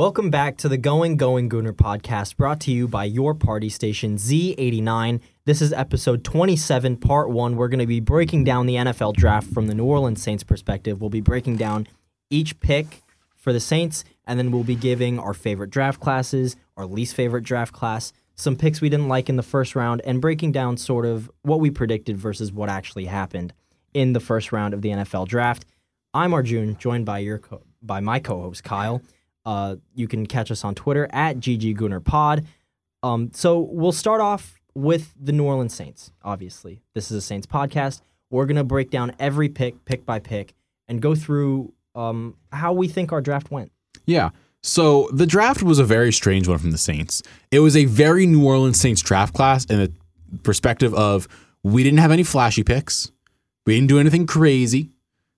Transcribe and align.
Welcome 0.00 0.30
back 0.30 0.56
to 0.56 0.68
the 0.70 0.78
Going 0.78 1.18
Going 1.18 1.50
Gooner 1.50 1.74
podcast 1.74 2.38
brought 2.38 2.58
to 2.60 2.72
you 2.72 2.88
by 2.88 3.04
your 3.04 3.34
party 3.34 3.68
station 3.68 4.16
Z89. 4.16 5.20
This 5.44 5.60
is 5.60 5.74
episode 5.74 6.24
27, 6.24 6.96
part 6.96 7.28
one. 7.28 7.54
We're 7.54 7.68
going 7.68 7.80
to 7.80 7.86
be 7.86 8.00
breaking 8.00 8.44
down 8.44 8.64
the 8.64 8.76
NFL 8.76 9.12
draft 9.12 9.52
from 9.52 9.66
the 9.66 9.74
New 9.74 9.84
Orleans 9.84 10.22
Saints 10.22 10.42
perspective. 10.42 11.02
We'll 11.02 11.10
be 11.10 11.20
breaking 11.20 11.58
down 11.58 11.86
each 12.30 12.58
pick 12.60 13.02
for 13.36 13.52
the 13.52 13.60
Saints, 13.60 14.02
and 14.24 14.38
then 14.38 14.50
we'll 14.50 14.64
be 14.64 14.74
giving 14.74 15.18
our 15.18 15.34
favorite 15.34 15.68
draft 15.68 16.00
classes, 16.00 16.56
our 16.78 16.86
least 16.86 17.14
favorite 17.14 17.44
draft 17.44 17.74
class, 17.74 18.14
some 18.36 18.56
picks 18.56 18.80
we 18.80 18.88
didn't 18.88 19.08
like 19.08 19.28
in 19.28 19.36
the 19.36 19.42
first 19.42 19.76
round, 19.76 20.00
and 20.06 20.22
breaking 20.22 20.50
down 20.50 20.78
sort 20.78 21.04
of 21.04 21.30
what 21.42 21.60
we 21.60 21.70
predicted 21.70 22.16
versus 22.16 22.50
what 22.50 22.70
actually 22.70 23.04
happened 23.04 23.52
in 23.92 24.14
the 24.14 24.20
first 24.20 24.50
round 24.50 24.72
of 24.72 24.80
the 24.80 24.88
NFL 24.88 25.28
draft. 25.28 25.66
I'm 26.14 26.32
Arjun, 26.32 26.78
joined 26.78 27.04
by 27.04 27.18
your 27.18 27.36
co- 27.36 27.64
by 27.82 28.00
my 28.00 28.18
co-host 28.18 28.64
Kyle. 28.64 29.02
Uh, 29.50 29.74
you 29.96 30.06
can 30.06 30.26
catch 30.26 30.52
us 30.52 30.64
on 30.64 30.76
Twitter 30.76 31.08
at 31.10 31.40
ggoonerpod. 31.40 32.46
Um, 33.02 33.32
so 33.34 33.58
we'll 33.58 33.90
start 33.90 34.20
off 34.20 34.60
with 34.76 35.12
the 35.20 35.32
New 35.32 35.42
Orleans 35.42 35.74
Saints. 35.74 36.12
Obviously, 36.22 36.82
this 36.94 37.10
is 37.10 37.16
a 37.16 37.20
Saints 37.20 37.48
podcast. 37.48 38.00
We're 38.30 38.46
gonna 38.46 38.62
break 38.62 38.90
down 38.90 39.12
every 39.18 39.48
pick, 39.48 39.84
pick 39.86 40.06
by 40.06 40.20
pick, 40.20 40.54
and 40.86 41.02
go 41.02 41.16
through 41.16 41.72
um, 41.96 42.36
how 42.52 42.72
we 42.72 42.86
think 42.86 43.10
our 43.10 43.20
draft 43.20 43.50
went. 43.50 43.72
Yeah. 44.06 44.30
So 44.62 45.08
the 45.12 45.26
draft 45.26 45.64
was 45.64 45.80
a 45.80 45.84
very 45.84 46.12
strange 46.12 46.46
one 46.46 46.58
from 46.58 46.70
the 46.70 46.78
Saints. 46.78 47.20
It 47.50 47.58
was 47.58 47.76
a 47.76 47.86
very 47.86 48.26
New 48.26 48.46
Orleans 48.46 48.78
Saints 48.78 49.02
draft 49.02 49.34
class 49.34 49.64
in 49.64 49.80
the 49.80 49.92
perspective 50.44 50.94
of 50.94 51.26
we 51.64 51.82
didn't 51.82 51.98
have 51.98 52.12
any 52.12 52.22
flashy 52.22 52.62
picks. 52.62 53.10
We 53.66 53.74
didn't 53.74 53.88
do 53.88 53.98
anything 53.98 54.28
crazy. 54.28 54.90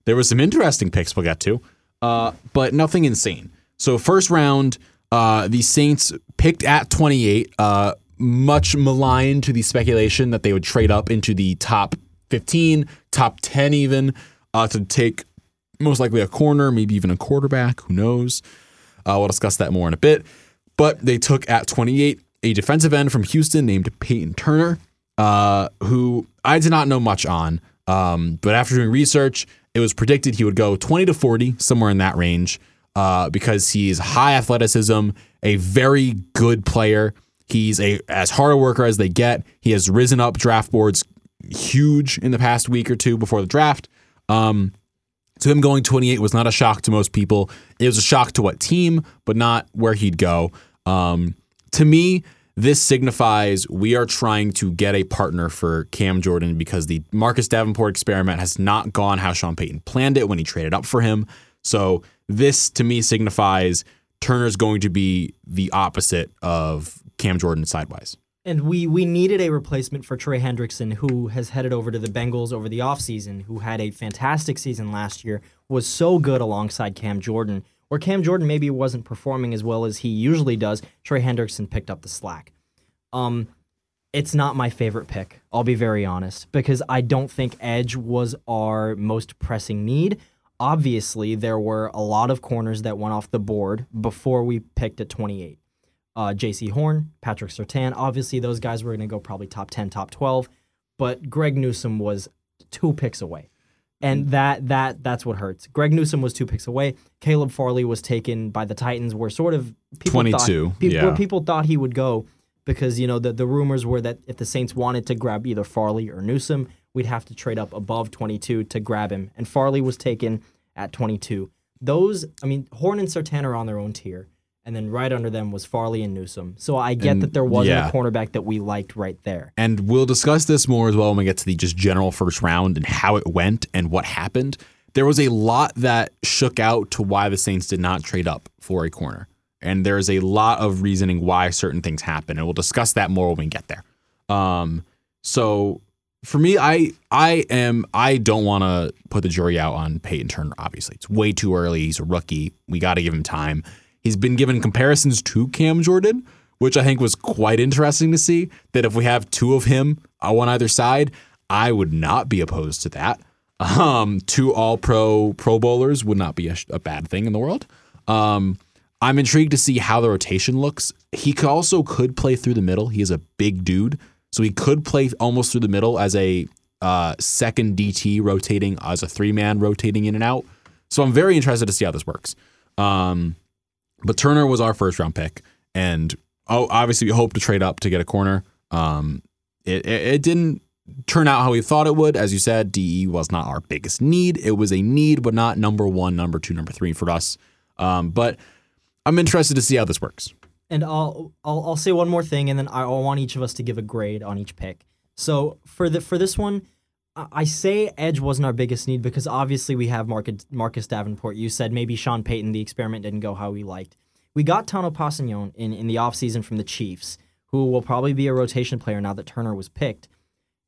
There 0.05 0.15
were 0.15 0.23
some 0.23 0.39
interesting 0.39 0.91
picks 0.91 1.15
we'll 1.15 1.23
get 1.23 1.39
to, 1.39 1.61
uh, 2.03 2.33
but 2.53 2.75
nothing 2.75 3.05
insane. 3.05 3.49
So 3.77 3.97
first 3.97 4.29
round, 4.29 4.77
uh, 5.11 5.47
the 5.47 5.61
Saints 5.61 6.13
picked 6.37 6.63
at 6.63 6.89
28, 6.89 7.53
uh, 7.59 7.93
much 8.17 8.75
maligned 8.75 9.43
to 9.43 9.53
the 9.53 9.61
speculation 9.61 10.31
that 10.31 10.43
they 10.43 10.53
would 10.53 10.63
trade 10.63 10.91
up 10.91 11.11
into 11.11 11.33
the 11.33 11.55
top 11.55 11.95
15, 12.29 12.87
top 13.11 13.39
10 13.41 13.73
even, 13.73 14.13
uh, 14.53 14.67
to 14.67 14.85
take 14.85 15.25
most 15.79 15.99
likely 15.99 16.21
a 16.21 16.27
corner, 16.27 16.71
maybe 16.71 16.95
even 16.95 17.11
a 17.11 17.17
quarterback. 17.17 17.81
Who 17.81 17.93
knows? 17.93 18.41
Uh, 19.05 19.15
we'll 19.17 19.27
discuss 19.27 19.57
that 19.57 19.73
more 19.73 19.87
in 19.87 19.93
a 19.93 19.97
bit. 19.97 20.25
But 20.77 20.99
they 20.99 21.17
took 21.17 21.49
at 21.49 21.67
28 21.67 22.19
a 22.43 22.53
defensive 22.53 22.93
end 22.93 23.11
from 23.11 23.23
Houston 23.23 23.65
named 23.65 23.89
Peyton 23.99 24.33
Turner, 24.33 24.77
uh, 25.17 25.69
who 25.81 26.27
I 26.43 26.59
did 26.59 26.71
not 26.71 26.87
know 26.87 26.99
much 26.99 27.25
on. 27.25 27.61
Um, 27.87 28.37
but 28.41 28.55
after 28.55 28.75
doing 28.75 28.89
research, 28.89 29.47
it 29.73 29.79
was 29.79 29.93
predicted 29.93 30.35
he 30.35 30.43
would 30.43 30.55
go 30.55 30.75
20 30.75 31.05
to 31.05 31.13
40, 31.13 31.55
somewhere 31.57 31.89
in 31.89 31.97
that 31.97 32.15
range, 32.15 32.59
uh, 32.95 33.29
because 33.29 33.71
he's 33.71 33.99
high 33.99 34.33
athleticism, 34.33 35.09
a 35.41 35.55
very 35.57 36.15
good 36.33 36.65
player. 36.65 37.13
He's 37.47 37.79
a 37.79 37.99
as 38.07 38.29
hard 38.29 38.53
a 38.53 38.57
worker 38.57 38.85
as 38.85 38.97
they 38.97 39.09
get. 39.09 39.45
He 39.61 39.71
has 39.71 39.89
risen 39.89 40.19
up 40.19 40.37
draft 40.37 40.71
boards 40.71 41.03
huge 41.49 42.17
in 42.19 42.31
the 42.31 42.39
past 42.39 42.69
week 42.69 42.89
or 42.89 42.95
two 42.95 43.17
before 43.17 43.41
the 43.41 43.47
draft. 43.47 43.89
Um, 44.29 44.73
so 45.39 45.49
him 45.49 45.61
going 45.61 45.83
28 45.83 46.19
was 46.19 46.33
not 46.33 46.47
a 46.47 46.51
shock 46.51 46.83
to 46.83 46.91
most 46.91 47.11
people. 47.11 47.49
It 47.79 47.85
was 47.85 47.97
a 47.97 48.01
shock 48.01 48.31
to 48.33 48.41
what 48.41 48.59
team, 48.59 49.03
but 49.25 49.35
not 49.35 49.67
where 49.73 49.93
he'd 49.93 50.17
go. 50.17 50.51
Um, 50.85 51.35
to 51.71 51.85
me, 51.85 52.23
this 52.55 52.81
signifies 52.81 53.67
we 53.67 53.95
are 53.95 54.05
trying 54.05 54.51
to 54.53 54.71
get 54.71 54.95
a 54.95 55.03
partner 55.03 55.49
for 55.49 55.85
Cam 55.85 56.21
Jordan 56.21 56.57
because 56.57 56.85
the 56.85 57.01
Marcus 57.11 57.47
Davenport 57.47 57.89
experiment 57.89 58.39
has 58.39 58.59
not 58.59 58.93
gone 58.93 59.17
how 59.17 59.33
Sean 59.33 59.55
Payton 59.55 59.81
planned 59.81 60.17
it 60.17 60.29
when 60.29 60.37
he 60.37 60.43
traded 60.43 60.73
up 60.73 60.85
for 60.85 61.01
him. 61.01 61.25
So 61.63 62.03
this 62.27 62.69
to 62.71 62.83
me 62.83 63.01
signifies 63.01 63.83
Turner's 64.21 64.55
going 64.55 64.81
to 64.81 64.89
be 64.89 65.33
the 65.45 65.69
opposite 65.71 66.31
of 66.41 67.03
Cam 67.17 67.37
Jordan 67.37 67.65
sidewise. 67.65 68.17
And 68.45 68.61
we 68.61 68.87
we 68.87 69.05
needed 69.05 69.39
a 69.39 69.49
replacement 69.49 70.05
for 70.05 70.17
Trey 70.17 70.39
Hendrickson, 70.39 70.95
who 70.95 71.27
has 71.27 71.49
headed 71.49 71.71
over 71.71 71.91
to 71.91 71.99
the 71.99 72.07
Bengals 72.07 72.51
over 72.51 72.67
the 72.67 72.79
offseason, 72.79 73.43
who 73.43 73.59
had 73.59 73.79
a 73.79 73.91
fantastic 73.91 74.57
season 74.57 74.91
last 74.91 75.23
year, 75.23 75.41
was 75.69 75.87
so 75.87 76.19
good 76.19 76.41
alongside 76.41 76.95
Cam 76.95 77.21
Jordan. 77.21 77.63
Where 77.87 77.99
Cam 77.99 78.23
Jordan 78.23 78.47
maybe 78.47 78.69
wasn't 78.69 79.05
performing 79.05 79.53
as 79.53 79.63
well 79.63 79.85
as 79.85 79.99
he 79.99 80.09
usually 80.09 80.57
does, 80.57 80.81
Trey 81.03 81.21
Hendrickson 81.21 81.69
picked 81.69 81.89
up 81.89 82.01
the 82.01 82.09
slack. 82.09 82.51
Um, 83.13 83.47
it's 84.13 84.35
not 84.35 84.55
my 84.55 84.69
favorite 84.69 85.07
pick. 85.07 85.41
I'll 85.51 85.63
be 85.63 85.75
very 85.75 86.05
honest 86.05 86.51
because 86.51 86.83
I 86.89 87.01
don't 87.01 87.31
think 87.31 87.55
edge 87.59 87.95
was 87.95 88.35
our 88.47 88.95
most 88.95 89.39
pressing 89.39 89.85
need. 89.85 90.19
Obviously, 90.63 91.35
there 91.35 91.59
were 91.59 91.91
a 91.93 92.01
lot 92.01 92.31
of 92.31 92.41
corners 92.41 92.83
that 92.83 92.97
went 92.97 93.13
off 93.13 93.29
the 93.29 93.39
board 93.39 93.85
before 93.99 94.43
we 94.43 94.59
picked 94.59 95.01
at 95.01 95.09
28 95.09 95.59
uh, 96.15 96.33
Jaycee 96.35 96.71
Horn, 96.71 97.11
Patrick 97.21 97.51
Surtain, 97.51 97.93
Obviously, 97.95 98.39
those 98.39 98.59
guys 98.59 98.83
were 98.83 98.91
going 98.91 99.07
to 99.07 99.07
go 99.07 99.19
probably 99.19 99.47
top 99.47 99.71
10, 99.71 99.89
top 99.89 100.11
12, 100.11 100.49
but 100.97 101.29
Greg 101.29 101.57
Newsome 101.57 101.99
was 101.99 102.29
two 102.71 102.93
picks 102.93 103.21
away. 103.21 103.49
And 104.01 104.31
that 104.31 104.67
that 104.67 105.01
that's 105.01 105.25
what 105.25 105.37
hurts. 105.37 105.67
Greg 105.67 105.93
Newsome 105.93 106.21
was 106.21 106.33
two 106.33 106.45
picks 106.45 106.67
away. 106.67 106.95
Caleb 107.21 107.51
Farley 107.51 107.85
was 107.85 108.01
taken 108.01 108.49
by 108.49 108.65
the 108.65 108.75
Titans, 108.75 109.15
where 109.15 109.29
sort 109.29 109.53
of 109.53 109.73
people 109.97 110.21
22, 110.23 110.69
thought, 110.69 110.79
pe- 110.79 110.87
yeah. 110.87 111.05
where 111.05 111.15
people 111.15 111.41
thought 111.41 111.67
he 111.67 111.77
would 111.77 111.95
go 111.95 112.25
because 112.65 112.99
you 112.99 113.07
know 113.07 113.17
the 113.17 113.31
the 113.31 113.47
rumors 113.47 113.85
were 113.85 114.01
that 114.01 114.19
if 114.27 114.35
the 114.35 114.45
Saints 114.45 114.75
wanted 114.75 115.07
to 115.07 115.15
grab 115.15 115.47
either 115.47 115.63
Farley 115.63 116.09
or 116.09 116.21
Newsome, 116.21 116.67
we'd 116.93 117.05
have 117.05 117.23
to 117.25 117.33
trade 117.33 117.57
up 117.57 117.71
above 117.71 118.11
22 118.11 118.65
to 118.65 118.79
grab 118.81 119.09
him. 119.09 119.31
And 119.37 119.47
Farley 119.47 119.79
was 119.79 119.95
taken 119.95 120.43
at 120.75 120.91
22. 120.91 121.51
Those, 121.81 122.25
I 122.41 122.45
mean, 122.45 122.67
Horn 122.71 122.99
and 122.99 123.07
Surtain 123.07 123.43
are 123.43 123.55
on 123.55 123.65
their 123.65 123.77
own 123.77 123.93
tier 123.93 124.29
and 124.65 124.75
then 124.75 124.89
right 124.89 125.11
under 125.11 125.29
them 125.29 125.51
was 125.51 125.65
Farley 125.65 126.03
and 126.03 126.13
Newsome. 126.13 126.55
So 126.57 126.77
I 126.77 126.93
get 126.93 127.11
And, 127.11 127.23
that 127.23 127.33
there 127.33 127.43
wasn't 127.43 127.77
yeah. 127.77 127.89
a 127.89 127.91
cornerback 127.91 128.31
that 128.31 128.43
we 128.43 128.59
liked 128.59 128.95
right 128.95 129.21
there. 129.23 129.51
And 129.57 129.81
we'll 129.89 130.05
discuss 130.05 130.45
this 130.45 130.67
more 130.67 130.87
as 130.87 130.95
well 130.95 131.09
when 131.09 131.17
we 131.17 131.25
get 131.25 131.37
to 131.39 131.45
the 131.45 131.55
just 131.55 131.75
general 131.75 132.11
first 132.11 132.41
round 132.41 132.77
and 132.77 132.85
how 132.85 133.17
it 133.17 133.27
went 133.27 133.65
and 133.73 133.91
what 133.91 134.05
happened. 134.05 134.57
There 134.93 135.05
was 135.05 135.19
a 135.19 135.27
lot 135.29 135.73
that 135.75 136.13
shook 136.23 136.59
out 136.59 136.91
to 136.91 137.01
why 137.01 137.27
the 137.27 137.37
Saints 137.37 137.67
did 137.67 137.79
not 137.79 138.03
trade 138.03 138.27
up 138.27 138.47
for 138.61 138.85
a 138.85 138.89
corner. 138.89 139.27
And 139.61 139.85
there's 139.85 140.09
a 140.09 140.19
lot 140.19 140.59
of 140.59 140.81
reasoning 140.81 141.21
why 141.21 141.49
certain 141.49 141.81
things 141.81 142.01
happen. 142.01 142.37
And 142.37 142.45
we'll 142.45 142.53
discuss 142.53 142.93
that 142.93 143.09
more 143.09 143.29
when 143.29 143.37
we 143.37 143.45
get 143.47 143.67
there. 143.67 143.83
Um, 144.29 144.85
so 145.23 145.81
for 146.23 146.39
me, 146.39 146.57
I 146.57 146.91
I 147.11 147.45
am 147.49 147.85
I 147.93 148.17
don't 148.17 148.45
want 148.45 148.63
to 148.63 148.93
put 149.09 149.23
the 149.23 149.29
jury 149.29 149.59
out 149.59 149.73
on 149.73 149.99
Peyton 149.99 150.27
Turner, 150.27 150.53
obviously. 150.57 150.95
It's 150.95 151.09
way 151.09 151.31
too 151.31 151.55
early. 151.55 151.81
He's 151.81 151.99
a 151.99 152.03
rookie. 152.03 152.53
We 152.67 152.79
gotta 152.79 153.01
give 153.01 153.13
him 153.13 153.23
time. 153.23 153.63
He's 153.99 154.15
been 154.15 154.35
given 154.35 154.61
comparisons 154.61 155.21
to 155.23 155.47
Cam 155.49 155.81
Jordan, 155.81 156.25
which 156.57 156.75
I 156.77 156.83
think 156.83 156.99
was 156.99 157.15
quite 157.15 157.59
interesting 157.59 158.11
to 158.11 158.17
see. 158.17 158.49
That 158.71 158.85
if 158.85 158.95
we 158.95 159.05
have 159.05 159.29
two 159.31 159.53
of 159.53 159.65
him 159.65 159.99
on 160.21 160.49
either 160.49 160.67
side, 160.67 161.11
I 161.49 161.71
would 161.71 161.93
not 161.93 162.29
be 162.29 162.41
opposed 162.41 162.81
to 162.83 162.89
that. 162.89 163.21
Um, 163.59 164.19
two 164.21 164.53
All 164.53 164.77
Pro 164.77 165.33
Pro 165.33 165.59
Bowlers 165.59 166.03
would 166.03 166.17
not 166.17 166.35
be 166.35 166.47
a, 166.47 166.55
a 166.69 166.79
bad 166.79 167.07
thing 167.07 167.25
in 167.25 167.33
the 167.33 167.39
world. 167.39 167.67
Um, 168.07 168.57
I'm 169.01 169.19
intrigued 169.19 169.51
to 169.51 169.57
see 169.57 169.79
how 169.79 169.99
the 169.99 170.09
rotation 170.09 170.59
looks. 170.59 170.93
He 171.11 171.35
also 171.43 171.83
could 171.83 172.15
play 172.15 172.37
through 172.37 172.53
the 172.53 172.61
middle. 172.61 172.87
He 172.87 173.01
is 173.01 173.11
a 173.11 173.17
big 173.17 173.65
dude, 173.65 173.99
so 174.33 174.41
he 174.41 174.49
could 174.49 174.83
play 174.83 175.11
almost 175.19 175.51
through 175.51 175.61
the 175.61 175.67
middle 175.67 175.99
as 175.99 176.15
a 176.15 176.47
uh, 176.81 177.13
second 177.19 177.77
DT 177.77 178.19
rotating 178.19 178.79
as 178.81 179.03
a 179.03 179.07
three 179.07 179.31
man 179.31 179.59
rotating 179.59 180.05
in 180.05 180.15
and 180.15 180.23
out. 180.23 180.43
So 180.89 181.03
I'm 181.03 181.13
very 181.13 181.35
interested 181.35 181.67
to 181.67 181.71
see 181.71 181.85
how 181.85 181.91
this 181.91 182.07
works. 182.07 182.35
Um, 182.77 183.35
but 184.03 184.17
Turner 184.17 184.47
was 184.47 184.59
our 184.59 184.73
first 184.73 184.97
round 184.97 185.13
pick, 185.13 185.43
and 185.75 186.15
oh, 186.47 186.67
obviously 186.71 187.05
we 187.05 187.13
hope 187.13 187.33
to 187.33 187.39
trade 187.39 187.61
up 187.61 187.79
to 187.81 187.91
get 187.91 188.01
a 188.01 188.03
corner. 188.03 188.43
Um, 188.71 189.21
it, 189.65 189.85
it 189.85 190.15
it 190.15 190.21
didn't 190.23 190.63
turn 191.05 191.27
out 191.27 191.43
how 191.43 191.51
we 191.51 191.61
thought 191.61 191.85
it 191.85 191.95
would. 191.95 192.17
As 192.17 192.33
you 192.33 192.39
said, 192.39 192.71
DE 192.71 193.05
was 193.05 193.31
not 193.31 193.45
our 193.45 193.61
biggest 193.61 194.01
need. 194.01 194.39
It 194.39 194.53
was 194.53 194.73
a 194.73 194.81
need, 194.81 195.21
but 195.21 195.35
not 195.35 195.59
number 195.59 195.87
one, 195.87 196.15
number 196.15 196.39
two, 196.39 196.55
number 196.55 196.71
three 196.71 196.91
for 196.91 197.07
us. 197.11 197.37
Um, 197.77 198.09
but 198.09 198.37
I'm 199.05 199.19
interested 199.19 199.53
to 199.53 199.61
see 199.61 199.75
how 199.75 199.85
this 199.85 200.01
works. 200.01 200.33
And 200.69 200.83
I'll, 200.83 201.33
I'll 201.43 201.63
I'll 201.65 201.75
say 201.75 201.91
one 201.91 202.09
more 202.09 202.23
thing, 202.23 202.49
and 202.49 202.57
then 202.57 202.67
I 202.67 202.85
want 202.85 203.19
each 203.19 203.35
of 203.35 203.41
us 203.41 203.53
to 203.55 203.63
give 203.63 203.77
a 203.77 203.81
grade 203.81 204.23
on 204.23 204.37
each 204.37 204.55
pick. 204.55 204.85
So 205.15 205.59
for 205.65 205.89
the 205.89 206.01
for 206.01 206.17
this 206.17 206.37
one, 206.37 206.63
I 207.15 207.27
I 207.31 207.43
say 207.43 207.91
edge 207.97 208.19
wasn't 208.19 208.45
our 208.45 208.53
biggest 208.53 208.87
need 208.87 209.01
because 209.01 209.27
obviously 209.27 209.75
we 209.75 209.87
have 209.87 210.07
Marcus, 210.07 210.45
Marcus 210.49 210.87
Davenport. 210.87 211.35
You 211.35 211.49
said 211.49 211.71
maybe 211.71 211.95
Sean 211.95 212.23
Payton, 212.23 212.53
the 212.53 212.61
experiment 212.61 213.03
didn't 213.03 213.19
go 213.19 213.35
how 213.35 213.51
we 213.51 213.63
liked. 213.63 213.97
We 214.35 214.43
got 214.43 214.65
Tano 214.65 214.91
Kpassagnon 214.91 215.53
in, 215.55 215.73
in 215.73 215.87
the 215.87 215.95
offseason 215.95 216.43
from 216.43 216.57
the 216.57 216.63
Chiefs, 216.63 217.19
who 217.47 217.69
will 217.69 217.83
probably 217.83 218.13
be 218.13 218.25
a 218.27 218.33
rotation 218.33 218.79
player 218.79 218.99
now 218.99 219.13
that 219.13 219.27
Turner 219.27 219.53
was 219.53 219.69
picked. 219.69 220.07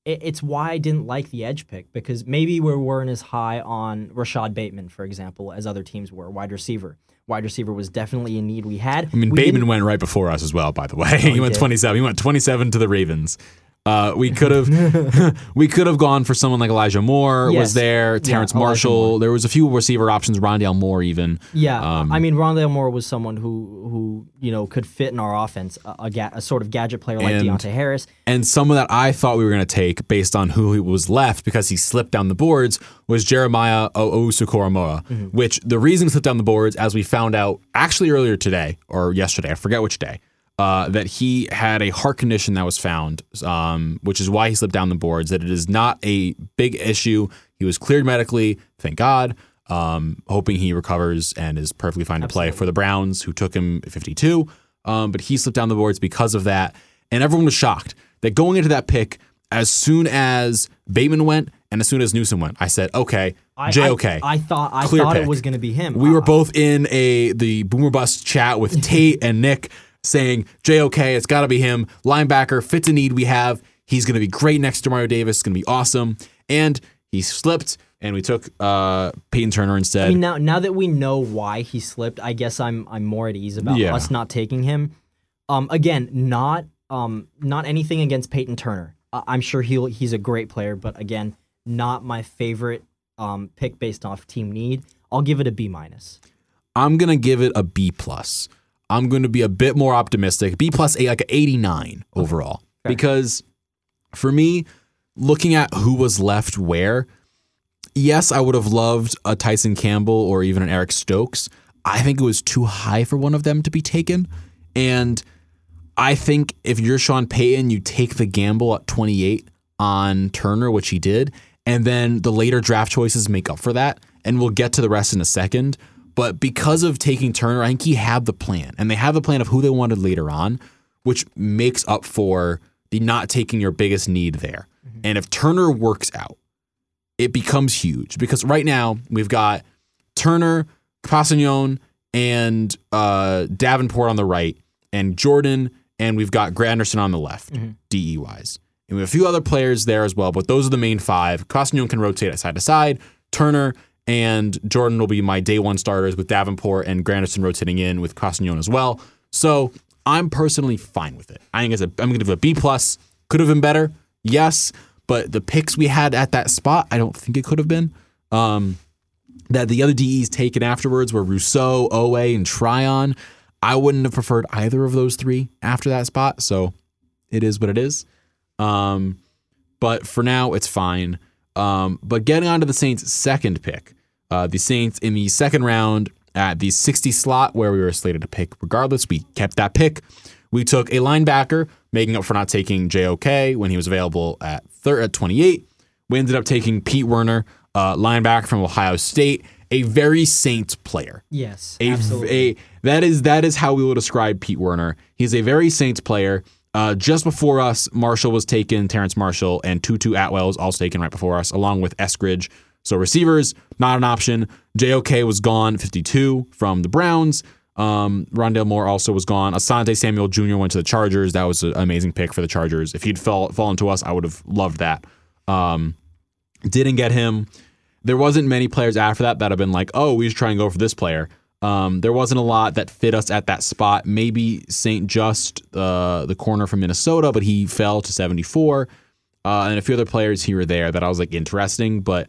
It, 0.05 0.19
it's 0.21 0.41
why 0.41 0.71
I 0.71 0.77
didn't 0.77 1.05
like 1.05 1.31
the 1.31 1.43
edge 1.43 1.67
pick 1.67 1.91
because 1.91 2.25
maybe 2.25 2.59
we 2.59 2.75
weren't 2.75 3.09
as 3.09 3.21
high 3.21 3.59
on 3.59 4.07
Rashad 4.09 4.53
Bateman, 4.53 4.89
for 4.89 5.03
example, 5.03 5.51
as 5.51 5.67
other 5.67 5.83
teams 5.83 6.11
were. 6.11 6.29
Wide 6.29 6.51
receiver. 6.51 6.97
Wide 7.27 7.43
receiver 7.43 7.73
was 7.73 7.89
definitely 7.89 8.37
a 8.37 8.41
need 8.41 8.65
we 8.67 8.77
had. 8.77 9.09
I 9.11 9.17
mean, 9.17 9.31
We 9.31 9.37
Bateman 9.37 9.65
went 9.65 9.83
right 9.83 9.99
before 9.99 10.29
us 10.29 10.43
as 10.43 10.53
well. 10.53 10.71
By 10.71 10.85
the 10.85 10.95
way, 10.95 11.17
he, 11.19 11.31
he 11.31 11.39
went 11.39 11.55
did. 11.55 11.59
27. 11.59 11.95
He 11.95 12.01
went 12.01 12.19
27 12.19 12.71
to 12.71 12.77
the 12.77 12.87
Ravens. 12.87 13.39
Uh, 13.87 14.13
we 14.17 14.31
could 14.31 14.51
have 14.51 14.67
we 15.55 15.67
could 15.67 15.85
have 15.85 15.99
gone 15.99 16.23
for 16.23 16.33
someone 16.33 16.59
like 16.59 16.71
Elijah 16.71 17.03
Moore 17.03 17.51
Yes. 17.51 17.59
was 17.59 17.73
there, 17.75 18.19
Terrence 18.19 18.51
Elijah 18.53 18.65
Marshall. 18.65 19.19
There 19.19 19.31
was 19.31 19.45
a 19.45 19.49
few 19.49 19.69
receiver 19.69 20.09
options, 20.09 20.39
Rondale 20.39 20.75
Moore 20.75 21.03
even. 21.03 21.39
Yeah, 21.53 21.79
Um, 21.99 22.11
I 22.11 22.17
mean 22.17 22.33
Rondale 22.33 22.71
Moore 22.71 22.89
was 22.89 23.05
someone 23.05 23.37
who 23.37 23.87
who 23.91 24.27
you 24.39 24.51
know 24.51 24.65
could 24.65 24.87
fit 24.87 25.13
in 25.13 25.19
our 25.19 25.35
offense, 25.43 25.77
a, 25.85 25.95
a, 25.99 26.09
ga- 26.09 26.31
a 26.33 26.41
sort 26.41 26.63
of 26.63 26.71
gadget 26.71 26.99
player 27.01 27.19
like 27.19 27.35
And- 27.35 27.47
Deonte 27.47 27.71
Harris. 27.71 28.07
And 28.25 28.45
someone 28.47 28.75
that 28.77 28.87
I 28.89 29.11
thought 29.11 29.37
we 29.37 29.43
were 29.43 29.51
going 29.51 29.61
to 29.61 29.67
take 29.67 30.07
based 30.07 30.35
on 30.35 30.49
who 30.49 30.73
he 30.73 30.79
was 30.79 31.07
left 31.07 31.45
because 31.45 31.69
he 31.69 31.77
slipped 31.77 32.09
down 32.09 32.27
the 32.27 32.33
boards 32.35 32.79
was 33.07 33.23
Jeremiah 33.23 33.89
Owusu-Koramoah, 33.91 35.31
which 35.31 35.59
the 35.63 35.77
reason 35.77 36.07
he 36.07 36.09
slipped 36.09 36.23
down 36.25 36.37
the 36.37 36.43
boards, 36.43 36.75
as 36.75 36.95
we 36.95 37.03
found 37.03 37.35
out 37.35 37.61
actually 37.75 38.09
earlier 38.09 38.35
today 38.35 38.79
or 38.87 39.13
yesterday, 39.13 39.51
I 39.51 39.55
forget 39.55 39.83
which 39.83 39.99
day, 39.99 40.21
uh, 40.57 40.87
that 40.89 41.05
he 41.07 41.47
had 41.51 41.81
a 41.81 41.89
heart 41.89 42.17
condition 42.17 42.53
that 42.53 42.63
was 42.63 42.77
found, 42.77 43.21
um, 43.43 43.99
which 44.03 44.21
is 44.21 44.29
why 44.29 44.49
he 44.49 44.55
slipped 44.55 44.73
down 44.73 44.89
the 44.89 44.95
boards, 44.95 45.29
that 45.29 45.43
it 45.43 45.49
is 45.51 45.67
not 45.67 45.99
a 46.03 46.33
big 46.57 46.75
issue. 46.75 47.27
He 47.57 47.65
was 47.65 47.77
cleared 47.77 48.05
medically, 48.05 48.59
thank 48.79 48.95
God. 48.95 49.35
Um, 49.67 50.21
hoping 50.27 50.57
he 50.57 50.73
recovers 50.73 51.33
and 51.33 51.57
is 51.57 51.71
perfectly 51.73 52.05
fine 52.05 52.21
to 52.21 52.27
play 52.27 52.51
for 52.51 52.65
the 52.65 52.71
Browns, 52.71 53.23
who 53.23 53.33
took 53.33 53.53
him 53.55 53.81
at 53.85 53.91
52. 53.91 54.47
Um, 54.85 55.11
but 55.11 55.21
he 55.21 55.37
slipped 55.37 55.55
down 55.55 55.69
the 55.69 55.75
boards 55.75 55.99
because 55.99 56.35
of 56.35 56.43
that. 56.43 56.75
And 57.11 57.23
everyone 57.23 57.45
was 57.45 57.53
shocked 57.55 57.95
that 58.21 58.35
going 58.35 58.57
into 58.57 58.69
that 58.69 58.87
pick, 58.87 59.17
as 59.51 59.69
soon 59.71 60.07
as 60.07 60.69
Bateman 60.91 61.25
went 61.25 61.49
and 61.71 61.81
as 61.81 61.87
soon 61.87 62.01
as 62.01 62.13
Newsome 62.13 62.39
went, 62.39 62.57
I 62.59 62.67
said, 62.67 62.89
okay, 62.93 63.35
I, 63.57 63.71
JOK. 63.71 64.05
I, 64.05 64.19
I 64.23 64.37
thought 64.37 64.71
I 64.73 64.85
thought 64.85 65.13
pick. 65.13 65.23
it 65.23 65.27
was 65.27 65.41
going 65.41 65.53
to 65.53 65.59
be 65.59 65.73
him. 65.73 65.93
we 65.95 66.09
Uh, 66.09 66.13
were 66.13 66.21
both 66.21 66.55
in 66.55 66.87
a 66.91 67.33
the 67.33 67.63
Boomer 67.63 67.89
Bust 67.89 68.25
chat 68.25 68.59
with 68.59 68.81
Tate 68.81 69.23
and 69.23 69.41
Nick 69.41 69.71
saying, 70.05 70.45
JOK, 70.63 70.97
it's 70.97 71.25
got 71.25 71.41
to 71.41 71.47
be 71.47 71.59
him. 71.59 71.87
Linebacker 72.05 72.63
fits 72.63 72.87
a 72.87 72.93
need 72.93 73.13
we 73.13 73.25
have. 73.25 73.61
He's 73.85 74.05
going 74.05 74.13
to 74.15 74.19
be 74.19 74.27
great 74.27 74.61
next 74.61 74.81
to 74.81 74.89
Mario 74.89 75.07
Davis. 75.07 75.37
It's 75.37 75.43
going 75.43 75.53
to 75.53 75.59
be 75.59 75.65
awesome. 75.65 76.17
And 76.49 76.79
he 77.11 77.21
slipped, 77.21 77.77
and 78.01 78.13
we 78.15 78.21
took 78.21 78.47
uh, 78.59 79.11
Peyton 79.31 79.51
Turner 79.51 79.77
instead. 79.77 80.07
I 80.07 80.09
mean, 80.09 80.19
now 80.19 80.37
now 80.37 80.59
that 80.59 80.73
we 80.73 80.87
know 80.87 81.17
why 81.19 81.61
he 81.61 81.79
slipped, 81.79 82.19
I 82.19 82.33
guess 82.33 82.59
I'm 82.59 82.87
I'm 82.89 83.05
more 83.05 83.27
at 83.27 83.35
ease 83.35 83.57
about 83.57 83.77
Yeah. 83.77 83.93
us 83.95 84.09
not 84.11 84.29
taking 84.29 84.63
him. 84.63 84.91
Um, 85.49 85.67
again, 85.71 86.09
not 86.11 86.65
um 86.89 87.27
not 87.39 87.65
anything 87.65 88.01
against 88.01 88.31
Peyton 88.31 88.55
Turner. 88.55 88.95
I'm 89.13 89.41
sure 89.41 89.61
he'll 89.61 89.85
he's 89.85 90.13
a 90.13 90.17
great 90.17 90.49
player, 90.49 90.75
but 90.75 90.99
again, 90.99 91.35
not 91.65 92.03
my 92.03 92.21
favorite 92.21 92.83
um 93.17 93.49
pick 93.55 93.79
based 93.79 94.05
off 94.05 94.27
team 94.27 94.51
need. 94.51 94.83
I'll 95.11 95.21
give 95.21 95.39
it 95.39 95.47
a 95.47 95.51
B 95.51 95.67
minus. 95.67 96.19
I'm 96.75 96.97
gonna 96.97 97.15
give 97.15 97.41
it 97.41 97.51
a 97.55 97.63
B 97.63 97.91
plus. 97.91 98.49
I'm 98.89 99.09
going 99.09 99.23
to 99.23 99.29
be 99.29 99.41
a 99.41 99.49
bit 99.49 99.75
more 99.75 99.95
optimistic. 99.95 100.57
B 100.57 100.69
plus 100.71 100.99
a 100.99 101.07
like 101.07 101.21
an 101.21 101.27
89 101.29 102.05
overall 102.13 102.61
because 102.83 103.43
for 104.13 104.31
me, 104.31 104.65
looking 105.15 105.55
at 105.55 105.73
who 105.73 105.95
was 105.95 106.19
left 106.19 106.57
where, 106.57 107.07
yes, 107.93 108.31
I 108.31 108.39
would 108.39 108.55
have 108.55 108.67
loved 108.67 109.15
a 109.25 109.35
Tyson 109.35 109.75
Campbell 109.75 110.13
or 110.13 110.43
even 110.43 110.63
an 110.63 110.69
Eric 110.69 110.91
Stokes. 110.91 111.49
I 111.83 112.01
think 112.01 112.19
it 112.19 112.23
was 112.23 112.41
too 112.41 112.65
high 112.65 113.03
for 113.03 113.17
one 113.17 113.33
of 113.33 113.43
them 113.43 113.61
to 113.63 113.71
be 113.71 113.81
taken, 113.81 114.27
and 114.75 115.21
I 115.97 116.15
think 116.15 116.55
if 116.63 116.79
you're 116.79 116.97
Sean 116.97 117.27
Payton, 117.27 117.69
you 117.69 117.79
take 117.79 118.15
the 118.15 118.25
gamble 118.25 118.75
at 118.75 118.87
28 118.87 119.47
on 119.79 120.29
Turner, 120.31 120.69
which 120.69 120.89
he 120.89 120.99
did, 120.99 121.31
and 121.65 121.85
then 121.85 122.21
the 122.21 122.31
later 122.31 122.59
draft 122.59 122.91
choices 122.91 123.29
make 123.29 123.49
up 123.49 123.59
for 123.59 123.73
that. 123.73 123.99
And 124.23 124.39
we'll 124.39 124.49
get 124.49 124.73
to 124.73 124.81
the 124.81 124.89
rest 124.89 125.13
in 125.13 125.21
a 125.21 125.25
second. 125.25 125.77
But 126.15 126.39
because 126.39 126.83
of 126.83 126.97
taking 126.97 127.33
Turner, 127.33 127.61
I 127.61 127.67
think 127.67 127.83
he 127.83 127.95
had 127.95 128.25
the 128.25 128.33
plan, 128.33 128.73
and 128.77 128.89
they 128.89 128.95
have 128.95 129.13
the 129.13 129.21
plan 129.21 129.41
of 129.41 129.47
who 129.47 129.61
they 129.61 129.69
wanted 129.69 129.97
later 129.97 130.31
on, 130.31 130.59
which 131.03 131.25
makes 131.35 131.85
up 131.87 132.05
for 132.05 132.61
the 132.89 132.99
not 132.99 133.27
taking 133.29 133.59
your 133.59 133.71
biggest 133.71 134.07
need 134.07 134.35
there. 134.35 134.67
And 135.03 135.17
if 135.17 135.29
Turner 135.29 135.71
works 135.71 136.09
out, 136.15 136.37
it 137.17 137.31
becomes 137.33 137.83
huge 137.83 138.17
because 138.17 138.43
right 138.43 138.65
now 138.65 138.97
we've 139.09 139.29
got 139.29 139.63
Turner, 140.15 140.67
Kpassagnon, 141.03 141.79
and 142.13 142.75
uh, 142.91 143.47
Davenport 143.55 144.09
on 144.09 144.15
the 144.15 144.25
right, 144.25 144.57
and 144.93 145.17
Jordan, 145.17 145.69
and 145.99 146.15
we've 146.15 146.31
got 146.31 146.53
Granderson 146.53 146.97
on 146.99 147.11
the 147.11 147.19
left, 147.19 147.53
DE 147.89 148.17
wise. 148.17 148.57
And 148.87 148.95
we 148.95 149.01
have 149.01 149.09
a 149.09 149.11
few 149.11 149.27
other 149.27 149.41
players 149.41 149.85
there 149.85 150.03
as 150.03 150.15
well, 150.15 150.31
but 150.31 150.47
those 150.47 150.65
are 150.65 150.69
the 150.69 150.77
main 150.77 150.99
five. 150.99 151.47
Kpassagnon 151.47 151.89
can 151.89 151.99
rotate 151.99 152.37
side 152.39 152.55
to 152.55 152.61
side. 152.61 152.99
Turner 153.31 153.73
and 154.07 154.57
Jordan 154.69 154.99
will 154.99 155.07
be 155.07 155.21
my 155.21 155.39
day 155.39 155.59
one 155.59 155.77
starters 155.77 156.15
with 156.15 156.27
Davenport 156.27 156.87
and 156.87 157.03
Granderson 157.03 157.43
rotating 157.43 157.79
in 157.79 158.01
with 158.01 158.15
Kpassagnon 158.15 158.57
as 158.59 158.69
well. 158.69 158.99
So 159.31 159.71
I'm 160.05 160.29
personally 160.29 160.77
fine 160.77 161.17
with 161.17 161.31
it. 161.31 161.41
I 161.53 161.61
think 161.61 161.73
it's 161.73 161.81
a, 161.81 161.85
I'm 161.85 162.09
going 162.09 162.13
to 162.13 162.19
give 162.19 162.29
it 162.29 162.33
a 162.33 162.37
B 162.37 162.53
plus. 162.53 162.97
Could 163.29 163.39
have 163.39 163.49
been 163.49 163.61
better, 163.61 163.91
yes, 164.23 164.71
but 165.07 165.31
the 165.31 165.41
picks 165.41 165.77
we 165.77 165.87
had 165.87 166.13
at 166.13 166.31
that 166.33 166.49
spot, 166.51 166.87
I 166.91 166.97
don't 166.97 167.15
think 167.15 167.37
it 167.37 167.43
could 167.43 167.57
have 167.57 167.67
been. 167.67 167.91
Um, 168.31 168.77
that 169.49 169.67
the 169.67 169.83
other 169.83 169.93
DEs 169.93 170.29
taken 170.29 170.63
afterwards 170.63 171.13
were 171.13 171.23
Rousseau, 171.23 171.87
Oweh, 171.89 172.35
and 172.35 172.45
Tryon. 172.45 173.15
I 173.61 173.75
wouldn't 173.75 174.05
have 174.05 174.13
preferred 174.13 174.45
either 174.51 174.83
of 174.83 174.93
those 174.93 175.15
three 175.15 175.49
after 175.61 175.89
that 175.89 176.05
spot. 176.05 176.41
So 176.41 176.73
it 177.29 177.43
is 177.43 177.59
what 177.59 177.69
it 177.69 177.77
is. 177.77 178.05
Um, 178.59 179.19
but 179.79 180.07
for 180.07 180.23
now, 180.23 180.53
it's 180.53 180.67
fine. 180.67 181.19
Um, 181.55 181.99
but 182.03 182.25
getting 182.25 182.49
on 182.49 182.59
to 182.59 182.65
the 182.65 182.73
Saints' 182.73 183.11
second 183.11 183.61
pick, 183.61 183.93
uh, 184.29 184.47
the 184.47 184.57
Saints 184.57 184.99
in 184.99 185.13
the 185.13 185.27
second 185.29 185.63
round 185.63 186.11
at 186.33 186.59
the 186.59 186.69
60 186.69 187.11
slot 187.11 187.55
where 187.55 187.71
we 187.71 187.79
were 187.79 187.91
slated 187.91 188.21
to 188.21 188.27
pick 188.27 188.61
regardless, 188.61 189.07
we 189.09 189.19
kept 189.35 189.55
that 189.57 189.73
pick. 189.73 190.01
We 190.51 190.63
took 190.63 190.89
a 190.89 190.97
linebacker, 190.97 191.67
making 191.91 192.15
up 192.15 192.23
for 192.23 192.33
not 192.33 192.47
taking 192.47 192.89
JOK 192.89 193.55
when 193.57 193.71
he 193.71 193.77
was 193.77 193.87
available 193.87 194.37
at 194.41 194.69
third 194.69 195.03
at 195.03 195.13
28. 195.13 195.67
We 196.09 196.19
ended 196.19 196.35
up 196.35 196.45
taking 196.45 196.81
Pete 196.81 197.05
Werner, 197.05 197.45
uh, 197.73 197.95
linebacker 197.95 198.47
from 198.47 198.61
Ohio 198.61 198.95
State, 198.95 199.43
a 199.71 199.81
very 199.81 200.25
Saints 200.25 200.75
player. 200.75 201.23
Yes, 201.29 201.77
A, 201.81 201.89
absolutely. 201.89 202.51
a 202.51 202.55
that 202.83 203.03
is 203.03 203.23
that 203.23 203.43
is 203.43 203.57
how 203.57 203.73
we 203.73 203.83
will 203.83 203.95
describe 203.95 204.39
Pete 204.39 204.59
Werner. 204.59 204.95
He's 205.15 205.33
a 205.33 205.41
very 205.41 205.69
Saints 205.69 205.99
player. 205.99 206.43
Uh, 206.75 206.93
just 206.93 207.23
before 207.23 207.61
us, 207.61 207.87
Marshall 207.93 208.33
was 208.33 208.43
taken, 208.43 208.89
Terrence 208.89 209.15
Marshall, 209.15 209.61
and 209.63 209.81
Tutu 209.81 210.13
Atwell 210.13 210.47
was 210.47 210.57
also 210.57 210.83
taken 210.83 210.99
right 210.99 211.09
before 211.09 211.37
us, 211.37 211.51
along 211.51 211.79
with 211.79 211.95
Eskridge. 211.95 212.49
So 212.83 212.97
receivers, 212.97 213.53
not 213.79 213.95
an 213.95 214.03
option. 214.03 214.49
JOK 214.77 215.23
was 215.25 215.39
gone, 215.39 215.77
52 215.77 216.47
from 216.51 216.81
the 216.81 216.89
Browns. 216.89 217.43
Um, 217.77 218.27
Rondale 218.31 218.67
Moore 218.67 218.87
also 218.87 219.13
was 219.13 219.23
gone. 219.23 219.53
Asante 219.53 219.95
Samuel 219.95 220.27
Jr. 220.27 220.57
went 220.57 220.73
to 220.73 220.77
the 220.77 220.83
Chargers. 220.83 221.31
That 221.31 221.43
was 221.43 221.63
an 221.63 221.71
amazing 221.77 222.11
pick 222.11 222.33
for 222.33 222.41
the 222.41 222.47
Chargers. 222.47 222.93
If 222.93 223.03
he'd 223.03 223.17
fall, 223.17 223.53
fallen 223.53 223.77
to 223.77 223.87
us, 223.87 224.03
I 224.03 224.11
would 224.11 224.25
have 224.25 224.43
loved 224.45 224.79
that. 224.79 225.05
Um, 225.47 225.95
didn't 226.63 226.97
get 226.97 227.13
him. 227.13 227.47
There 228.03 228.17
wasn't 228.17 228.49
many 228.49 228.67
players 228.67 228.97
after 228.97 229.23
that 229.23 229.39
that 229.39 229.49
have 229.49 229.57
been 229.57 229.71
like, 229.71 229.91
oh, 229.93 230.13
we 230.13 230.27
should 230.27 230.37
try 230.37 230.49
and 230.49 230.59
go 230.59 230.69
for 230.69 230.77
this 230.77 230.93
player. 230.93 231.29
Um, 231.65 232.01
there 232.01 232.13
wasn't 232.13 232.37
a 232.37 232.43
lot 232.43 232.75
that 232.75 232.91
fit 232.91 233.15
us 233.15 233.31
at 233.31 233.47
that 233.47 233.63
spot. 233.63 234.05
Maybe 234.05 234.63
St-Juste, 234.69 235.63
uh, 235.73 236.27
the 236.27 236.35
corner 236.35 236.67
from 236.67 236.81
Minnesota, 236.81 237.31
but 237.31 237.41
he 237.41 237.65
fell 237.65 238.01
to 238.01 238.13
74. 238.13 238.87
Uh, 239.43 239.67
and 239.69 239.79
a 239.79 239.81
few 239.81 239.95
other 239.95 240.05
players 240.05 240.43
here 240.43 240.59
or 240.59 240.65
there 240.65 240.91
that 240.91 241.03
I 241.03 241.09
was 241.09 241.17
like 241.17 241.33
interesting, 241.33 242.01
but 242.01 242.27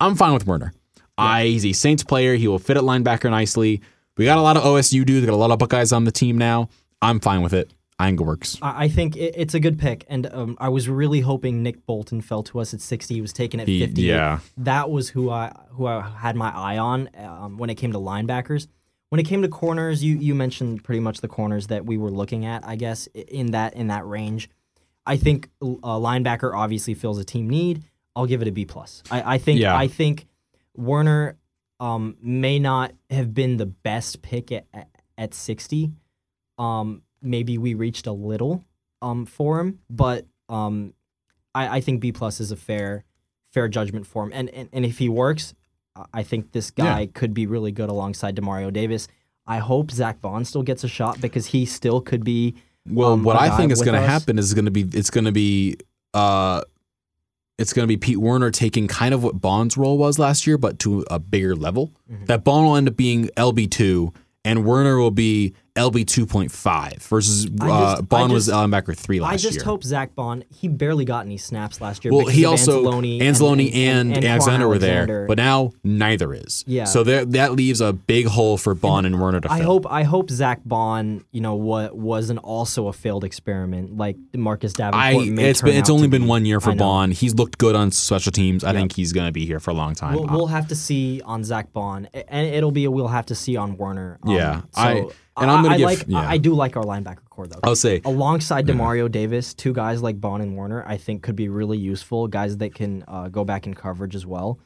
I'm 0.00 0.16
fine 0.16 0.34
with 0.34 0.46
Werner. 0.46 0.72
I 1.16 1.44
he's 1.44 1.64
a 1.64 1.72
Saints 1.72 2.02
player. 2.02 2.34
He 2.34 2.48
will 2.48 2.58
fit 2.58 2.76
at 2.76 2.82
linebacker 2.82 3.30
nicely. 3.30 3.80
We 4.16 4.24
got 4.24 4.38
a 4.38 4.42
lot 4.42 4.56
of 4.56 4.64
OSU 4.64 5.04
dudes. 5.04 5.20
We 5.20 5.26
got 5.26 5.34
a 5.34 5.36
lot 5.36 5.52
of 5.52 5.58
Buckeyes 5.60 5.92
on 5.92 6.04
the 6.04 6.12
team 6.12 6.36
now. 6.36 6.68
I'm 7.00 7.20
fine 7.20 7.42
with 7.42 7.52
it. 7.52 7.72
I 7.98 8.06
think 8.08 8.20
it 8.20 8.24
works. 8.24 8.58
I 8.60 8.84
I 8.84 8.88
think 8.88 9.16
it, 9.16 9.34
it's 9.36 9.54
a 9.54 9.60
good 9.60 9.78
pick, 9.78 10.04
and 10.08 10.26
um, 10.32 10.56
I 10.60 10.68
was 10.68 10.88
really 10.88 11.20
hoping 11.20 11.62
Nick 11.62 11.86
Bolton 11.86 12.20
fell 12.20 12.42
to 12.44 12.58
us 12.60 12.74
at 12.74 12.80
60. 12.80 13.14
He 13.14 13.20
was 13.20 13.32
taken 13.32 13.60
at 13.60 13.68
He- 13.68 13.80
50. 13.86 14.02
yeah. 14.02 14.40
that 14.58 14.90
was 14.90 15.10
who 15.10 15.30
I 15.30 15.52
who 15.70 15.86
I 15.86 16.00
had 16.00 16.34
my 16.36 16.50
eye 16.50 16.78
on 16.78 17.08
um, 17.16 17.56
when 17.58 17.70
it 17.70 17.76
came 17.76 17.92
to 17.92 17.98
linebackers. 17.98 18.66
When 19.10 19.20
it 19.20 19.24
came 19.26 19.42
to 19.42 19.48
corners, 19.48 20.02
you 20.02 20.16
you 20.16 20.34
mentioned 20.34 20.82
pretty 20.82 20.98
much 21.00 21.20
the 21.20 21.28
corners 21.28 21.68
that 21.68 21.86
we 21.86 21.96
were 21.96 22.10
looking 22.10 22.44
at. 22.46 22.66
I 22.66 22.74
guess 22.74 23.08
i- 23.14 23.18
in 23.28 23.52
that 23.52 23.74
in 23.74 23.86
that 23.86 24.04
range, 24.06 24.50
I 25.06 25.16
think 25.16 25.50
a 25.62 25.64
linebacker 25.66 26.52
obviously 26.52 26.94
fills 26.94 27.18
a 27.18 27.24
team 27.24 27.48
need. 27.48 27.84
I'll 28.16 28.26
give 28.26 28.42
it 28.42 28.48
a 28.48 28.52
B 28.52 28.64
plus. 28.64 29.04
I, 29.10 29.34
I 29.34 29.38
think 29.38 29.60
Yeah. 29.60 29.76
I 29.76 29.86
think 29.86 30.26
Werner 30.76 31.36
um, 31.78 32.16
may 32.20 32.58
not 32.58 32.92
have 33.10 33.34
been 33.34 33.56
the 33.56 33.66
best 33.66 34.20
pick 34.20 34.50
at 34.50 34.66
at, 34.74 34.88
at 35.16 35.32
60. 35.34 35.92
Um, 36.58 37.02
maybe 37.24 37.58
we 37.58 37.74
reached 37.74 38.06
a 38.06 38.12
little 38.12 38.64
um, 39.02 39.26
for 39.26 39.60
him, 39.60 39.80
but 39.90 40.26
um, 40.48 40.94
I, 41.54 41.78
I 41.78 41.80
think 41.80 42.00
B 42.00 42.12
plus 42.12 42.40
is 42.40 42.50
a 42.52 42.56
fair 42.56 43.04
fair 43.52 43.68
judgment 43.68 44.06
for 44.06 44.24
him. 44.24 44.32
And 44.34 44.50
and, 44.50 44.68
and 44.72 44.84
if 44.84 44.98
he 44.98 45.08
works, 45.08 45.54
I- 46.12 46.22
think 46.22 46.52
this 46.52 46.70
guy 46.70 47.06
could 47.06 47.34
be 47.34 47.46
really 47.46 47.72
good 47.72 47.88
alongside 47.88 48.36
Demario 48.36 48.72
Davis. 48.72 49.08
I 49.46 49.58
hope 49.58 49.90
Zach 49.90 50.20
Baun 50.20 50.44
still 50.44 50.62
gets 50.62 50.84
a 50.84 50.88
shot 50.88 51.20
because 51.20 51.46
he 51.46 51.66
still 51.66 52.00
could 52.00 52.24
be. 52.24 52.54
Well, 52.88 53.12
um, 53.12 53.22
what 53.24 53.36
I 53.36 53.56
think 53.56 53.72
is 53.72 53.82
going 53.82 54.00
to 54.00 54.06
happen 54.06 54.38
is 54.38 54.54
going 54.54 54.64
to 54.64 54.70
be 54.70 54.82
it's 54.92 55.10
going 55.10 55.24
to 55.24 55.32
be 55.32 55.76
uh 56.12 56.62
it's 57.58 57.72
going 57.72 57.84
to 57.84 57.86
be 57.86 57.96
Pete 57.96 58.18
Werner 58.18 58.50
taking 58.50 58.88
kind 58.88 59.14
of 59.14 59.22
what 59.22 59.40
Baun's 59.40 59.76
role 59.76 59.96
was 59.96 60.18
last 60.18 60.46
year, 60.46 60.58
but 60.58 60.78
to 60.80 61.04
a 61.10 61.18
bigger 61.18 61.54
level. 61.54 61.92
Mm-hmm. 62.10 62.24
That 62.24 62.42
Baun 62.42 62.64
will 62.64 62.76
end 62.76 62.88
up 62.88 62.96
being 62.96 63.26
LB 63.36 63.70
two, 63.70 64.12
and 64.44 64.64
Werner 64.64 64.98
will 64.98 65.10
be 65.12 65.54
LB 65.76 66.06
two 66.06 66.24
point 66.24 66.52
five 66.52 66.98
versus 67.02 67.46
uh, 67.46 67.96
just- 67.96 68.08
Baun 68.08 68.30
I 68.30 68.34
was 68.34 68.46
just- 68.46 68.56
linebacker 68.56 68.96
three 68.96 69.18
last 69.20 69.30
year. 69.30 69.34
I 69.34 69.36
just 69.36 69.56
year. 69.56 69.64
hope 69.64 69.82
Zach 69.82 70.14
Baun. 70.14 70.44
He 70.48 70.68
barely 70.68 71.04
got 71.04 71.26
any 71.26 71.36
snaps 71.36 71.80
last 71.80 72.04
year. 72.04 72.14
well, 72.14 72.26
he 72.26 72.44
also 72.44 72.84
Anzalone, 72.84 73.20
Anzalone 73.20 73.74
and, 73.74 74.12
Kwon 74.14 74.24
Alexander 74.28 74.68
were 74.68 74.78
there, 74.78 74.98
Alexander. 74.98 75.26
but 75.26 75.36
now 75.38 75.72
neither 75.82 76.32
is. 76.32 76.62
Yeah. 76.68 76.84
So 76.84 77.02
there, 77.02 77.24
that 77.24 77.54
leaves 77.54 77.80
a 77.80 77.92
big 77.92 78.26
hole 78.26 78.56
for 78.56 78.74
Baun 78.76 79.04
and 79.04 79.20
Werner 79.20 79.40
to 79.40 79.48
fill. 79.48 79.56
I 79.56 79.62
hope 79.62 79.86
I 79.90 80.02
hope 80.04 80.30
Zach 80.30 80.60
Baun, 80.64 81.24
you 81.32 81.40
know, 81.40 81.56
what 81.56 81.96
wasn't 81.96 82.38
also 82.40 82.86
a 82.86 82.92
failed 82.92 83.24
experiment 83.24 83.96
like 83.96 84.16
Marcus 84.32 84.74
Davenport. 84.74 85.02
I 85.02 85.28
may 85.30 85.50
it's 85.50 85.60
been 85.60 85.74
it's 85.76 85.90
only 85.90 86.06
been 86.06 86.22
be. 86.22 86.28
one 86.28 86.44
year 86.46 86.60
for 86.60 86.72
Baun. 86.74 87.10
He's 87.10 87.34
looked 87.34 87.58
good 87.58 87.74
on 87.74 87.90
special 87.90 88.30
teams. 88.30 88.62
I 88.62 88.72
think 88.74 88.92
he's 88.92 89.12
going 89.12 89.26
to 89.26 89.32
be 89.32 89.44
here 89.44 89.58
for 89.58 89.72
a 89.72 89.74
long 89.74 89.96
time. 89.96 90.14
We'll, 90.14 90.26
we'll 90.26 90.46
have 90.46 90.68
to 90.68 90.76
see 90.76 91.20
on 91.24 91.42
Zach 91.42 91.72
Baun, 91.72 92.06
and 92.28 92.46
it'll 92.54 92.70
be 92.70 92.84
a 92.84 92.90
we'll 92.92 93.08
have 93.08 93.26
to 93.26 93.34
see 93.34 93.56
on 93.56 93.76
Werner. 93.76 94.18
Um, 94.22 94.30
Yeah, 94.36 94.60
so 94.60 94.66
I- 94.80 95.06
and 95.36 95.50
I'm 95.50 95.62
gonna 95.62 95.74
I 95.74 95.78
give- 95.78 95.86
like 95.86 96.04
yeah. 96.06 96.28
I 96.28 96.38
do 96.38 96.54
like 96.54 96.76
our 96.76 96.84
linebacker 96.84 97.28
core 97.28 97.46
though. 97.46 97.60
I'll 97.62 97.76
say 97.76 98.00
Alongside 98.04 98.66
Demario 98.66 99.10
Davis, 99.10 99.54
two 99.54 99.72
guys 99.72 100.02
like 100.02 100.20
Baun 100.20 100.40
and 100.40 100.56
Werner, 100.56 100.84
I 100.86 100.96
think 100.96 101.22
could 101.22 101.36
be 101.36 101.48
really 101.48 101.78
useful. 101.78 102.28
Guys 102.28 102.56
that 102.58 102.74
can 102.74 103.04
uh, 103.08 103.28
go 103.28 103.44
back 103.44 103.66
in 103.66 103.74
coverage 103.74 104.14
as 104.14 104.24
well. 104.26 104.58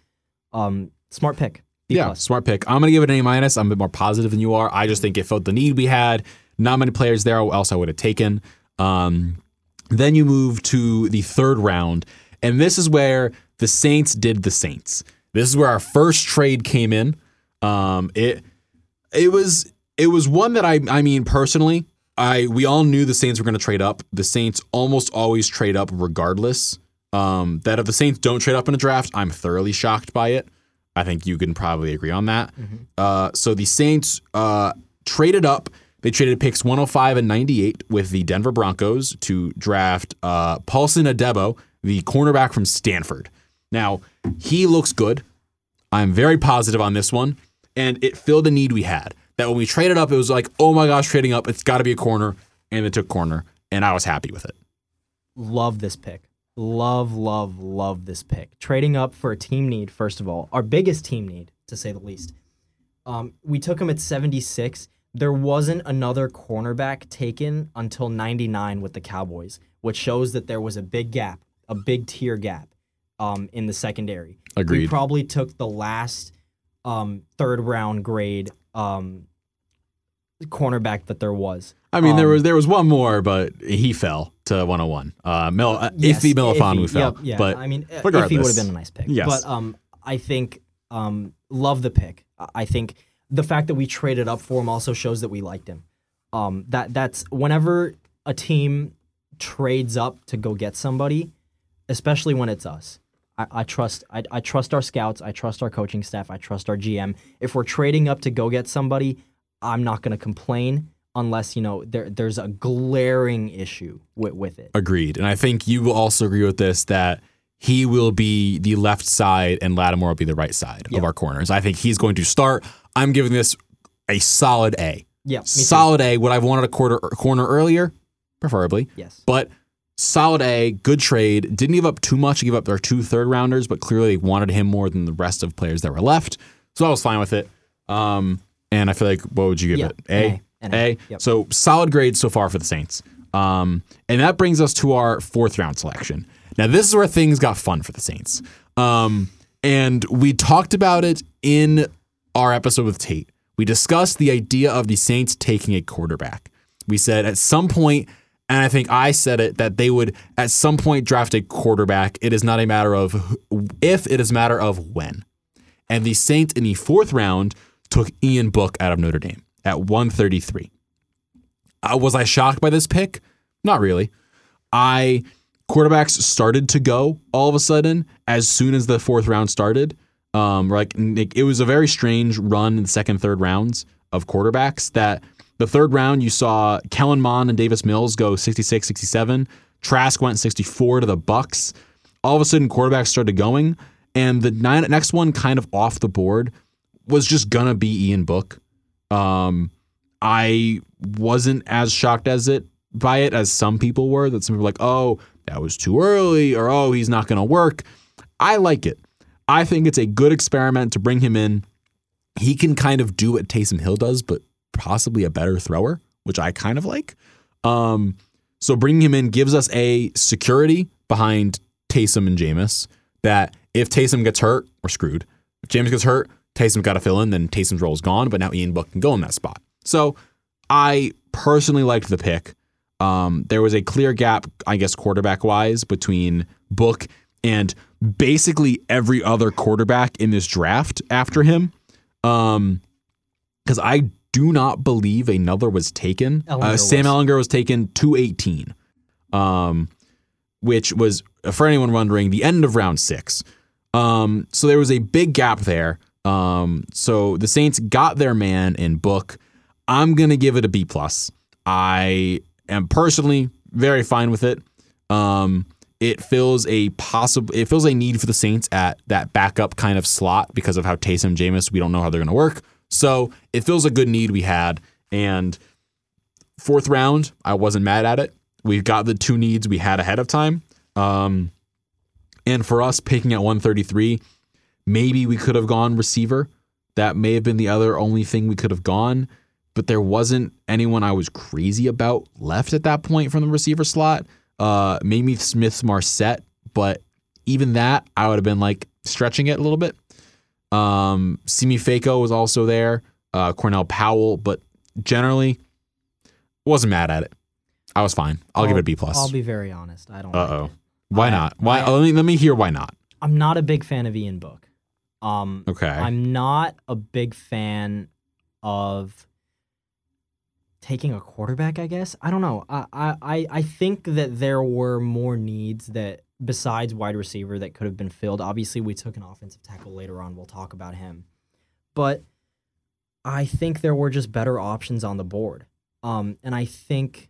Um, 0.53 0.91
smart 1.11 1.37
pick. 1.37 1.63
B 1.89 1.97
yeah, 1.97 2.13
smart 2.13 2.45
pick. 2.45 2.69
I'm 2.69 2.81
going 2.81 2.89
to 2.89 2.93
give 2.93 3.03
it 3.03 3.11
an 3.11 3.17
A 3.19 3.23
minus. 3.23 3.57
I'm 3.57 3.69
a 3.69 3.71
bit 3.71 3.79
more 3.79 3.89
positive 3.89 4.31
than 4.31 4.41
you 4.41 4.53
are. 4.55 4.69
I 4.73 4.87
just 4.87 5.01
think 5.01 5.17
it 5.17 5.25
felt 5.25 5.47
the 5.47 5.53
need 5.55 5.77
we 5.77 5.87
had. 5.87 6.25
Not 6.59 6.79
many 6.79 6.91
players 6.91 7.25
there 7.25 7.39
else 7.39 7.73
I 7.73 7.77
would 7.77 7.89
have 7.89 7.97
taken. 7.97 8.43
Um, 8.79 9.43
then 9.89 10.15
you 10.15 10.25
move 10.27 10.63
to 10.65 11.09
the 11.09 11.23
third 11.23 11.59
round, 11.59 12.05
and 12.43 12.61
this 12.61 12.77
is 12.77 12.91
where 12.91 13.33
the 13.57 13.67
Saints 13.67 14.15
did 14.15 14.43
the 14.43 14.51
Saints. 14.51 15.03
This 15.33 15.49
is 15.49 15.57
where 15.57 15.69
our 15.69 15.81
first 15.81 16.27
trade 16.27 16.63
came 16.65 16.93
in. 16.93 17.17
Um, 17.63 18.11
it 18.15 18.45
it 19.13 19.33
was 19.33 19.73
it 19.99 20.07
was 20.07 20.27
one 20.27 20.55
that 20.55 20.65
I 20.65 20.81
I 20.89 21.03
mean 21.03 21.25
personally 21.25 21.85
I 22.17 22.47
we 22.49 22.65
all 22.65 22.85
knew 22.85 23.05
the 23.05 23.15
Saints 23.15 23.39
were 23.39 23.45
going 23.45 23.55
to 23.55 23.65
trade 23.65 23.81
up. 23.83 24.03
The 24.13 24.25
Saints 24.25 24.61
almost 24.73 25.11
always 25.13 25.47
trade 25.47 25.77
up 25.77 25.91
regardless. 25.93 26.79
Um, 27.13 27.61
that 27.65 27.79
if 27.79 27.87
the 27.87 27.93
Saints 27.93 28.19
don't 28.19 28.41
trade 28.41 28.57
up 28.57 28.69
in 28.69 28.75
a 28.75 28.79
draft, 28.79 29.11
I'm 29.15 29.31
thoroughly 29.31 29.73
shocked 29.73 30.13
by 30.13 30.29
it. 30.31 30.49
I 30.95 31.05
think 31.05 31.27
you 31.27 31.39
can 31.39 31.55
probably 31.55 31.95
agree 31.95 32.11
on 32.11 32.27
that. 32.27 32.53
Uh, 32.99 33.31
so 33.35 33.55
the 33.55 33.65
Saints 33.65 34.21
uh, 34.35 34.73
traded 35.07 35.47
up. 35.47 35.71
They 36.03 36.11
traded 36.11 36.39
picks 36.39 36.65
105 36.65 37.17
and 37.17 37.29
98 37.29 37.85
with 37.89 38.11
the 38.11 38.25
Denver 38.25 38.53
Broncos 38.53 39.17
to 39.21 39.51
draft 39.53 40.17
uh, 40.23 40.59
Paulson 40.61 41.07
Adebo, 41.07 41.57
the 41.83 42.03
cornerback 42.03 42.53
from 42.53 42.65
Stanford. 42.65 43.31
Now, 43.73 44.01
he 44.39 44.67
looks 44.67 44.93
good. 44.93 45.23
I'm 45.91 46.13
very 46.13 46.37
positive 46.37 46.81
on 46.81 46.93
this 46.93 47.13
one, 47.13 47.39
and 47.75 48.03
it 48.05 48.17
filled 48.17 48.47
a 48.47 48.51
need 48.51 48.73
we 48.73 48.83
had. 48.83 49.15
That 49.39 49.49
when 49.49 49.57
we 49.57 49.67
traded 49.67 49.97
up, 49.97 50.13
it 50.13 50.17
was 50.17 50.29
like, 50.31 50.49
oh 50.59 50.75
my 50.75 50.87
gosh, 50.87 51.09
trading 51.09 51.33
up, 51.33 51.49
it's 51.49 51.63
got 51.63 51.79
to 51.79 51.85
be 51.85 51.93
a 51.93 51.97
corner, 51.97 52.37
and 52.71 52.85
it 52.85 52.93
took 52.93 53.09
corner, 53.09 53.45
and 53.73 53.85
I 53.85 53.93
was 53.93 54.05
happy 54.05 54.31
with 54.33 54.45
it. 54.45 54.57
love 55.37 55.79
this 55.79 55.97
pick. 55.97 56.23
Love, 56.57 57.15
love, 57.15 57.61
love 57.61 58.05
this 58.05 58.25
pick. 58.25 58.59
Trading 58.59 58.97
up 58.97 59.15
for 59.15 59.31
a 59.31 59.37
team 59.37 59.69
need, 59.69 59.93
first 59.93 60.21
of 60.21 60.29
all, 60.29 60.49
our 60.53 60.63
biggest 60.63 61.05
team 61.05 61.29
need, 61.29 61.53
to 61.69 61.77
say 61.77 61.93
the 61.93 62.01
least. 62.01 62.35
Um, 63.07 63.35
we 63.45 63.61
took 63.61 63.81
him 63.81 63.89
at 63.89 64.01
76. 64.01 64.89
There 65.15 65.33
wasn't 65.33 65.83
another 65.87 66.29
cornerback 66.29 67.09
taken 67.09 67.71
until 67.77 68.09
99 68.09 68.81
with 68.81 68.93
the 68.93 69.01
Cowboys, 69.01 69.61
which 69.83 69.97
shows 69.97 70.33
that 70.33 70.49
there 70.49 70.61
was 70.61 70.77
a 70.77 70.83
big 70.83 71.13
gap, 71.13 71.45
a 71.69 71.77
big 71.77 72.09
tier 72.09 72.37
gap 72.37 72.69
um, 73.21 73.49
in 73.53 73.67
the 73.67 73.73
secondary. 73.73 74.41
Agreed. 74.57 74.81
We 74.81 74.89
probably 74.89 75.23
took 75.23 75.57
the 75.57 75.69
last 75.69 76.33
um, 76.85 77.23
third 77.37 77.61
round 77.61 78.05
grade 78.05 78.51
um, 78.79 79.27
cornerback 80.45 81.07
that 81.07 81.21
there 81.21 81.33
was. 81.33 81.75
I 81.93 82.01
mean, 82.01 82.17
there 82.17 82.27
Um, 82.27 82.33
was 82.35 82.43
there 82.43 82.55
was 82.55 82.67
one 82.67 82.87
more, 82.89 83.23
but 83.23 83.53
he 83.63 83.93
fell 83.93 84.33
to 84.47 84.65
101. 84.65 85.15
Uh, 85.25 85.51
Mel, 85.51 85.77
uh, 85.77 85.91
Yes, 85.97 86.23
Iffy 86.23 86.35
Melifonwu 86.35 86.85
Iffy, 86.85 86.91
fell, 86.91 87.15
yep, 87.17 87.19
yeah, 87.23 87.37
but 87.39 87.57
I 87.57 87.67
mean, 87.67 87.87
if 87.91 88.03
he 88.03 88.39
would 88.39 88.47
have 88.47 88.57
been 88.57 88.69
a 88.69 88.73
nice 88.73 88.91
pick. 88.91 89.07
Yes. 89.09 89.27
But 89.27 89.49
um, 89.49 89.77
I 90.03 90.17
think 90.19 90.61
um, 90.91 91.33
love 91.51 91.83
the 91.83 91.91
pick. 91.91 92.25
I- 92.39 92.49
I 92.55 92.65
think 92.67 92.95
the 93.31 93.43
fact 93.43 93.67
that 93.67 93.75
we 93.75 93.87
traded 93.87 94.29
up 94.29 94.41
for 94.41 94.61
him 94.61 94.69
also 94.69 94.93
shows 94.93 95.21
that 95.23 95.29
we 95.29 95.41
liked 95.41 95.67
him. 95.69 95.85
Um, 96.33 96.65
that 96.69 96.93
that's 96.95 97.25
whenever 97.31 97.95
a 98.27 98.35
team 98.35 98.93
trades 99.39 99.97
up 99.97 100.25
to 100.27 100.37
go 100.37 100.55
get 100.55 100.77
somebody, 100.77 101.33
especially 101.89 102.35
when 102.35 102.49
it's 102.49 102.67
us. 102.67 103.01
I, 103.39 103.47
I 103.51 103.63
trust 103.65 104.05
I, 104.11 104.23
I 104.31 104.41
trust 104.41 104.75
our 104.75 104.83
scouts. 104.83 105.23
I 105.23 105.33
trust 105.33 105.63
our 105.63 105.71
coaching 105.71 106.03
staff. 106.03 106.31
I 106.31 106.37
trust 106.37 106.69
our 106.69 106.77
GM. 106.77 107.15
If 107.41 107.55
we're 107.55 107.65
trading 107.65 108.09
up 108.09 108.21
to 108.23 108.31
go 108.31 108.51
get 108.51 108.67
somebody, 108.69 109.19
I'm 109.63 109.83
not 109.85 110.03
going 110.03 110.13
to 110.13 110.19
complain 110.19 110.91
unless 111.15 111.57
you 111.57 111.63
know 111.63 111.85
there 111.87 112.11
there's 112.11 112.39
a 112.39 112.49
glaring 112.49 113.49
issue 113.49 114.01
with, 114.17 114.35
with 114.35 114.59
it. 114.59 114.71
Agreed. 114.75 115.17
And 115.17 115.27
I 115.27 115.35
think 115.37 115.67
you 115.67 115.83
will 115.83 115.93
also 115.93 116.27
agree 116.27 116.45
with 116.45 116.57
this 116.59 116.85
that 116.85 117.21
he 117.61 117.87
will 117.87 118.13
be 118.13 118.59
the 118.59 118.77
left 118.77 119.05
side 119.07 119.59
and 119.63 119.75
Lattimore 119.77 120.11
will 120.11 120.15
be 120.15 120.25
the 120.25 120.35
right 120.35 120.55
side 120.55 120.87
Yeah. 120.91 120.99
of 120.99 121.05
our 121.05 121.13
corners. 121.13 121.51
I 121.51 121.61
think 121.61 121.77
he's 121.77 121.99
going 121.99 122.15
to 122.17 122.25
start. 122.25 122.65
I'm 122.95 123.13
giving 123.13 123.33
this 123.33 123.57
a 124.09 124.19
solid 124.21 124.77
A. 124.79 125.05
Yeah, 125.25 125.39
me 125.41 125.43
too. 125.43 125.49
Solid 125.49 126.01
A. 126.01 126.19
Would 126.19 126.33
I've 126.33 126.45
wanted 126.45 126.65
a 126.65 126.69
quarter 126.69 126.99
corner 126.99 127.47
earlier? 127.47 127.93
Preferably. 128.41 128.89
Yes. 128.97 129.21
But 129.27 129.49
solid 129.99 130.41
A, 130.41 130.71
good 130.71 131.01
trade. 131.01 131.55
Didn't 131.57 131.75
give 131.75 131.85
up 131.85 132.01
too 132.01 132.17
much. 132.17 132.41
Give 132.41 132.55
up 132.55 132.65
their 132.65 132.79
two 132.79 133.03
third 133.03 133.29
rounders, 133.29 133.67
but 133.67 133.81
clearly 133.81 134.09
they 134.09 134.17
wanted 134.17 134.51
him 134.51 134.67
more 134.67 134.89
than 134.89 135.05
the 135.05 135.13
rest 135.13 135.43
of 135.43 135.55
players 135.57 135.83
that 135.83 135.93
were 135.93 136.01
left. 136.01 136.39
So 136.77 136.87
I 136.87 136.89
was 136.89 137.03
fine 137.03 137.19
with 137.19 137.33
it. 137.33 137.49
Um, 137.89 138.41
and 138.71 138.89
I 138.89 138.93
feel 138.93 139.09
like 139.09 139.21
what 139.23 139.49
would 139.49 139.61
you 139.61 139.77
give 139.77 139.79
Yeah, 139.79 139.87
it? 139.87 139.97
A. 140.09 140.25
A, 140.63 140.67
A. 140.67 140.93
A. 140.93 140.99
Yep. 141.11 141.21
So 141.21 141.47
solid 141.51 141.91
grade 141.91 142.17
so 142.17 142.31
far 142.31 142.49
for 142.49 142.59
the 142.59 142.65
Saints. 142.65 143.03
Um, 143.35 143.83
and 144.09 144.21
that 144.21 144.37
brings 144.39 144.61
us 144.61 144.73
to 144.75 144.93
our 144.93 145.21
fourth 145.21 145.59
round 145.59 145.79
selection. 145.79 146.27
Now 146.57 146.67
this 146.67 146.89
is 146.89 146.95
where 146.95 147.07
things 147.07 147.39
got 147.39 147.57
fun 147.57 147.83
for 147.83 147.93
the 147.93 148.01
Saints. 148.01 148.43
Um, 148.77 149.29
and 149.63 150.05
we 150.05 150.33
talked 150.33 150.73
about 150.75 151.05
it 151.05 151.23
in 151.43 151.87
our 152.35 152.53
episode 152.53 152.85
with 152.87 152.99
Tate. 152.99 153.29
We 153.57 153.65
discussed 153.65 154.19
the 154.19 154.31
idea 154.31 154.71
of 154.73 154.87
the 154.87 154.97
Saints 154.97 155.35
taking 155.35 155.75
a 155.75 155.83
quarterback. 155.83 156.51
We 156.87 156.97
said 156.97 157.27
at 157.27 157.37
some 157.39 157.67
point, 157.69 158.09
and 158.49 158.63
I 158.63 158.69
think 158.69 158.91
I 158.91 159.11
said 159.11 159.41
it, 159.41 159.59
that 159.59 159.77
they 159.77 159.91
would 159.91 160.17
at 160.37 160.51
some 160.51 160.77
point 160.77 161.07
draft 161.07 161.35
a 161.35 161.43
quarterback. 161.43 162.19
It 162.23 162.33
is 162.33 162.43
not 162.43 162.61
a 162.61 162.67
matter 162.67 162.95
of 162.95 163.37
if, 163.83 164.07
it 164.07 164.21
is 164.21 164.31
a 164.31 164.35
matter 164.35 164.59
of 164.59 164.95
when. 164.95 165.25
And 165.91 166.05
the 166.05 166.15
Saints 166.15 166.53
in 166.55 166.65
the 166.65 166.75
fourth 166.75 167.13
round 167.13 167.55
took 167.91 168.11
Ian 168.23 168.51
Book 168.51 168.77
out 168.81 168.93
of 168.93 168.99
Notre 168.99 169.19
Dame 169.19 169.43
at 169.65 169.81
133. 169.81 170.71
Uh, 171.83 171.99
was 172.01 172.15
I 172.15 172.25
shocked 172.25 172.61
by 172.61 172.71
this 172.71 172.87
pick? 172.87 173.21
Not 173.65 173.81
really. 173.81 174.11
I 174.73 175.25
quarterbacks 175.71 176.11
started 176.11 176.69
to 176.71 176.81
go 176.81 177.21
all 177.33 177.49
of 177.49 177.55
a 177.55 177.61
sudden 177.61 178.07
as 178.27 178.49
soon 178.49 178.75
as 178.75 178.87
the 178.87 178.99
fourth 178.99 179.27
round 179.27 179.51
started. 179.51 179.97
Um, 180.35 180.69
like 180.69 180.95
it 180.97 181.45
was 181.45 181.61
a 181.61 181.65
very 181.65 181.89
strange 181.89 182.39
run 182.39 182.77
in 182.77 182.83
the 182.83 182.89
second, 182.89 183.19
third 183.19 183.41
rounds 183.41 183.87
of 184.13 184.27
quarterbacks. 184.27 184.93
That 184.93 185.23
the 185.59 185.67
third 185.67 185.93
round 185.93 186.23
you 186.23 186.31
saw 186.31 186.81
Kellen 186.91 187.21
Mond 187.21 187.51
and 187.51 187.57
Davis 187.57 187.85
Mills 187.85 188.17
go 188.17 188.37
66, 188.37 188.87
67. 188.87 189.49
Trask 189.81 190.21
went 190.21 190.39
64 190.39 191.01
to 191.01 191.07
the 191.07 191.17
Bucks. 191.17 191.75
All 192.25 192.37
of 192.37 192.43
a 192.43 192.45
sudden, 192.45 192.69
quarterbacks 192.69 193.09
started 193.09 193.37
going, 193.37 193.77
and 194.15 194.43
the 194.43 194.51
nine, 194.51 194.85
next 194.89 195.13
one 195.13 195.33
kind 195.33 195.59
of 195.59 195.69
off 195.73 196.01
the 196.01 196.09
board 196.09 196.53
was 197.07 197.27
just 197.27 197.49
gonna 197.49 197.75
be 197.75 198.09
Ian 198.09 198.25
Book. 198.25 198.59
Um, 199.11 199.71
I 200.21 200.81
wasn't 201.01 201.63
as 201.67 201.93
shocked 201.93 202.29
as 202.29 202.49
it 202.49 202.67
by 202.93 203.19
it 203.19 203.35
as 203.35 203.51
some 203.53 203.79
people 203.79 204.09
were. 204.11 204.29
That 204.31 204.43
some 204.45 204.55
people 204.55 204.65
were 204.65 204.69
like, 204.69 204.81
oh, 204.81 205.21
that 205.47 205.63
was 205.63 205.77
too 205.77 206.01
early, 206.01 206.55
or 206.55 206.69
oh, 206.69 206.93
he's 206.93 207.09
not 207.09 207.27
gonna 207.27 207.45
work. 207.45 207.83
I 208.41 208.57
like 208.57 208.85
it. 208.87 208.99
I 209.49 209.65
think 209.65 209.87
it's 209.87 209.99
a 209.99 210.07
good 210.07 210.33
experiment 210.33 210.93
to 210.93 210.99
bring 210.99 211.21
him 211.21 211.35
in. 211.35 211.65
He 212.39 212.55
can 212.55 212.75
kind 212.75 213.01
of 213.01 213.17
do 213.17 213.33
what 213.33 213.49
Taysom 213.49 213.81
Hill 213.81 213.97
does, 213.97 214.23
but 214.23 214.43
possibly 214.79 215.25
a 215.25 215.31
better 215.31 215.59
thrower, 215.59 216.01
which 216.25 216.39
I 216.39 216.53
kind 216.53 216.79
of 216.79 216.85
like. 216.85 217.17
Um, 217.65 218.17
so 218.61 218.77
bringing 218.77 219.03
him 219.03 219.15
in 219.15 219.29
gives 219.29 219.55
us 219.55 219.69
a 219.75 220.11
security 220.15 220.89
behind 221.09 221.61
Taysom 221.91 222.27
and 222.27 222.39
Jameis 222.39 222.87
that 223.23 223.57
if 223.75 223.91
Taysom 223.91 224.25
gets 224.25 224.41
hurt, 224.41 224.67
we're 224.83 224.89
screwed. 224.89 225.27
If 225.63 225.69
Jameis 225.69 225.91
gets 225.91 226.05
hurt, 226.05 226.31
Taysom 226.55 226.83
got 226.83 226.95
to 226.95 227.01
fill 227.01 227.21
in, 227.21 227.31
then 227.31 227.49
Taysom's 227.49 227.81
role 227.81 227.93
is 227.93 228.01
gone, 228.01 228.29
but 228.29 228.41
now 228.41 228.51
Ian 228.53 228.73
Book 228.73 228.91
can 228.91 229.01
go 229.01 229.15
in 229.15 229.21
that 229.21 229.35
spot. 229.35 229.61
So 229.85 230.17
I 230.71 231.13
personally 231.33 231.83
liked 231.83 232.09
the 232.09 232.19
pick. 232.19 232.55
Um, 233.01 233.45
there 233.49 233.63
was 233.63 233.75
a 233.75 233.83
clear 233.83 234.13
gap, 234.13 234.47
I 234.67 234.77
guess, 234.77 234.95
quarterback 234.95 235.45
wise 235.45 235.85
between 235.85 236.47
Book 236.71 237.07
and 237.45 237.73
basically 238.17 238.81
every 238.89 239.23
other 239.23 239.51
quarterback 239.51 240.17
in 240.19 240.31
this 240.31 240.47
draft 240.47 241.01
after 241.11 241.43
him. 241.43 241.73
Um, 242.25 242.83
because 243.65 243.79
I 243.79 244.11
do 244.39 244.53
not 244.53 244.85
believe 244.85 245.29
another 245.29 245.69
was 245.69 245.91
taken. 245.91 246.45
Uh, 246.47 246.59
Ehlinger 246.59 246.79
Sam 246.79 247.05
was. 247.05 247.07
Ehlinger 247.07 247.37
was 247.37 247.49
taken 247.49 247.89
218, 247.89 248.73
um, 249.33 249.89
which 250.61 250.93
was, 250.93 251.25
for 251.51 251.67
anyone 251.67 251.91
wondering, 251.91 252.31
the 252.31 252.45
end 252.45 252.65
of 252.65 252.77
round 252.77 253.01
six. 253.01 253.43
Um, 253.95 254.47
so 254.53 254.69
there 254.69 254.79
was 254.79 254.93
a 254.93 255.01
big 255.01 255.33
gap 255.33 255.59
there. 255.61 255.99
Um, 256.25 256.85
so 256.93 257.37
the 257.37 257.49
Saints 257.49 257.81
got 257.81 258.17
their 258.17 258.33
man 258.33 258.77
in 258.77 258.95
Book. 258.97 259.39
I'm 259.89 260.15
gonna 260.15 260.37
give 260.37 260.55
it 260.57 260.65
a 260.65 260.69
B 260.69 260.85
plus. 260.85 261.33
I 261.67 262.41
am 262.69 262.87
personally 262.87 263.51
very 263.73 264.05
fine 264.05 264.31
with 264.31 264.45
it. 264.45 264.63
Um, 265.11 265.67
it 265.99 266.23
fills 266.23 266.65
a 266.69 266.91
possible 266.91 267.53
it 267.57 267.67
fills 267.67 267.87
a 267.87 267.95
need 267.95 268.21
for 268.21 268.27
the 268.27 268.35
Saints 268.35 268.69
at 268.71 269.01
that 269.09 269.33
backup 269.33 269.75
kind 269.75 269.99
of 269.99 270.07
slot 270.07 270.55
because 270.55 270.77
of 270.77 270.85
how 270.85 270.95
Taysom 270.95 271.35
Jameis, 271.35 271.73
we 271.73 271.81
don't 271.81 271.91
know 271.91 272.03
how 272.03 272.11
they're 272.11 272.21
gonna 272.21 272.35
work. 272.35 272.63
So 272.89 273.33
it 273.53 273.65
fills 273.65 273.85
a 273.85 273.91
good 273.91 274.09
need 274.09 274.31
we 274.31 274.43
had. 274.43 274.81
And 275.13 275.59
fourth 276.59 276.89
round, 276.89 277.33
I 277.45 277.55
wasn't 277.55 277.85
mad 277.85 278.05
at 278.05 278.19
it. 278.19 278.35
We've 278.65 278.85
got 278.85 279.07
the 279.07 279.15
two 279.15 279.39
needs 279.39 279.69
we 279.69 279.79
had 279.79 280.01
ahead 280.01 280.19
of 280.19 280.27
time. 280.27 280.63
Um, 280.97 281.53
and 282.47 282.65
for 282.65 282.83
us 282.83 283.01
picking 283.01 283.33
at 283.33 283.41
133, 283.41 284.21
maybe 284.87 285.27
we 285.27 285.37
could 285.37 285.55
have 285.55 285.67
gone 285.67 285.97
receiver. 285.97 286.49
That 286.97 287.17
may 287.17 287.35
have 287.35 287.45
been 287.45 287.59
the 287.59 287.69
other 287.69 287.99
only 287.99 288.25
thing 288.25 288.49
we 288.49 288.57
could 288.57 288.73
have 288.73 288.83
gone, 288.83 289.29
but 289.75 289.87
there 289.87 290.01
wasn't 290.01 290.53
anyone 290.67 291.05
I 291.05 291.13
was 291.13 291.29
crazy 291.29 291.87
about 291.87 292.27
left 292.39 292.73
at 292.73 292.83
that 292.83 293.05
point 293.05 293.31
from 293.31 293.43
the 293.43 293.49
receiver 293.49 293.85
slot. 293.85 294.27
Uh, 294.59 294.99
maybe 295.05 295.37
Smith-Marsette, 295.37 296.43
but 296.75 297.03
even 297.47 297.75
that, 297.75 298.09
I 298.17 298.27
would 298.29 298.35
have 298.35 298.45
been 298.45 298.59
like 298.59 298.89
stretching 299.05 299.47
it 299.47 299.61
a 299.61 299.63
little 299.63 299.77
bit. 299.77 299.95
Um, 300.73 301.39
Simi 301.47 301.77
Fehoko 301.77 302.21
was 302.21 302.31
also 302.31 302.67
there, 302.67 303.03
uh, 303.33 303.53
Cornell 303.53 303.85
Powell, 303.85 304.37
but 304.37 304.61
generally 305.03 305.59
wasn't 306.67 306.91
mad 306.91 307.11
at 307.11 307.23
it. 307.23 307.33
I 307.97 308.03
was 308.03 308.15
fine. 308.15 308.39
I'll, 308.55 308.67
give 308.67 308.77
it 308.77 308.81
a 308.81 308.85
B 308.85 308.95
plus. 308.97 309.17
I'll 309.17 309.31
be 309.31 309.41
very 309.43 309.73
honest. 309.73 310.11
I 310.11 310.23
don't. 310.23 310.35
Uh 310.35 310.49
oh. 310.51 310.65
it. 310.67 310.71
Why 311.09 311.29
I- 311.29 311.31
not? 311.31 311.55
Why? 311.59 311.81
I- 311.81 311.91
let 311.91 312.03
me 312.03 312.13
let 312.13 312.25
me 312.25 312.37
hear 312.37 312.55
why 312.55 312.71
not. 312.71 312.95
I'm 313.21 313.37
not 313.39 313.57
a 313.57 313.63
big 313.63 313.83
fan 313.83 314.07
of 314.07 314.15
Ian 314.15 314.39
Book. 314.39 314.69
Um, 315.23 315.65
Okay. 315.67 315.89
I'm 315.89 316.31
not 316.33 316.77
a 316.87 316.95
big 316.95 317.35
fan 317.35 318.09
of 318.63 319.27
taking 320.81 321.13
a 321.13 321.21
quarterback. 321.21 321.79
I 321.79 321.87
guess 321.87 322.15
I 322.23 322.31
don't 322.31 322.41
know. 322.43 322.65
I 322.69 323.17
I- 323.23 323.47
I 323.51 323.63
think 323.63 324.05
that 324.05 324.39
there 324.39 324.63
were 324.63 325.01
more 325.01 325.37
needs 325.37 325.89
that 325.89 326.21
besides 326.45 326.95
wide 326.95 327.17
receiver 327.17 327.59
that 327.59 327.75
could 327.75 327.87
have 327.87 327.97
been 327.97 328.09
filled. 328.09 328.41
Obviously, 328.41 328.81
we 328.81 328.95
took 328.95 329.17
an 329.17 329.23
offensive 329.23 329.63
tackle 329.63 329.93
later 329.93 330.23
on. 330.23 330.37
We'll 330.37 330.47
talk 330.47 330.73
about 330.73 330.95
him, 330.95 331.25
but 331.95 332.23
I 333.25 333.45
think 333.45 333.81
there 333.81 333.95
were 333.95 334.11
just 334.11 334.31
better 334.33 334.59
options 334.59 335.05
on 335.05 335.17
the 335.17 335.25
board. 335.25 335.67
Um, 336.03 336.39
and 336.43 336.55
I 336.55 336.65
think 336.65 337.29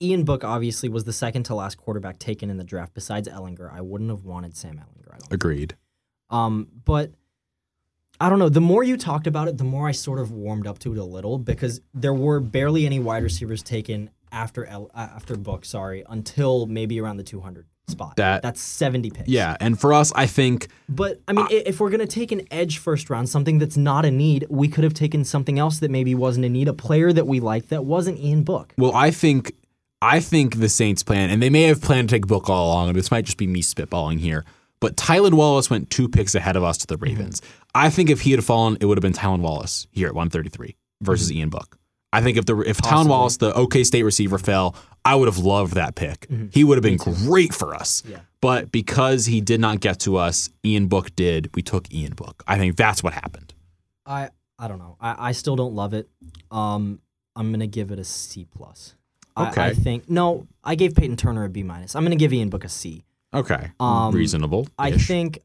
Ian 0.00 0.24
Book 0.24 0.44
obviously 0.44 0.88
was 0.88 1.04
the 1.04 1.12
second 1.12 1.42
to 1.44 1.54
last 1.54 1.76
quarterback 1.76 2.18
taken 2.18 2.48
in 2.48 2.56
the 2.56 2.64
draft 2.64 2.94
besides 2.94 3.28
Ehlinger. 3.28 3.72
I 3.72 3.80
wouldn't 3.80 4.10
have 4.10 4.24
wanted 4.24 4.56
Sam 4.56 4.76
Ehlinger. 4.76 5.14
I 5.14 5.18
don't 5.18 5.32
Agreed. 5.32 5.76
um, 6.30 6.68
but 6.84 7.12
I 8.20 8.28
don't 8.28 8.38
know. 8.38 8.48
The 8.48 8.60
more 8.60 8.84
you 8.84 8.96
talked 8.96 9.26
about 9.26 9.48
it, 9.48 9.58
the 9.58 9.64
more 9.64 9.88
I 9.88 9.92
sort 9.92 10.20
of 10.20 10.30
warmed 10.30 10.66
up 10.66 10.78
to 10.80 10.92
it 10.92 10.98
a 10.98 11.04
little 11.04 11.38
because 11.38 11.80
there 11.92 12.14
were 12.14 12.38
barely 12.38 12.86
any 12.86 13.00
wide 13.00 13.22
receivers 13.22 13.62
taken 13.62 14.10
after 14.32 14.64
El- 14.66 14.90
uh, 14.94 15.08
after 15.14 15.36
Book. 15.36 15.64
Sorry, 15.64 16.04
until 16.08 16.66
maybe 16.66 17.00
around 17.00 17.16
the 17.16 17.22
200 17.22 17.66
spot. 17.88 18.16
That- 18.16 18.42
that's 18.42 18.60
70 18.60 19.10
picks. 19.10 19.28
Yeah, 19.28 19.56
and 19.60 19.78
for 19.78 19.92
us, 19.92 20.12
I 20.14 20.26
think 20.26 20.68
But 20.88 21.20
I 21.28 21.32
mean, 21.32 21.46
i 21.50 21.62
if 21.66 21.80
we're 21.80 21.90
gonna 21.90 22.06
take 22.06 22.32
an 22.32 22.42
edge 22.50 22.78
first 22.78 23.10
round, 23.10 23.28
something 23.28 23.58
that's 23.58 23.76
not 23.76 24.04
a 24.04 24.10
need, 24.10 24.46
we 24.48 24.68
could 24.68 24.84
have 24.84 24.94
taken 24.94 25.24
something 25.24 25.58
else 25.58 25.78
that 25.80 25.90
maybe 25.90 26.14
wasn't 26.14 26.46
a 26.46 26.48
need, 26.48 26.68
a 26.68 26.72
player 26.72 27.12
that 27.12 27.26
we 27.26 27.40
liked 27.40 27.68
that 27.70 27.84
wasn't 27.84 28.18
Ian 28.18 28.42
Book. 28.44 28.74
Well, 28.78 28.94
I 28.94 29.10
think 29.10 29.52
I 30.02 30.20
think 30.20 30.60
the 30.60 30.68
Saints 30.68 31.02
plan, 31.02 31.28
and 31.28 31.42
they 31.42 31.50
may 31.50 31.64
have 31.64 31.82
planned 31.82 32.08
to 32.08 32.14
take 32.14 32.26
Book 32.26 32.48
all 32.48 32.68
along, 32.68 32.88
and 32.88 32.96
this 32.96 33.10
might 33.10 33.26
just 33.26 33.36
be 33.36 33.46
me 33.46 33.60
spitballing 33.60 34.18
here. 34.20 34.44
But 34.80 34.96
Tylan 34.96 35.34
Wallace 35.34 35.68
went 35.68 35.90
two 35.90 36.08
picks 36.08 36.34
ahead 36.34 36.56
of 36.56 36.64
us 36.64 36.78
to 36.78 36.86
the 36.86 36.96
Ravens. 36.96 37.42
I 37.74 37.90
think 37.90 38.08
if 38.08 38.22
he 38.22 38.30
had 38.30 38.42
fallen, 38.42 38.78
it 38.80 38.86
would 38.86 38.96
have 38.96 39.02
been 39.02 39.12
Tylan 39.12 39.40
Wallace 39.40 39.86
here 39.90 40.08
at 40.08 40.14
133 40.14 40.74
versus 41.02 41.30
Ian 41.30 41.50
Book. 41.50 41.76
I 42.12 42.20
think 42.22 42.36
if 42.36 42.46
the 42.46 42.58
if 42.60 42.78
Possibly. 42.78 43.10
Wallace, 43.10 43.36
the 43.36 43.52
OK 43.54 43.84
State 43.84 44.02
receiver, 44.02 44.38
fell, 44.38 44.74
I 45.04 45.14
would 45.14 45.28
have 45.28 45.38
loved 45.38 45.74
that 45.74 45.94
pick. 45.94 46.26
He 46.52 46.64
would 46.64 46.76
have 46.76 46.82
been 46.82 46.96
great 46.96 47.54
for 47.54 47.74
us. 47.74 48.02
Yeah. 48.06 48.20
But 48.40 48.72
because 48.72 49.26
he 49.26 49.40
did 49.40 49.60
not 49.60 49.80
get 49.80 50.00
to 50.00 50.16
us, 50.16 50.50
Ian 50.64 50.88
Book 50.88 51.14
did. 51.14 51.54
We 51.54 51.62
took 51.62 51.92
Ian 51.92 52.14
Book. 52.14 52.42
I 52.46 52.58
think 52.58 52.76
that's 52.76 53.02
what 53.02 53.12
happened. 53.12 53.54
I 54.06 54.30
I 54.58 54.68
don't 54.68 54.78
know. 54.78 54.96
I, 55.00 55.28
I 55.28 55.32
still 55.32 55.56
don't 55.56 55.74
love 55.74 55.94
it. 55.94 56.08
Um, 56.50 57.00
I'm 57.36 57.52
gonna 57.52 57.66
give 57.66 57.90
it 57.90 57.98
a 57.98 58.04
C 58.04 58.44
plus. 58.44 58.94
I, 59.36 59.68
I 59.68 59.74
think 59.74 60.10
no. 60.10 60.46
I 60.64 60.74
gave 60.74 60.94
Peyton 60.94 61.16
Turner 61.16 61.44
a 61.44 61.48
B 61.48 61.62
minus. 61.62 61.94
I'm 61.94 62.02
gonna 62.02 62.16
give 62.16 62.32
Ian 62.32 62.50
Book 62.50 62.64
a 62.64 62.68
C. 62.68 63.04
Okay. 63.32 63.70
Um, 63.78 64.12
Reasonable. 64.12 64.66
I 64.78 64.92
think 64.92 65.38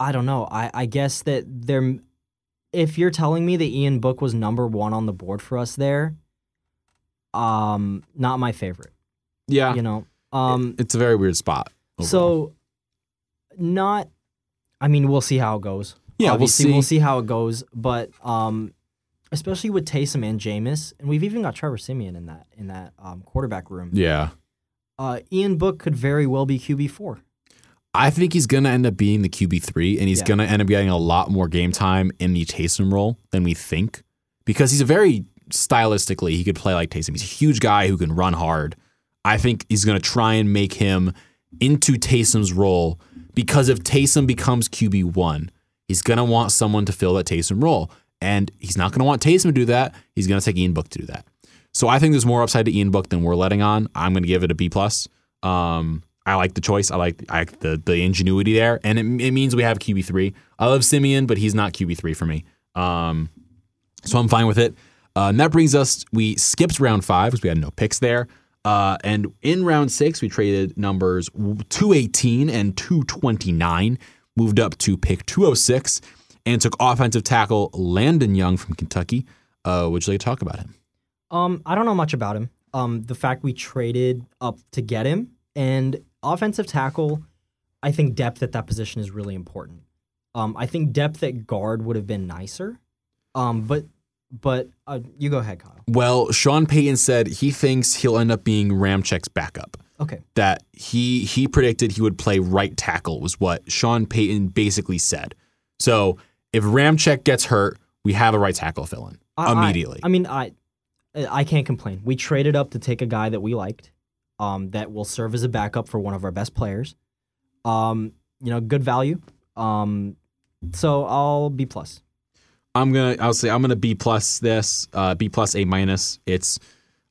I 0.00 0.12
don't 0.12 0.24
know. 0.26 0.48
I, 0.50 0.70
I 0.72 0.86
guess 0.86 1.22
that 1.22 1.44
there 1.46 1.98
if 2.72 2.98
you're 2.98 3.10
telling 3.10 3.44
me 3.44 3.56
that 3.56 3.64
Ian 3.64 3.98
Book 3.98 4.20
was 4.20 4.34
number 4.34 4.66
one 4.66 4.92
on 4.92 5.06
the 5.06 5.12
board 5.12 5.42
for 5.42 5.58
us 5.58 5.76
there, 5.76 6.14
um, 7.34 8.02
not 8.14 8.38
my 8.38 8.52
favorite. 8.52 8.92
Yeah. 9.48 9.74
You 9.74 9.82
know. 9.82 10.06
Um 10.32 10.76
it's 10.78 10.94
a 10.94 10.98
very 10.98 11.16
weird 11.16 11.36
spot. 11.36 11.72
overall. 11.98 12.08
so 12.08 12.52
not 13.58 14.08
I 14.80 14.88
mean, 14.88 15.08
we'll 15.08 15.20
see 15.20 15.38
how 15.38 15.56
it 15.56 15.62
goes. 15.62 15.96
Yeah, 16.18 16.36
we'll 16.36 16.48
see. 16.48 16.70
We'll 16.70 16.82
see 16.82 16.98
how 17.00 17.18
it 17.18 17.26
goes. 17.26 17.64
But 17.74 18.10
um 18.22 18.74
especially 19.32 19.70
with 19.70 19.86
Taysom 19.86 20.24
and 20.24 20.40
Jameis, 20.40 20.92
and 20.98 21.08
we've 21.08 21.24
even 21.24 21.42
got 21.42 21.54
Trevor 21.54 21.78
Siemian 21.78 22.16
in 22.16 22.26
that 22.26 22.46
in 22.56 22.68
that 22.68 22.92
um, 22.98 23.22
quarterback 23.22 23.70
room. 23.70 23.90
yeah. 23.92 24.30
Uh, 24.98 25.20
Ian 25.32 25.56
Book 25.56 25.78
could 25.78 25.96
very 25.96 26.26
well 26.26 26.44
be 26.44 26.58
QB 26.58 26.90
four. 26.90 27.20
I 27.92 28.10
think 28.10 28.32
he's 28.32 28.46
going 28.46 28.64
to 28.64 28.70
end 28.70 28.86
up 28.86 28.96
being 28.96 29.22
the 29.22 29.28
QB3, 29.28 29.98
and 29.98 30.08
he's 30.08 30.20
Yeah. 30.20 30.26
going 30.26 30.38
to 30.38 30.44
end 30.44 30.62
up 30.62 30.68
getting 30.68 30.88
a 30.88 30.96
lot 30.96 31.30
more 31.30 31.48
game 31.48 31.72
time 31.72 32.12
in 32.20 32.32
the 32.34 32.44
Taysom 32.44 32.92
role 32.92 33.18
than 33.30 33.42
we 33.42 33.54
think 33.54 34.02
because 34.44 34.70
he's 34.70 34.80
a 34.80 34.84
very 34.84 35.24
stylistically, 35.50 36.30
he 36.32 36.44
could 36.44 36.56
play 36.56 36.74
like 36.74 36.90
Taysom. 36.90 37.10
He's 37.10 37.22
a 37.22 37.26
huge 37.26 37.60
guy 37.60 37.88
who 37.88 37.96
can 37.96 38.12
run 38.12 38.32
hard. 38.34 38.76
I 39.24 39.36
think 39.36 39.66
he's 39.68 39.84
going 39.84 39.98
to 40.00 40.02
try 40.02 40.34
and 40.34 40.52
make 40.52 40.74
him 40.74 41.12
into 41.60 41.94
Taysom's 41.94 42.52
role 42.52 43.00
because 43.34 43.68
if 43.68 43.80
Taysom 43.80 44.26
becomes 44.26 44.68
QB1, 44.68 45.48
he's 45.88 46.02
going 46.02 46.18
to 46.18 46.24
want 46.24 46.52
someone 46.52 46.84
to 46.86 46.92
fill 46.92 47.14
that 47.14 47.26
Taysom 47.26 47.62
role. 47.62 47.90
And 48.22 48.50
he's 48.58 48.76
not 48.76 48.92
going 48.92 49.00
to 49.00 49.04
want 49.04 49.22
Taysom 49.22 49.44
to 49.44 49.52
do 49.52 49.64
that. 49.66 49.94
He's 50.14 50.26
going 50.26 50.38
to 50.40 50.44
take 50.44 50.56
Ian 50.56 50.72
Book 50.74 50.88
to 50.90 50.98
do 51.00 51.06
that. 51.06 51.26
So 51.72 51.88
I 51.88 51.98
think 51.98 52.12
there's 52.12 52.26
more 52.26 52.42
upside 52.42 52.66
to 52.66 52.72
Ian 52.74 52.90
Book 52.90 53.08
than 53.08 53.22
we're 53.22 53.34
letting 53.34 53.62
on. 53.62 53.88
I'm 53.94 54.12
going 54.12 54.22
to 54.22 54.28
give 54.28 54.44
it 54.44 54.50
a 54.50 54.54
B 54.54 54.68
plus. 54.68 55.08
Um, 55.42 56.02
I 56.30 56.36
like 56.36 56.54
the 56.54 56.60
choice. 56.60 56.90
I 56.90 56.96
like 56.96 57.24
I 57.28 57.40
like 57.40 57.60
the 57.60 57.80
the 57.84 58.02
ingenuity 58.02 58.54
there, 58.54 58.80
and 58.84 58.98
it, 58.98 59.26
it 59.26 59.30
means 59.32 59.54
we 59.56 59.62
have 59.62 59.78
QB 59.78 60.04
three. 60.04 60.34
I 60.58 60.66
love 60.66 60.84
Siemian, 60.84 61.26
but 61.26 61.38
he's 61.38 61.54
not 61.54 61.72
QB 61.72 61.98
three 61.98 62.14
for 62.14 62.26
me. 62.26 62.44
Um, 62.74 63.30
so 64.04 64.18
I'm 64.18 64.28
fine 64.28 64.46
with 64.46 64.58
it. 64.58 64.74
Uh, 65.16 65.28
and 65.28 65.40
that 65.40 65.50
brings 65.50 65.74
us. 65.74 66.04
We 66.12 66.36
skipped 66.36 66.80
round 66.80 67.04
five 67.04 67.32
because 67.32 67.42
we 67.42 67.48
had 67.48 67.58
no 67.58 67.70
picks 67.70 67.98
there. 67.98 68.28
Uh, 68.64 68.98
and 69.04 69.32
in 69.42 69.64
round 69.64 69.90
six, 69.90 70.20
we 70.20 70.28
traded 70.28 70.76
numbers 70.76 71.28
218 71.30 72.50
and 72.50 72.76
229, 72.76 73.98
moved 74.36 74.60
up 74.60 74.76
to 74.78 74.96
pick 74.98 75.24
206, 75.26 76.00
and 76.44 76.60
took 76.60 76.76
offensive 76.78 77.24
tackle 77.24 77.70
Landon 77.72 78.34
Young 78.34 78.56
from 78.56 78.74
Kentucky. 78.74 79.26
Uh, 79.64 79.88
would 79.90 80.06
you 80.06 80.12
like 80.12 80.20
to 80.20 80.24
talk 80.24 80.42
about 80.42 80.58
him? 80.58 80.74
Um, 81.30 81.62
I 81.64 81.74
don't 81.74 81.86
know 81.86 81.94
much 81.94 82.12
about 82.12 82.36
him. 82.36 82.50
Um, 82.72 83.02
the 83.02 83.14
fact 83.14 83.42
we 83.42 83.52
traded 83.52 84.24
up 84.40 84.58
to 84.72 84.82
get 84.82 85.06
him 85.06 85.32
and 85.56 86.00
offensive 86.22 86.66
tackle, 86.66 87.22
I 87.82 87.92
think 87.92 88.14
depth 88.14 88.42
at 88.42 88.52
that 88.52 88.66
position 88.66 89.00
is 89.00 89.10
really 89.10 89.34
important. 89.34 89.82
Um, 90.34 90.56
I 90.56 90.66
think 90.66 90.92
depth 90.92 91.22
at 91.22 91.46
guard 91.46 91.84
would 91.84 91.96
have 91.96 92.06
been 92.06 92.26
nicer. 92.26 92.78
Um, 93.34 93.62
but 93.62 93.84
but 94.30 94.68
uh, 94.86 95.00
you 95.18 95.28
go 95.30 95.38
ahead, 95.38 95.58
Kyle. 95.58 95.76
Well, 95.88 96.30
Sean 96.30 96.66
Payton 96.66 96.96
said 96.96 97.26
he 97.26 97.50
thinks 97.50 97.94
he'll 97.94 98.16
end 98.18 98.30
up 98.30 98.44
being 98.44 98.70
Ramczyk's 98.70 99.28
backup. 99.28 99.76
Okay. 99.98 100.20
That 100.34 100.62
he 100.72 101.24
he 101.24 101.48
predicted 101.48 101.92
he 101.92 102.00
would 102.02 102.16
play 102.16 102.38
right 102.38 102.76
tackle 102.76 103.20
was 103.20 103.38
what 103.40 103.70
Sean 103.70 104.06
Payton 104.06 104.48
basically 104.48 104.98
said. 104.98 105.34
So 105.78 106.18
if 106.52 106.64
Ramczyk 106.64 107.24
gets 107.24 107.44
hurt, 107.46 107.78
we 108.04 108.12
have 108.14 108.34
a 108.34 108.38
right 108.38 108.54
tackle 108.54 108.86
fill 108.86 109.08
in 109.08 109.18
I- 109.36 109.52
I- 109.52 109.62
immediately. 109.64 110.00
I, 110.02 110.08
mean, 110.08 110.26
I 110.26 110.52
I 111.28 111.44
can't 111.44 111.66
complain. 111.66 112.00
We 112.04 112.16
traded 112.16 112.54
up 112.56 112.70
to 112.70 112.78
take 112.78 113.02
a 113.02 113.06
guy 113.06 113.28
that 113.30 113.40
we 113.40 113.54
liked, 113.54 113.90
um, 114.40 114.70
that 114.70 114.90
will 114.90 115.04
serve 115.04 115.34
as 115.34 115.44
a 115.44 115.48
backup 115.48 115.88
for 115.88 116.00
one 116.00 116.14
of 116.14 116.24
our 116.24 116.30
best 116.32 116.54
players. 116.54 116.96
Um, 117.64 118.12
you 118.40 118.50
know, 118.50 118.60
good 118.60 118.82
value. 118.82 119.20
Um, 119.56 120.16
so 120.72 121.04
I'll 121.04 121.50
B 121.50 121.66
plus. 121.66 122.02
I'm 122.74 122.92
gonna 122.92 123.16
I'll 123.20 123.34
say 123.34 123.50
I'm 123.50 123.60
gonna 123.60 123.76
B 123.76 123.94
plus 123.94 124.38
this, 124.38 124.88
uh, 124.94 125.14
B 125.14 125.28
plus 125.28 125.54
A 125.54 125.64
minus. 125.64 126.18
It's 126.26 126.58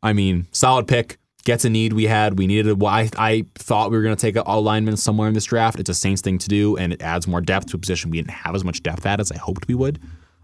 I 0.02 0.14
mean, 0.14 0.48
solid 0.52 0.88
pick. 0.88 1.18
Gets 1.46 1.66
a 1.66 1.70
need 1.70 1.94
we 1.94 2.06
had. 2.06 2.38
We 2.38 2.48
needed 2.48 2.82
a 2.82 2.86
I 2.86 3.10
I 3.18 3.46
thought 3.56 3.92
we 3.92 3.98
were 3.98 4.04
gonna 4.04 4.16
take 4.16 4.36
a 4.36 4.60
lineman 4.60 4.98
somewhere 4.98 5.28
in 5.28 5.34
this 5.34 5.46
draft. 5.46 5.80
It's 5.80 5.90
a 5.90 5.94
Saints 5.94 6.22
thing 6.22 6.38
to 6.40 6.48
do, 6.48 6.78
and 6.78 6.92
it 6.92 7.02
adds 7.02 7.28
more 7.28 7.42
depth 7.42 7.68
to 7.68 7.78
a 7.78 7.80
position 7.80 8.10
we 8.10 8.18
didn't 8.18 8.32
have 8.32 8.56
as 8.56 8.64
much 8.64 8.82
depth 8.82 9.06
at 9.06 9.20
as 9.20 9.32
I 9.32 9.38
hoped 9.38 9.68
we 9.68 9.76
would. 9.76 10.00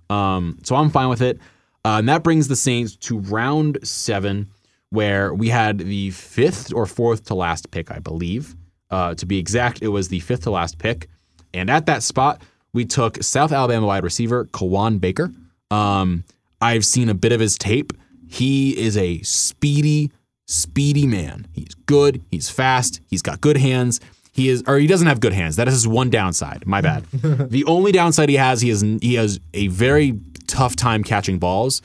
Um, 0.09 0.59
so 0.63 0.75
I'm 0.75 0.89
fine 0.89 1.09
with 1.09 1.21
it. 1.21 1.39
Uh, 1.83 1.99
and 1.99 2.09
that 2.09 2.23
brings 2.23 2.47
the 2.47 2.55
Saints 2.55 2.95
to 2.95 3.19
round 3.19 3.79
seven, 3.83 4.49
where 4.89 5.33
we 5.33 5.49
had 5.49 5.79
the 5.79 6.11
fifth 6.11 6.73
or 6.73 6.85
fourth 6.85 7.25
to 7.25 7.35
last 7.35 7.71
pick, 7.71 7.91
I 7.91 7.99
believe. 7.99 8.55
Uh, 8.89 9.15
to 9.15 9.25
be 9.25 9.37
exact, 9.37 9.81
it 9.81 9.89
was 9.89 10.07
the 10.09 10.19
fifth 10.19 10.43
to 10.43 10.51
last 10.51 10.77
pick. 10.77 11.09
And 11.53 11.69
at 11.69 11.85
that 11.87 12.03
spot, 12.03 12.41
we 12.73 12.85
took 12.85 13.23
South 13.23 13.51
Alabama 13.51 13.87
wide 13.87 14.03
receiver 14.03 14.45
Kawaan 14.45 14.99
Baker. 14.99 15.31
Um, 15.71 16.23
I've 16.61 16.85
seen 16.85 17.09
a 17.09 17.13
bit 17.13 17.31
of 17.31 17.39
his 17.39 17.57
tape. 17.57 17.93
He 18.27 18.77
is 18.77 18.97
a 18.97 19.21
speedy, 19.21 20.11
speedy 20.47 21.07
man. 21.07 21.47
He's 21.53 21.73
good. 21.85 22.21
He's 22.31 22.49
fast. 22.49 23.01
He's 23.07 23.21
got 23.21 23.41
good 23.41 23.57
hands. 23.57 23.99
He 24.31 24.49
is, 24.49 24.63
or 24.67 24.77
he 24.77 24.87
doesn't 24.87 25.07
have 25.07 25.21
good 25.21 25.33
hands. 25.33 25.55
That 25.55 25.67
is 25.67 25.73
his 25.73 25.87
one 25.87 26.09
downside. 26.09 26.67
My 26.67 26.81
bad. 26.81 27.05
the 27.13 27.63
only 27.65 27.93
downside 27.93 28.27
he 28.27 28.35
has, 28.35 28.61
he 28.61 28.69
has, 28.69 28.81
he 28.81 29.15
has 29.15 29.39
a 29.53 29.67
very 29.67 30.19
tough 30.47 30.75
time 30.75 31.03
catching 31.03 31.39
balls. 31.39 31.81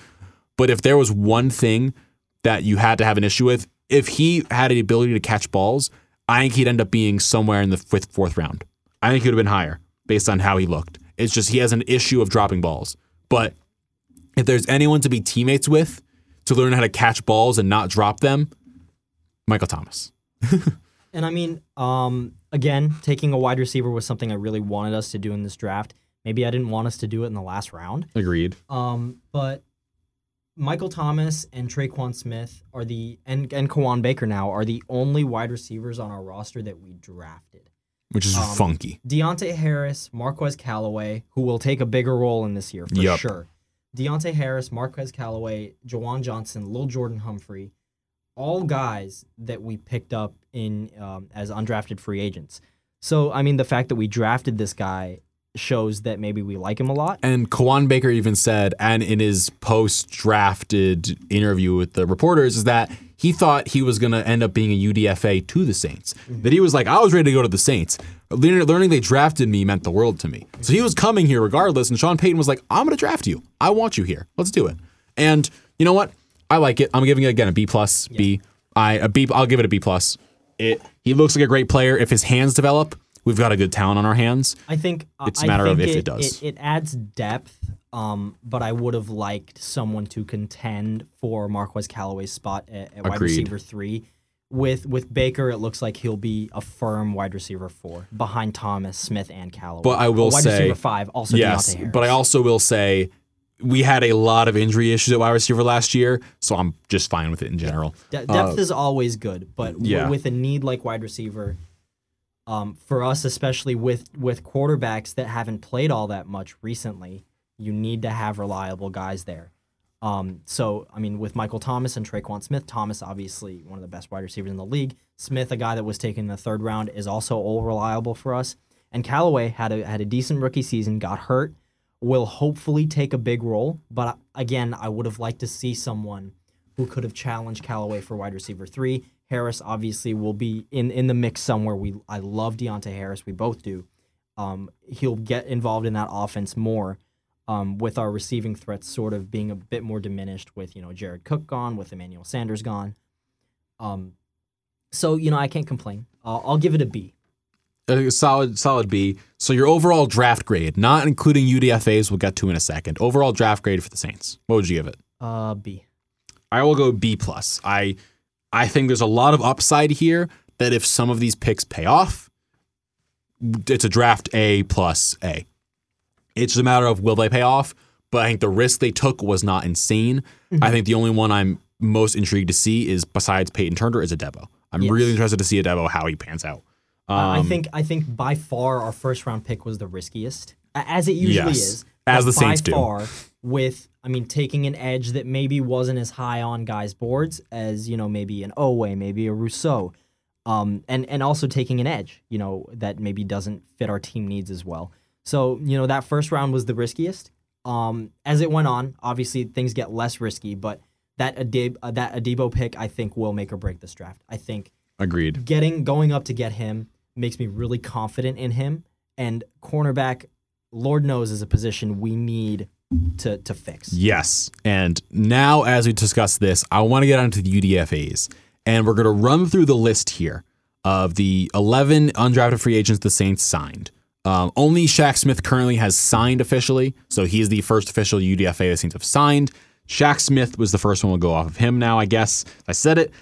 But 0.56 0.68
if 0.68 0.82
there 0.82 0.98
was 0.98 1.12
one 1.12 1.48
thing 1.50 1.94
that 2.42 2.62
you 2.62 2.76
had 2.76 2.98
to 2.98 3.04
have 3.04 3.18
an 3.18 3.24
issue 3.24 3.44
with, 3.44 3.66
if 3.88 4.08
he 4.08 4.44
had 4.50 4.70
the 4.70 4.80
ability 4.80 5.12
to 5.12 5.20
catch 5.20 5.50
balls, 5.50 5.90
I 6.28 6.40
think 6.40 6.54
he'd 6.54 6.68
end 6.68 6.80
up 6.80 6.90
being 6.90 7.18
somewhere 7.18 7.60
in 7.62 7.70
the 7.70 7.76
fifth, 7.76 8.12
fourth 8.12 8.36
round. 8.36 8.64
I 9.02 9.10
think 9.10 9.22
he 9.22 9.28
would 9.28 9.34
have 9.34 9.44
been 9.44 9.52
higher 9.52 9.80
based 10.06 10.28
on 10.28 10.38
how 10.38 10.56
he 10.56 10.66
looked. 10.66 10.98
It's 11.16 11.32
just 11.32 11.50
he 11.50 11.58
has 11.58 11.72
an 11.72 11.82
issue 11.86 12.20
of 12.20 12.30
dropping 12.30 12.60
balls. 12.60 12.96
But 13.28 13.54
if 14.36 14.46
there's 14.46 14.68
anyone 14.68 15.00
to 15.02 15.08
be 15.08 15.20
teammates 15.20 15.68
with 15.68 16.02
to 16.46 16.54
learn 16.54 16.72
how 16.72 16.80
to 16.80 16.88
catch 16.88 17.24
balls 17.26 17.58
and 17.58 17.68
not 17.68 17.90
drop 17.90 18.20
them, 18.20 18.50
Michael 19.46 19.66
Thomas. 19.66 20.12
And 21.12 21.26
I 21.26 21.30
mean, 21.30 21.60
um, 21.76 22.34
again, 22.52 22.94
taking 23.02 23.32
a 23.32 23.38
wide 23.38 23.58
receiver 23.58 23.90
was 23.90 24.06
something 24.06 24.30
I 24.30 24.36
really 24.36 24.60
wanted 24.60 24.94
us 24.94 25.10
to 25.12 25.18
do 25.18 25.32
in 25.32 25.42
this 25.42 25.56
draft. 25.56 25.94
Maybe 26.24 26.44
I 26.46 26.50
didn't 26.50 26.68
want 26.68 26.86
us 26.86 26.98
to 26.98 27.06
do 27.06 27.24
it 27.24 27.28
in 27.28 27.34
the 27.34 27.42
last 27.42 27.72
round. 27.72 28.06
Agreed. 28.14 28.56
Um, 28.68 29.16
but 29.32 29.62
Michael 30.56 30.88
Thomas 30.88 31.46
and 31.52 31.68
Tre'Quan 31.68 32.14
Smith 32.14 32.62
are 32.74 32.84
the 32.84 33.18
and 33.24 33.52
and 33.52 33.70
Kawaan 33.70 34.02
Baker 34.02 34.26
now 34.26 34.50
are 34.50 34.64
the 34.64 34.82
only 34.88 35.24
wide 35.24 35.50
receivers 35.50 35.98
on 35.98 36.10
our 36.10 36.22
roster 36.22 36.62
that 36.62 36.80
we 36.80 36.94
drafted. 36.94 37.70
Which 38.12 38.26
is 38.26 38.36
Um, 38.36 38.56
funky. 38.56 39.00
Deonte 39.06 39.54
Harris, 39.54 40.10
Marquez 40.12 40.56
Callaway, 40.56 41.22
who 41.30 41.42
will 41.42 41.60
take 41.60 41.80
a 41.80 41.86
bigger 41.86 42.16
role 42.16 42.44
in 42.44 42.54
this 42.54 42.74
year 42.74 42.86
for 42.86 42.96
Yup. 42.96 43.20
sure. 43.20 43.46
Deonte 43.96 44.34
Harris, 44.34 44.72
Marquez 44.72 45.12
Callaway, 45.12 45.74
Juwan 45.86 46.22
Johnson, 46.22 46.72
Lil 46.72 46.86
Jordan 46.86 47.18
Humphrey, 47.20 47.72
all 48.36 48.64
guys 48.64 49.24
that 49.38 49.62
we 49.62 49.76
picked 49.76 50.12
up 50.12 50.34
in 50.52 50.90
um, 50.98 51.28
as 51.32 51.50
undrafted 51.50 52.00
free 52.00 52.20
agents. 52.20 52.60
So 53.00 53.32
I 53.32 53.42
mean, 53.42 53.56
the 53.56 53.64
fact 53.64 53.88
that 53.88 53.94
we 53.96 54.08
drafted 54.08 54.58
this 54.58 54.74
guy 54.74 55.20
shows 55.56 56.02
that 56.02 56.20
maybe 56.20 56.42
we 56.42 56.56
like 56.56 56.78
him 56.78 56.88
a 56.88 56.92
lot. 56.92 57.18
And 57.22 57.50
Kawaan 57.50 57.88
Baker 57.88 58.10
even 58.10 58.36
said, 58.36 58.74
and 58.78 59.02
in 59.02 59.20
his 59.20 59.50
post 59.50 60.10
drafted 60.10 61.18
interview 61.30 61.74
with 61.74 61.94
the 61.94 62.06
reporters, 62.06 62.56
is 62.56 62.64
that 62.64 62.90
he 63.16 63.32
thought 63.32 63.68
he 63.68 63.82
was 63.82 63.98
going 63.98 64.12
to 64.12 64.26
end 64.26 64.42
up 64.42 64.54
being 64.54 64.72
a 64.72 64.92
UDFA 64.92 65.46
to 65.48 65.64
the 65.64 65.74
Saints. 65.74 66.14
Mm-hmm. 66.14 66.42
That 66.42 66.52
he 66.52 66.60
was 66.60 66.72
like, 66.72 66.86
I 66.86 66.98
was 67.00 67.12
ready 67.12 67.30
to 67.30 67.34
go 67.34 67.42
to 67.42 67.48
the 67.48 67.58
Saints. 67.58 67.98
Learning, 68.30 68.88
they 68.88 69.00
drafted 69.00 69.48
me 69.48 69.64
meant 69.64 69.84
the 69.84 69.90
world 69.90 70.20
to 70.20 70.28
me. 70.28 70.46
So 70.60 70.72
he 70.72 70.80
was 70.80 70.94
coming 70.94 71.26
here 71.26 71.42
regardless. 71.42 71.90
And 71.90 71.98
Sean 71.98 72.16
Payton 72.16 72.38
was 72.38 72.48
like, 72.48 72.62
I'm 72.70 72.86
going 72.86 72.96
to 72.96 73.00
draft 73.00 73.26
you. 73.26 73.42
I 73.60 73.70
want 73.70 73.98
you 73.98 74.04
here. 74.04 74.26
Let's 74.36 74.50
do 74.50 74.66
it. 74.68 74.76
And 75.16 75.50
you 75.78 75.84
know 75.84 75.92
what? 75.92 76.12
I 76.48 76.56
like 76.56 76.80
it. 76.80 76.90
I'm 76.94 77.04
giving 77.04 77.24
it 77.24 77.28
again 77.28 77.48
a 77.48 77.52
B 77.52 77.66
plus. 77.66 78.08
B. 78.08 78.40
I 78.74 78.94
a 78.94 79.08
B. 79.08 79.28
I'll 79.32 79.46
give 79.46 79.58
it 79.58 79.66
a 79.66 79.68
B 79.68 79.80
plus. 79.80 80.16
It. 80.58 80.80
He 81.02 81.14
looks 81.14 81.36
like 81.36 81.44
a 81.44 81.48
great 81.48 81.68
player. 81.68 81.96
If 81.96 82.08
his 82.08 82.22
hands 82.22 82.54
develop, 82.54 82.98
we've 83.24 83.36
got 83.38 83.52
a 83.52 83.56
good 83.56 83.72
talent 83.72 83.98
on 83.98 84.06
our 84.06 84.14
hands. 84.14 84.56
I 84.68 84.76
think 84.76 85.06
uh, 85.18 85.26
It's 85.28 85.42
a 85.42 85.46
matter 85.46 85.66
of 85.66 85.80
if 85.80 85.94
it 85.96 86.04
does. 86.04 86.42
It, 86.42 86.56
adds 86.58 86.92
depth, 86.92 87.70
um, 87.92 88.36
but 88.42 88.62
I 88.62 88.72
would 88.72 88.94
have 88.94 89.08
liked 89.08 89.58
someone 89.62 90.06
to 90.08 90.24
contend 90.24 91.06
for 91.20 91.48
Marquez 91.48 91.86
Callaway's 91.88 92.32
spot 92.32 92.68
at, 92.70 92.92
at 92.96 93.04
wide 93.06 93.20
receiver 93.20 93.58
three. 93.58 94.04
With 94.52 94.84
with 94.84 95.12
Baker, 95.14 95.50
it 95.50 95.58
looks 95.58 95.80
like 95.80 95.96
he'll 95.98 96.16
be 96.16 96.50
a 96.52 96.60
firm 96.60 97.14
wide 97.14 97.34
receiver 97.34 97.68
four 97.68 98.08
behind 98.16 98.52
Thomas, 98.52 98.98
Smith, 98.98 99.30
and 99.32 99.52
Callaway. 99.52 99.82
But 99.84 100.00
I 100.00 100.08
will 100.08 100.28
A 100.28 100.32
wide 100.32 100.42
say- 100.42 100.58
receiver 100.58 100.74
five, 100.74 101.08
also 101.10 101.36
yes, 101.36 101.76
but 101.92 102.02
I 102.02 102.08
also 102.08 102.42
will 102.42 102.58
say 102.58 103.10
we 103.62 103.82
had 103.82 104.02
a 104.02 104.14
lot 104.14 104.48
of 104.48 104.56
injury 104.56 104.92
issues 104.92 105.12
at 105.12 105.20
wide 105.20 105.30
receiver 105.30 105.62
last 105.62 105.94
year, 105.94 106.20
so 106.40 106.56
I'm 106.56 106.74
just 106.88 107.10
fine 107.10 107.30
with 107.30 107.42
it 107.42 107.52
in 107.52 107.58
general. 107.58 107.94
De- 108.10 108.26
depth 108.26 108.58
is 108.58 108.70
always 108.72 109.16
good, 109.16 109.54
but 109.54 109.74
w- 109.74 109.96
uh, 109.96 110.00
yeah. 110.00 110.08
with 110.08 110.26
a 110.26 110.30
need 110.30 110.64
like 110.64 110.84
wide 110.84 111.02
receiver, 111.02 111.56
um, 112.50 112.74
for 112.74 113.04
us 113.04 113.24
especially 113.24 113.76
with 113.76 114.10
with 114.18 114.42
quarterbacks 114.42 115.14
that 115.14 115.28
haven't 115.28 115.60
played 115.60 115.92
all 115.92 116.08
that 116.08 116.26
much 116.26 116.56
recently, 116.62 117.24
you 117.56 117.72
need 117.72 118.02
to 118.02 118.10
have 118.10 118.40
reliable 118.40 118.90
guys 118.90 119.22
there. 119.24 119.52
Um, 120.02 120.40
so 120.46 120.88
I 120.92 120.98
mean, 120.98 121.20
with 121.20 121.36
Michael 121.36 121.60
Thomas 121.60 121.96
and 121.96 122.04
Tre'Quan 122.04 122.42
Smith, 122.42 122.66
Thomas 122.66 123.02
obviously 123.02 123.62
one 123.62 123.78
of 123.78 123.82
the 123.82 123.88
best 123.88 124.10
wide 124.10 124.24
receivers 124.24 124.50
in 124.50 124.56
the 124.56 124.64
league. 124.64 124.96
Smith, 125.16 125.52
a 125.52 125.56
guy 125.56 125.76
that 125.76 125.84
was 125.84 125.96
taken 125.96 126.24
in 126.24 126.26
the 126.26 126.36
third 126.36 126.60
round, 126.60 126.88
is 126.88 127.06
also 127.06 127.36
all 127.36 127.62
reliable 127.62 128.16
for 128.16 128.34
us. 128.34 128.56
And 128.90 129.04
Callaway 129.04 129.50
had 129.50 129.70
a 129.70 129.86
had 129.86 130.00
a 130.00 130.04
decent 130.04 130.40
rookie 130.40 130.62
season, 130.62 130.98
got 130.98 131.20
hurt, 131.20 131.54
will 132.00 132.26
hopefully 132.26 132.84
take 132.84 133.12
a 133.12 133.18
big 133.18 133.44
role. 133.44 133.78
But 133.92 134.08
uh, 134.08 134.14
again, 134.34 134.74
I 134.74 134.88
would 134.88 135.06
have 135.06 135.20
liked 135.20 135.38
to 135.40 135.46
see 135.46 135.72
someone 135.72 136.32
who 136.76 136.86
could 136.86 137.04
have 137.04 137.14
challenged 137.14 137.62
Callaway 137.62 138.00
for 138.00 138.16
wide 138.16 138.34
receiver 138.34 138.66
three. 138.66 139.04
Harris 139.30 139.62
obviously 139.64 140.12
will 140.12 140.34
be 140.34 140.66
in, 140.70 140.90
in 140.90 141.06
the 141.06 141.14
mix 141.14 141.40
somewhere. 141.40 141.76
We 141.76 141.94
I 142.08 142.18
love 142.18 142.56
Deonte 142.56 142.92
Harris. 142.92 143.24
We 143.24 143.32
both 143.32 143.62
do. 143.62 143.86
Um, 144.36 144.70
he'll 144.88 145.16
get 145.16 145.46
involved 145.46 145.86
in 145.86 145.92
that 145.94 146.08
offense 146.10 146.56
more. 146.56 146.98
Um, 147.48 147.78
with 147.78 147.98
our 147.98 148.12
receiving 148.12 148.54
threats 148.54 148.88
sort 148.88 149.12
of 149.12 149.28
being 149.28 149.50
a 149.50 149.56
bit 149.56 149.82
more 149.82 149.98
diminished 149.98 150.54
with 150.54 150.76
you 150.76 150.82
know 150.82 150.92
Jared 150.92 151.24
Cook 151.24 151.46
gone, 151.46 151.76
with 151.76 151.92
Emmanuel 151.92 152.22
Sanders 152.22 152.62
gone. 152.62 152.94
Um, 153.80 154.12
so 154.92 155.16
you 155.16 155.30
know 155.30 155.36
I 155.38 155.48
can't 155.48 155.66
complain. 155.66 156.06
I'll, 156.24 156.42
I'll 156.44 156.58
give 156.58 156.74
it 156.74 156.82
a 156.82 156.86
B. 156.86 157.14
A 157.88 158.10
solid, 158.10 158.56
solid 158.56 158.88
B. 158.88 159.18
So 159.36 159.52
your 159.52 159.66
overall 159.66 160.06
draft 160.06 160.44
grade, 160.44 160.76
not 160.76 161.08
including 161.08 161.46
UDFA's, 161.46 162.08
we'll 162.08 162.18
get 162.18 162.36
to 162.36 162.48
in 162.48 162.54
a 162.54 162.60
second. 162.60 162.98
Overall 163.00 163.32
draft 163.32 163.64
grade 163.64 163.82
for 163.82 163.88
the 163.88 163.96
Saints. 163.96 164.38
What 164.46 164.56
would 164.56 164.68
you 164.68 164.76
give 164.76 164.86
it? 164.86 164.96
Uh, 165.20 165.54
B. 165.54 165.86
I 166.52 166.62
will 166.62 166.76
go 166.76 166.92
B 166.92 167.16
plus. 167.16 167.60
I 167.64 167.96
I 168.52 168.66
think 168.68 168.88
there's 168.88 169.00
a 169.00 169.06
lot 169.06 169.34
of 169.34 169.42
upside 169.42 169.90
here 169.92 170.28
that 170.58 170.72
if 170.72 170.84
some 170.84 171.10
of 171.10 171.20
these 171.20 171.34
picks 171.34 171.64
pay 171.64 171.84
off, 171.86 172.28
it's 173.68 173.84
a 173.84 173.88
draft 173.88 174.28
A 174.34 174.62
plus 174.64 175.16
A. 175.22 175.46
It's 176.36 176.56
a 176.56 176.62
matter 176.62 176.86
of 176.86 177.00
will 177.00 177.16
they 177.16 177.28
pay 177.28 177.42
off, 177.42 177.74
but 178.10 178.22
I 178.24 178.28
think 178.28 178.40
the 178.40 178.48
risk 178.48 178.80
they 178.80 178.90
took 178.90 179.22
was 179.22 179.42
not 179.44 179.64
insane. 179.64 180.22
I 180.60 180.70
think 180.70 180.86
the 180.86 180.94
only 180.94 181.10
one 181.10 181.30
I'm 181.32 181.60
most 181.78 182.14
intrigued 182.14 182.48
to 182.48 182.54
see 182.54 182.88
is 182.88 183.04
besides 183.04 183.50
Peyton 183.50 183.76
Turner 183.76 184.02
is 184.02 184.12
Adebo. 184.12 184.46
I'm 184.72 184.82
Yes. 184.82 184.90
really 184.90 185.10
interested 185.12 185.38
to 185.38 185.44
see 185.44 185.60
Adebo 185.62 185.88
how 185.90 186.06
he 186.06 186.14
pans 186.16 186.44
out. 186.44 186.62
I- 187.08 187.36
I 187.36 187.38
Um, 187.38 187.48
think 187.48 187.66
I 187.72 187.82
think 187.82 188.14
by 188.14 188.34
far 188.34 188.78
our 188.82 188.92
first 188.92 189.26
round 189.26 189.44
pick 189.44 189.64
was 189.64 189.78
the 189.78 189.86
riskiest, 189.88 190.54
as 190.74 191.08
it 191.08 191.12
usually 191.12 191.34
Yes, 191.52 191.56
is. 191.56 191.84
as 192.06 192.24
the 192.24 192.32
Saints 192.32 192.60
do. 192.60 192.72
with 193.42 193.88
I 194.02 194.08
mean 194.08 194.26
taking 194.26 194.66
an 194.66 194.74
edge 194.74 195.12
that 195.12 195.26
maybe 195.26 195.60
wasn't 195.60 195.98
as 195.98 196.10
high 196.10 196.42
on 196.42 196.64
guys' 196.64 196.94
boards 196.94 197.40
as 197.50 197.88
you 197.88 197.96
know 197.96 198.08
maybe 198.08 198.42
an 198.42 198.52
Oweh, 198.56 198.96
maybe 198.96 199.26
a 199.26 199.32
Rousseau, 199.32 199.92
um, 200.46 200.84
and 200.88 201.08
and 201.08 201.22
also 201.22 201.46
taking 201.46 201.80
an 201.80 201.86
edge 201.86 202.22
you 202.28 202.38
know 202.38 202.66
that 202.72 202.98
maybe 202.98 203.24
doesn't 203.24 203.62
fit 203.76 203.90
our 203.90 203.98
team 203.98 204.26
needs 204.26 204.50
as 204.50 204.64
well. 204.64 204.92
So 205.24 205.58
you 205.62 205.76
know 205.76 205.86
that 205.86 206.04
first 206.04 206.32
round 206.32 206.52
was 206.52 206.64
the 206.64 206.74
riskiest. 206.74 207.30
Um, 207.64 208.12
as 208.24 208.40
it 208.40 208.50
went 208.50 208.68
on, 208.68 208.96
obviously 209.02 209.44
things 209.44 209.74
get 209.74 209.92
less 209.92 210.18
risky, 210.18 210.54
but 210.54 210.80
that 211.18 211.36
Adib, 211.36 211.76
uh, 211.82 211.90
that 211.90 212.14
Adebo 212.14 212.50
pick 212.50 212.78
I 212.78 212.88
think 212.88 213.16
will 213.16 213.34
make 213.34 213.52
or 213.52 213.58
break 213.58 213.80
this 213.80 213.94
draft. 213.94 214.22
I 214.28 214.38
think 214.38 214.72
agreed. 214.98 215.44
getting 215.44 215.84
going 215.84 216.12
up 216.12 216.24
to 216.24 216.32
get 216.32 216.52
him 216.52 216.88
makes 217.14 217.38
me 217.38 217.46
really 217.46 217.78
confident 217.78 218.38
in 218.38 218.52
him. 218.52 218.84
And 219.18 219.44
cornerback, 219.62 220.26
Lord 220.72 221.04
knows, 221.04 221.30
is 221.30 221.42
a 221.42 221.46
position 221.46 222.00
we 222.00 222.16
need 222.16 222.68
to 223.18 223.38
to 223.38 223.54
fix. 223.54 223.92
Yes. 223.92 224.50
And 224.64 225.00
now, 225.10 225.62
as 225.62 225.86
we 225.86 225.92
discuss 225.92 226.38
this, 226.38 226.64
I 226.70 226.82
want 226.82 227.02
to 227.02 227.06
get 227.06 227.18
onto 227.18 227.42
the 227.42 227.60
UDFAs. 227.60 228.32
And 228.66 228.86
we're 228.86 228.94
going 228.94 229.04
to 229.04 229.10
run 229.10 229.46
through 229.46 229.66
the 229.66 229.76
list 229.76 230.10
here 230.10 230.44
of 230.84 231.14
the 231.14 231.50
11 231.54 232.10
undrafted 232.10 232.60
free 232.60 232.76
agents 232.76 233.00
the 233.00 233.10
Saints 233.10 233.42
signed. 233.42 233.90
Um, 234.24 234.52
only 234.54 234.84
Shaq 234.84 235.16
Smith 235.16 235.42
currently 235.42 235.76
has 235.76 235.96
signed 235.96 236.40
officially. 236.40 236.94
So 237.08 237.24
he 237.24 237.40
is 237.40 237.48
the 237.48 237.62
first 237.62 237.88
official 237.88 238.18
UDFA 238.18 238.70
the 238.70 238.76
Saints 238.76 238.94
have 238.94 239.04
signed. 239.04 239.50
Shaq 239.88 240.20
Smith 240.20 240.58
was 240.58 240.72
the 240.72 240.78
first 240.78 241.02
one. 241.02 241.10
We'll 241.10 241.18
go 241.18 241.32
off 241.32 241.46
of 241.46 241.56
him 241.56 241.78
now, 241.78 241.98
I 241.98 242.06
guess. 242.06 242.44
I 242.68 242.72
said 242.72 242.98
it. 242.98 243.12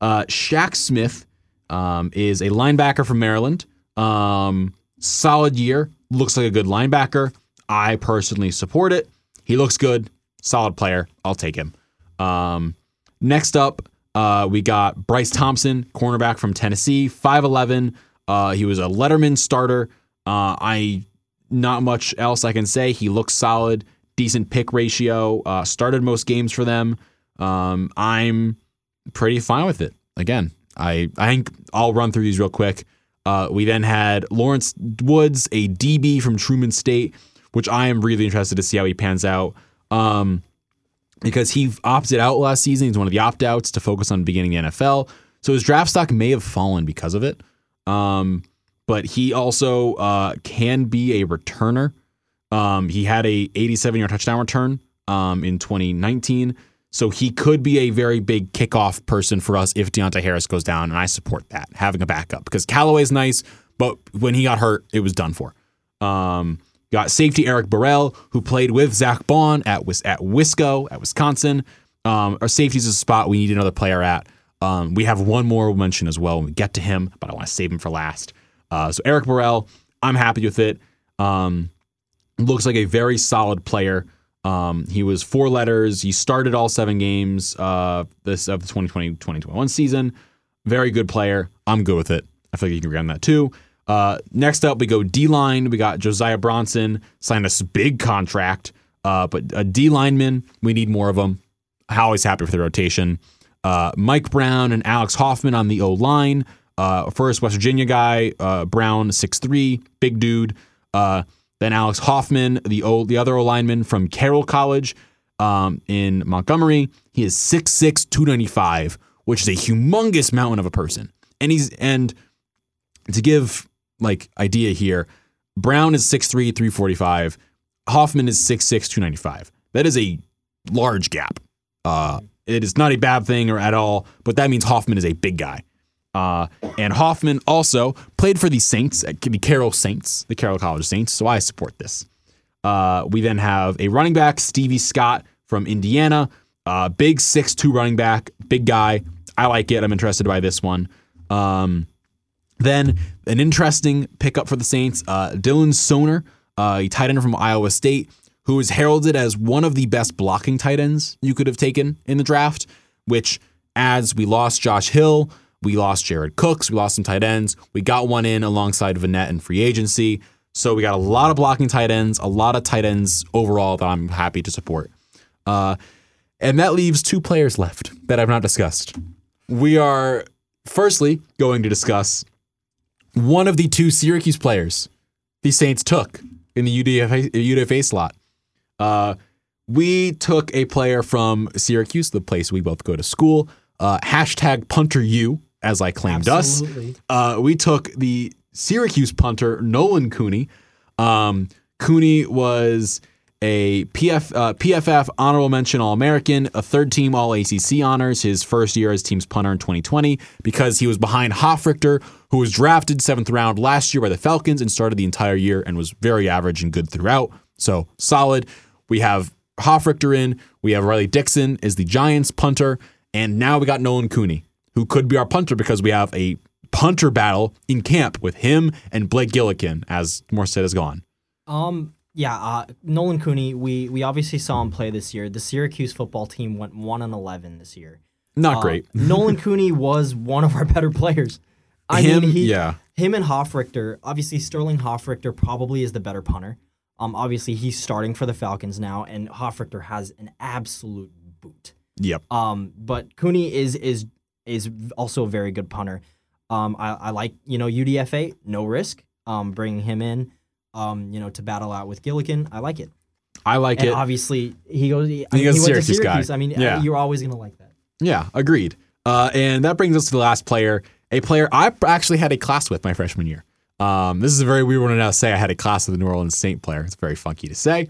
Uh, 0.00 0.24
Shaq 0.24 0.74
Smith 0.74 1.26
um, 1.70 2.10
is 2.12 2.42
a 2.42 2.48
linebacker 2.50 3.06
from 3.06 3.18
Maryland. 3.18 3.66
Um, 3.96 4.74
solid 4.98 5.58
year. 5.58 5.90
Looks 6.10 6.36
like 6.36 6.46
a 6.46 6.50
good 6.50 6.66
linebacker. 6.66 7.32
I 7.68 7.96
personally 7.96 8.50
support 8.50 8.92
it. 8.92 9.08
He 9.48 9.56
looks 9.56 9.78
good. 9.78 10.10
Solid 10.42 10.76
player. 10.76 11.08
I'll 11.24 11.34
take 11.34 11.56
him. 11.56 11.74
Um, 12.18 12.74
next 13.20 13.56
up, 13.56 13.88
uh, 14.14 14.46
we 14.48 14.60
got 14.60 15.06
Bryce 15.06 15.30
Thompson, 15.30 15.86
cornerback 15.94 16.38
from 16.38 16.52
Tennessee, 16.52 17.08
5'11. 17.08 17.94
Uh, 18.28 18.50
he 18.52 18.66
was 18.66 18.78
a 18.78 18.82
Letterman 18.82 19.38
starter. 19.38 19.88
Uh, 20.26 20.54
I 20.60 21.04
not 21.50 21.82
much 21.82 22.14
else 22.18 22.44
I 22.44 22.52
can 22.52 22.66
say. 22.66 22.92
He 22.92 23.08
looks 23.08 23.32
solid, 23.32 23.86
decent 24.16 24.50
pick 24.50 24.74
ratio. 24.74 25.40
Uh, 25.42 25.64
started 25.64 26.02
most 26.02 26.26
games 26.26 26.52
for 26.52 26.66
them. 26.66 26.98
Um, 27.38 27.90
I'm 27.96 28.58
pretty 29.14 29.40
fine 29.40 29.64
with 29.64 29.80
it. 29.80 29.94
Again, 30.18 30.50
I 30.76 31.08
I 31.16 31.26
think 31.28 31.50
I'll 31.72 31.94
run 31.94 32.12
through 32.12 32.24
these 32.24 32.38
real 32.38 32.50
quick. 32.50 32.84
Uh, 33.24 33.48
we 33.50 33.64
then 33.64 33.82
had 33.82 34.26
Lawrence 34.30 34.74
Woods, 35.02 35.48
a 35.52 35.68
DB 35.68 36.20
from 36.20 36.36
Truman 36.36 36.70
State, 36.70 37.14
which 37.52 37.68
I 37.68 37.88
am 37.88 38.00
really 38.00 38.24
interested 38.24 38.56
to 38.56 38.62
see 38.62 38.76
how 38.76 38.84
he 38.84 38.94
pans 38.94 39.24
out. 39.24 39.54
Um, 39.90 40.42
because 41.20 41.50
he 41.50 41.72
opted 41.82 42.20
out 42.20 42.38
last 42.38 42.62
season. 42.62 42.88
He's 42.88 42.98
one 42.98 43.06
of 43.06 43.10
the 43.10 43.18
opt 43.18 43.42
outs 43.42 43.70
to 43.72 43.80
focus 43.80 44.10
on 44.10 44.24
beginning 44.24 44.52
the 44.52 44.68
NFL. 44.68 45.08
So 45.42 45.52
his 45.52 45.62
draft 45.62 45.90
stock 45.90 46.10
may 46.10 46.30
have 46.30 46.42
fallen 46.42 46.84
because 46.84 47.14
of 47.14 47.24
it. 47.24 47.40
Um, 47.86 48.44
but 48.86 49.04
he 49.04 49.32
also 49.32 49.94
uh, 49.94 50.34
can 50.44 50.84
be 50.84 51.20
a 51.20 51.26
returner. 51.26 51.92
Um, 52.50 52.88
he 52.88 53.04
had 53.04 53.26
a 53.26 53.50
87 53.54 53.98
yard 53.98 54.10
touchdown 54.10 54.38
return 54.38 54.80
um, 55.06 55.44
in 55.44 55.58
2019. 55.58 56.56
So 56.90 57.10
he 57.10 57.30
could 57.30 57.62
be 57.62 57.78
a 57.80 57.90
very 57.90 58.20
big 58.20 58.52
kickoff 58.52 59.04
person 59.04 59.40
for 59.40 59.56
us 59.56 59.72
if 59.76 59.92
Deonte 59.92 60.22
Harris 60.22 60.46
goes 60.46 60.64
down, 60.64 60.84
and 60.84 60.98
I 60.98 61.04
support 61.04 61.48
that 61.50 61.68
having 61.74 62.00
a 62.00 62.06
backup 62.06 62.44
because 62.44 62.64
Callaway's 62.64 63.12
nice, 63.12 63.42
but 63.76 63.98
when 64.18 64.34
he 64.34 64.44
got 64.44 64.58
hurt, 64.58 64.86
it 64.92 65.00
was 65.00 65.12
done 65.12 65.34
for. 65.34 65.54
Um, 66.00 66.60
got 66.92 67.10
safety 67.10 67.46
Eric 67.46 67.68
Burrell, 67.68 68.16
who 68.30 68.40
played 68.40 68.70
with 68.70 68.92
Zach 68.92 69.26
Baun 69.26 69.62
at 69.66 69.80
at 70.04 70.20
Wisco 70.20 70.88
at 70.90 71.00
Wisconsin. 71.00 71.64
Um, 72.04 72.38
our 72.40 72.46
is 72.46 72.86
a 72.86 72.92
spot 72.92 73.28
we 73.28 73.38
need 73.38 73.50
another 73.50 73.70
player 73.70 74.02
at. 74.02 74.26
Um, 74.60 74.94
we 74.94 75.04
have 75.04 75.20
one 75.20 75.46
more 75.46 75.74
mention 75.74 76.08
as 76.08 76.18
well 76.18 76.36
when 76.36 76.46
we 76.46 76.52
get 76.52 76.74
to 76.74 76.80
him, 76.80 77.10
but 77.20 77.30
I 77.30 77.34
want 77.34 77.46
to 77.46 77.52
save 77.52 77.70
him 77.70 77.78
for 77.78 77.90
last. 77.90 78.32
Uh, 78.70 78.90
so 78.90 79.02
Eric 79.04 79.24
Burrell, 79.24 79.68
I'm 80.02 80.14
happy 80.14 80.44
with 80.44 80.58
it. 80.58 80.78
Um, 81.18 81.70
looks 82.38 82.66
like 82.66 82.76
a 82.76 82.84
very 82.84 83.18
solid 83.18 83.64
player. 83.64 84.06
Um, 84.44 84.86
he 84.86 85.02
was 85.02 85.22
four 85.22 85.48
letters. 85.48 86.02
He 86.02 86.12
started 86.12 86.54
all 86.54 86.68
seven 86.68 86.98
games 86.98 87.56
uh, 87.56 88.04
this 88.24 88.48
of 88.48 88.60
the 88.60 88.68
2020 88.68 89.10
2021 89.10 89.68
season. 89.68 90.12
Very 90.64 90.90
good 90.90 91.08
player. 91.08 91.50
I'm 91.66 91.84
good 91.84 91.96
with 91.96 92.10
it. 92.10 92.24
I 92.52 92.56
feel 92.56 92.68
like 92.68 92.74
you 92.74 92.80
can 92.80 92.88
agree 92.88 92.98
on 92.98 93.06
that 93.08 93.22
too. 93.22 93.50
Uh, 93.88 94.18
next 94.32 94.64
up, 94.64 94.78
we 94.78 94.86
go 94.86 95.02
D 95.02 95.26
line. 95.26 95.70
We 95.70 95.78
got 95.78 95.98
Josiah 95.98 96.38
Bronson 96.38 97.02
signed 97.20 97.46
a 97.46 97.64
big 97.64 97.98
contract, 97.98 98.72
uh, 99.02 99.26
but 99.26 99.44
a 99.54 99.64
D 99.64 99.88
lineman, 99.88 100.44
we 100.62 100.74
need 100.74 100.88
more 100.88 101.08
of 101.08 101.16
them. 101.16 101.40
Always 101.88 102.22
happy 102.22 102.44
for 102.44 102.52
the 102.52 102.60
rotation. 102.60 103.18
Uh, 103.64 103.92
Mike 103.96 104.30
Brown 104.30 104.72
and 104.72 104.86
Alex 104.86 105.14
Hoffman 105.14 105.54
on 105.54 105.68
the 105.68 105.80
O 105.80 105.92
line. 105.94 106.44
Uh, 106.76 107.10
first, 107.10 107.42
West 107.42 107.54
Virginia 107.54 107.84
guy, 107.84 108.32
uh, 108.38 108.64
Brown, 108.64 109.08
6'3, 109.10 109.82
big 109.98 110.20
dude. 110.20 110.54
Uh, 110.94 111.24
then 111.58 111.72
Alex 111.72 111.98
Hoffman, 111.98 112.60
the 112.64 112.84
o, 112.84 113.04
the 113.04 113.16
other 113.16 113.36
O 113.36 113.44
lineman 113.44 113.82
from 113.82 114.06
Carroll 114.06 114.44
College 114.44 114.94
um, 115.40 115.80
in 115.88 116.22
Montgomery. 116.24 116.88
He 117.12 117.24
is 117.24 117.34
6'6, 117.34 118.08
295, 118.10 118.96
which 119.24 119.42
is 119.42 119.48
a 119.48 119.52
humongous 119.52 120.32
mountain 120.32 120.60
of 120.60 120.66
a 120.66 120.70
person. 120.70 121.12
And 121.40 121.50
he's 121.50 121.70
and 121.74 122.14
to 123.12 123.20
give 123.20 123.67
like 124.00 124.28
idea 124.38 124.72
here, 124.72 125.06
Brown 125.56 125.94
is 125.94 126.04
6'3, 126.04 126.54
345. 126.54 127.38
Hoffman 127.88 128.28
is 128.28 128.38
6'6, 128.38 128.88
295. 128.88 129.50
That 129.72 129.86
is 129.86 129.96
a 129.98 130.18
large 130.70 131.10
gap. 131.10 131.40
Uh, 131.84 132.20
it 132.46 132.64
is 132.64 132.76
not 132.78 132.92
a 132.92 132.96
bad 132.96 133.26
thing 133.26 133.50
or 133.50 133.58
at 133.58 133.74
all, 133.74 134.06
but 134.24 134.36
that 134.36 134.50
means 134.50 134.64
Hoffman 134.64 134.98
is 134.98 135.04
a 135.04 135.12
big 135.12 135.36
guy. 135.36 135.62
Uh, 136.14 136.46
and 136.78 136.92
Hoffman 136.92 137.40
also 137.46 137.92
played 138.16 138.40
for 138.40 138.48
the 138.48 138.58
Saints, 138.58 139.02
the 139.02 139.38
Carroll 139.38 139.72
Saints, 139.72 140.24
the 140.24 140.34
Carroll 140.34 140.58
College 140.58 140.86
Saints. 140.86 141.12
So 141.12 141.26
I 141.26 141.38
support 141.38 141.78
this. 141.78 142.06
Uh, 142.64 143.04
we 143.08 143.20
then 143.20 143.38
have 143.38 143.80
a 143.80 143.88
running 143.88 144.14
back, 144.14 144.40
Stevie 144.40 144.78
Scott 144.78 145.24
from 145.46 145.66
Indiana, 145.66 146.28
uh, 146.66 146.88
big 146.88 147.20
six-two 147.20 147.72
running 147.72 147.96
back, 147.96 148.30
big 148.48 148.66
guy. 148.66 149.02
I 149.36 149.46
like 149.46 149.70
it. 149.70 149.84
I'm 149.84 149.92
interested 149.92 150.26
by 150.26 150.40
this 150.40 150.62
one. 150.62 150.88
Um, 151.30 151.86
then 152.58 152.98
an 153.26 153.40
interesting 153.40 154.06
pickup 154.18 154.48
for 154.48 154.56
the 154.56 154.64
Saints, 154.64 155.02
uh, 155.06 155.30
Dylan 155.32 155.72
Soehner, 155.72 156.24
uh, 156.56 156.78
a 156.82 156.88
tight 156.88 157.10
end 157.10 157.22
from 157.22 157.36
Iowa 157.36 157.70
State, 157.70 158.10
who 158.44 158.58
is 158.60 158.70
heralded 158.70 159.14
as 159.14 159.36
one 159.36 159.64
of 159.64 159.74
the 159.74 159.86
best 159.86 160.16
blocking 160.16 160.58
tight 160.58 160.80
ends 160.80 161.18
you 161.20 161.34
could 161.34 161.46
have 161.46 161.56
taken 161.56 161.98
in 162.06 162.18
the 162.18 162.24
draft. 162.24 162.66
Which, 163.06 163.40
as 163.76 164.14
we 164.14 164.26
lost 164.26 164.60
Josh 164.60 164.90
Hill, 164.90 165.30
we 165.62 165.76
lost 165.76 166.04
Jared 166.04 166.36
Cooks. 166.36 166.70
We 166.70 166.76
lost 166.76 166.94
some 166.94 167.04
tight 167.04 167.24
ends. 167.24 167.56
We 167.72 167.80
got 167.80 168.08
one 168.08 168.26
in 168.26 168.42
alongside 168.42 168.96
Vannett 168.96 169.30
in 169.30 169.40
free 169.40 169.60
agency. 169.60 170.20
So 170.54 170.74
we 170.74 170.82
got 170.82 170.94
a 170.94 170.98
lot 170.98 171.30
of 171.30 171.36
blocking 171.36 171.68
tight 171.68 171.90
ends, 171.90 172.18
a 172.18 172.26
lot 172.26 172.56
of 172.56 172.64
tight 172.64 172.84
ends 172.84 173.24
overall 173.32 173.76
that 173.76 173.84
I'm 173.84 174.08
happy 174.08 174.42
to 174.42 174.50
support. 174.50 174.90
Uh, 175.46 175.76
and 176.40 176.58
that 176.58 176.72
leaves 176.72 177.02
two 177.02 177.20
players 177.20 177.58
left 177.58 177.92
that 178.08 178.18
I've 178.18 178.28
not 178.28 178.42
discussed. 178.42 178.96
We 179.48 179.78
are 179.78 180.24
firstly 180.66 181.20
going 181.38 181.62
to 181.62 181.68
discuss 181.68 182.24
one 183.26 183.48
of 183.48 183.56
the 183.56 183.68
two 183.68 183.90
Syracuse 183.90 184.36
players 184.36 184.88
the 185.42 185.50
Saints 185.50 185.84
took 185.84 186.20
in 186.54 186.64
the 186.64 186.82
UDFA, 186.82 187.30
UDFA 187.30 187.84
slot. 187.84 188.14
Uh, 188.78 189.14
we 189.66 190.12
took 190.12 190.54
a 190.54 190.64
player 190.66 191.02
from 191.02 191.48
Syracuse, 191.56 192.10
the 192.10 192.20
place 192.20 192.50
we 192.50 192.60
both 192.60 192.84
go 192.84 192.96
to 192.96 193.02
school. 193.02 193.48
Uh, 193.78 193.98
hashtag 193.98 194.68
punter 194.68 195.02
you 195.02 195.40
as 195.62 195.80
I 195.80 195.90
claimed 195.90 196.26
Absolutely. 196.28 196.90
us. 196.90 196.96
Uh, 197.08 197.40
we 197.40 197.54
took 197.54 197.92
the 197.94 198.32
Syracuse 198.52 199.12
punter 199.12 199.60
Nolan 199.60 200.10
Cooney. 200.10 200.48
Um, 200.98 201.48
Cooney 201.78 202.26
was 202.26 203.00
a 203.40 203.84
PF, 203.86 204.34
uh, 204.34 204.54
PFF 204.54 205.08
honorable 205.16 205.48
mention 205.48 205.80
All 205.80 205.92
American, 205.92 206.48
a 206.54 206.62
third 206.62 206.90
team 206.90 207.14
All 207.14 207.32
ACC 207.32 207.82
honors 207.84 208.22
his 208.22 208.42
first 208.42 208.76
year 208.76 208.90
as 208.90 209.02
team's 209.02 209.26
punter 209.26 209.52
in 209.52 209.58
2020 209.58 210.18
because 210.42 210.78
he 210.78 210.86
was 210.86 210.98
behind 210.98 211.32
Hofrichter, 211.32 212.02
who 212.30 212.38
was 212.38 212.52
drafted 212.52 213.00
seventh 213.00 213.30
round 213.30 213.58
last 213.58 213.94
year 213.94 214.00
by 214.00 214.08
the 214.08 214.16
Falcons 214.16 214.60
and 214.60 214.70
started 214.70 214.96
the 214.96 215.04
entire 215.04 215.36
year 215.36 215.62
and 215.66 215.76
was 215.76 215.94
very 216.00 216.28
average 216.28 216.62
and 216.62 216.72
good 216.72 216.90
throughout. 216.90 217.30
So 217.58 217.86
solid. 217.98 218.46
We 218.88 219.00
have 219.00 219.34
Hofrichter 219.60 220.16
in. 220.16 220.40
We 220.62 220.72
have 220.72 220.84
Riley 220.84 221.06
Dixon 221.06 221.58
is 221.62 221.76
the 221.76 221.84
Giants 221.84 222.30
punter, 222.30 222.78
and 223.14 223.38
now 223.38 223.58
we 223.58 223.66
got 223.66 223.80
Nolan 223.80 224.08
Cooney 224.08 224.44
who 224.78 224.86
could 224.86 225.08
be 225.08 225.16
our 225.16 225.26
punter 225.26 225.56
because 225.56 225.82
we 225.82 225.90
have 225.90 226.14
a 226.14 226.36
punter 226.70 227.10
battle 227.10 227.52
in 227.66 227.82
camp 227.82 228.22
with 228.22 228.36
him 228.36 228.70
and 228.92 229.10
Blake 229.10 229.30
Gillikin 229.30 229.82
as 229.88 230.22
Morstead 230.30 230.62
is 230.62 230.72
gone. 230.72 231.02
Um, 231.48 231.94
yeah, 232.18 232.36
uh, 232.36 232.66
Nolan 232.82 233.20
Cooney. 233.20 233.54
We 233.54 233.88
we 233.88 234.02
obviously 234.02 234.40
saw 234.40 234.60
him 234.60 234.72
play 234.72 234.90
this 234.90 235.14
year. 235.14 235.30
The 235.30 235.38
Syracuse 235.38 235.92
football 235.92 236.26
team 236.26 236.58
went 236.58 236.74
one 236.74 237.00
and 237.00 237.14
eleven 237.14 237.58
this 237.58 237.76
year. 237.76 238.00
Not 238.34 238.56
Uh, 238.56 238.60
great. 238.62 238.86
Nolan 238.94 239.36
Cooney 239.36 239.70
was 239.70 240.14
one 240.16 240.42
of 240.42 240.56
our 240.56 240.64
better 240.64 240.90
players. 240.90 241.38
I 241.88 242.02
Him, 242.02 242.22
mean, 242.22 242.30
he, 242.32 242.46
yeah. 242.50 242.74
him 242.94 243.14
and 243.14 243.24
Hofrichter. 243.24 243.98
Obviously, 244.02 244.38
Sterling 244.40 244.78
Hofrichter 244.78 245.34
probably 245.34 245.82
is 245.84 245.92
the 245.92 246.00
better 246.00 246.20
punter. 246.20 246.58
Um, 246.98 247.14
obviously 247.14 247.54
he's 247.54 247.80
starting 247.80 248.12
for 248.14 248.26
the 248.26 248.34
Falcons 248.34 248.80
now, 248.80 249.04
and 249.04 249.30
Hofrichter 249.30 249.84
has 249.84 250.12
an 250.18 250.32
absolute 250.40 251.12
boot. 251.40 251.72
Yep. 252.00 252.24
Um, 252.32 252.72
but 252.76 253.14
Cooney 253.16 253.54
is 253.54 253.76
is 253.76 254.06
is 254.44 254.68
also 254.96 255.22
a 255.24 255.28
very 255.28 255.52
good 255.52 255.70
punter. 255.70 256.00
Um, 256.50 256.74
I, 256.78 256.94
I 256.94 257.10
like 257.10 257.34
you 257.46 257.58
know 257.58 257.66
UDFA, 257.68 258.34
no 258.44 258.64
risk. 258.64 259.04
Um, 259.26 259.52
bringing 259.52 259.82
him 259.82 260.00
in, 260.02 260.32
um, 260.74 261.12
you 261.12 261.20
know, 261.20 261.30
to 261.30 261.42
battle 261.42 261.72
out 261.72 261.88
with 261.88 262.02
Gillikin. 262.02 262.48
I 262.52 262.60
like 262.60 262.80
it. 262.80 262.90
I 263.46 263.56
like 263.58 263.80
And 263.80 263.88
it. 263.88 263.94
obviously 263.94 264.54
he 264.68 264.88
goes. 264.90 265.06
I 265.08 265.10
He 265.10 265.26
mean, 265.32 265.44
goes 265.44 265.54
he 265.54 265.60
to 265.72 265.82
Syracuse 265.82 266.00
guy. 266.00 266.34
I 266.34 266.36
mean, 266.36 266.52
uh, 266.56 266.60
Yeah. 266.60 266.82
you're 266.82 266.96
always 266.96 267.22
gonna 267.22 267.36
like 267.36 267.56
that. 267.58 267.72
Yeah, 268.00 268.26
agreed. 268.34 268.76
Uh, 269.06 269.30
and 269.32 269.64
that 269.64 269.76
brings 269.76 269.96
us 269.96 270.06
to 270.06 270.10
the 270.12 270.18
last 270.18 270.44
player, 270.44 270.82
a 271.10 271.20
player 271.20 271.48
I 271.50 271.72
actually 271.86 272.18
had 272.18 272.32
a 272.32 272.36
class 272.36 272.68
with 272.68 272.84
my 272.84 272.92
freshman 272.94 273.26
year. 273.26 273.44
Um, 273.80 274.20
this 274.20 274.32
is 274.32 274.40
a 274.40 274.44
very 274.44 274.62
weird 274.64 274.82
one 274.82 274.90
to 274.90 274.96
now 274.96 275.12
say. 275.12 275.32
I 275.32 275.36
had 275.36 275.50
a 275.50 275.54
class 275.54 275.86
with 275.88 275.98
the 275.98 276.04
New 276.04 276.10
Orleans 276.10 276.36
Saint 276.36 276.62
player. 276.62 276.82
It's 276.82 276.96
very 276.96 277.14
funky 277.14 277.46
to 277.48 277.54
say. 277.54 277.88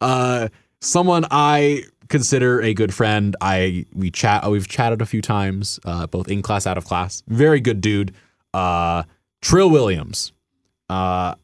Uh, 0.00 0.48
someone 0.80 1.26
I 1.30 1.82
consider 2.08 2.62
a 2.62 2.72
good 2.72 2.94
friend. 2.94 3.34
I 3.40 3.84
we 3.94 4.10
chat. 4.10 4.48
We've 4.50 4.66
chatted 4.68 5.02
a 5.02 5.06
few 5.06 5.20
times, 5.20 5.80
uh, 5.84 6.06
both 6.06 6.28
in 6.28 6.40
class, 6.40 6.66
out 6.66 6.78
of 6.78 6.84
class. 6.84 7.22
Very 7.28 7.60
good 7.60 7.80
dude. 7.80 8.14
Uh, 8.54 9.02
Trill 9.42 9.70
Williams, 9.70 10.32
uh, 10.88 11.34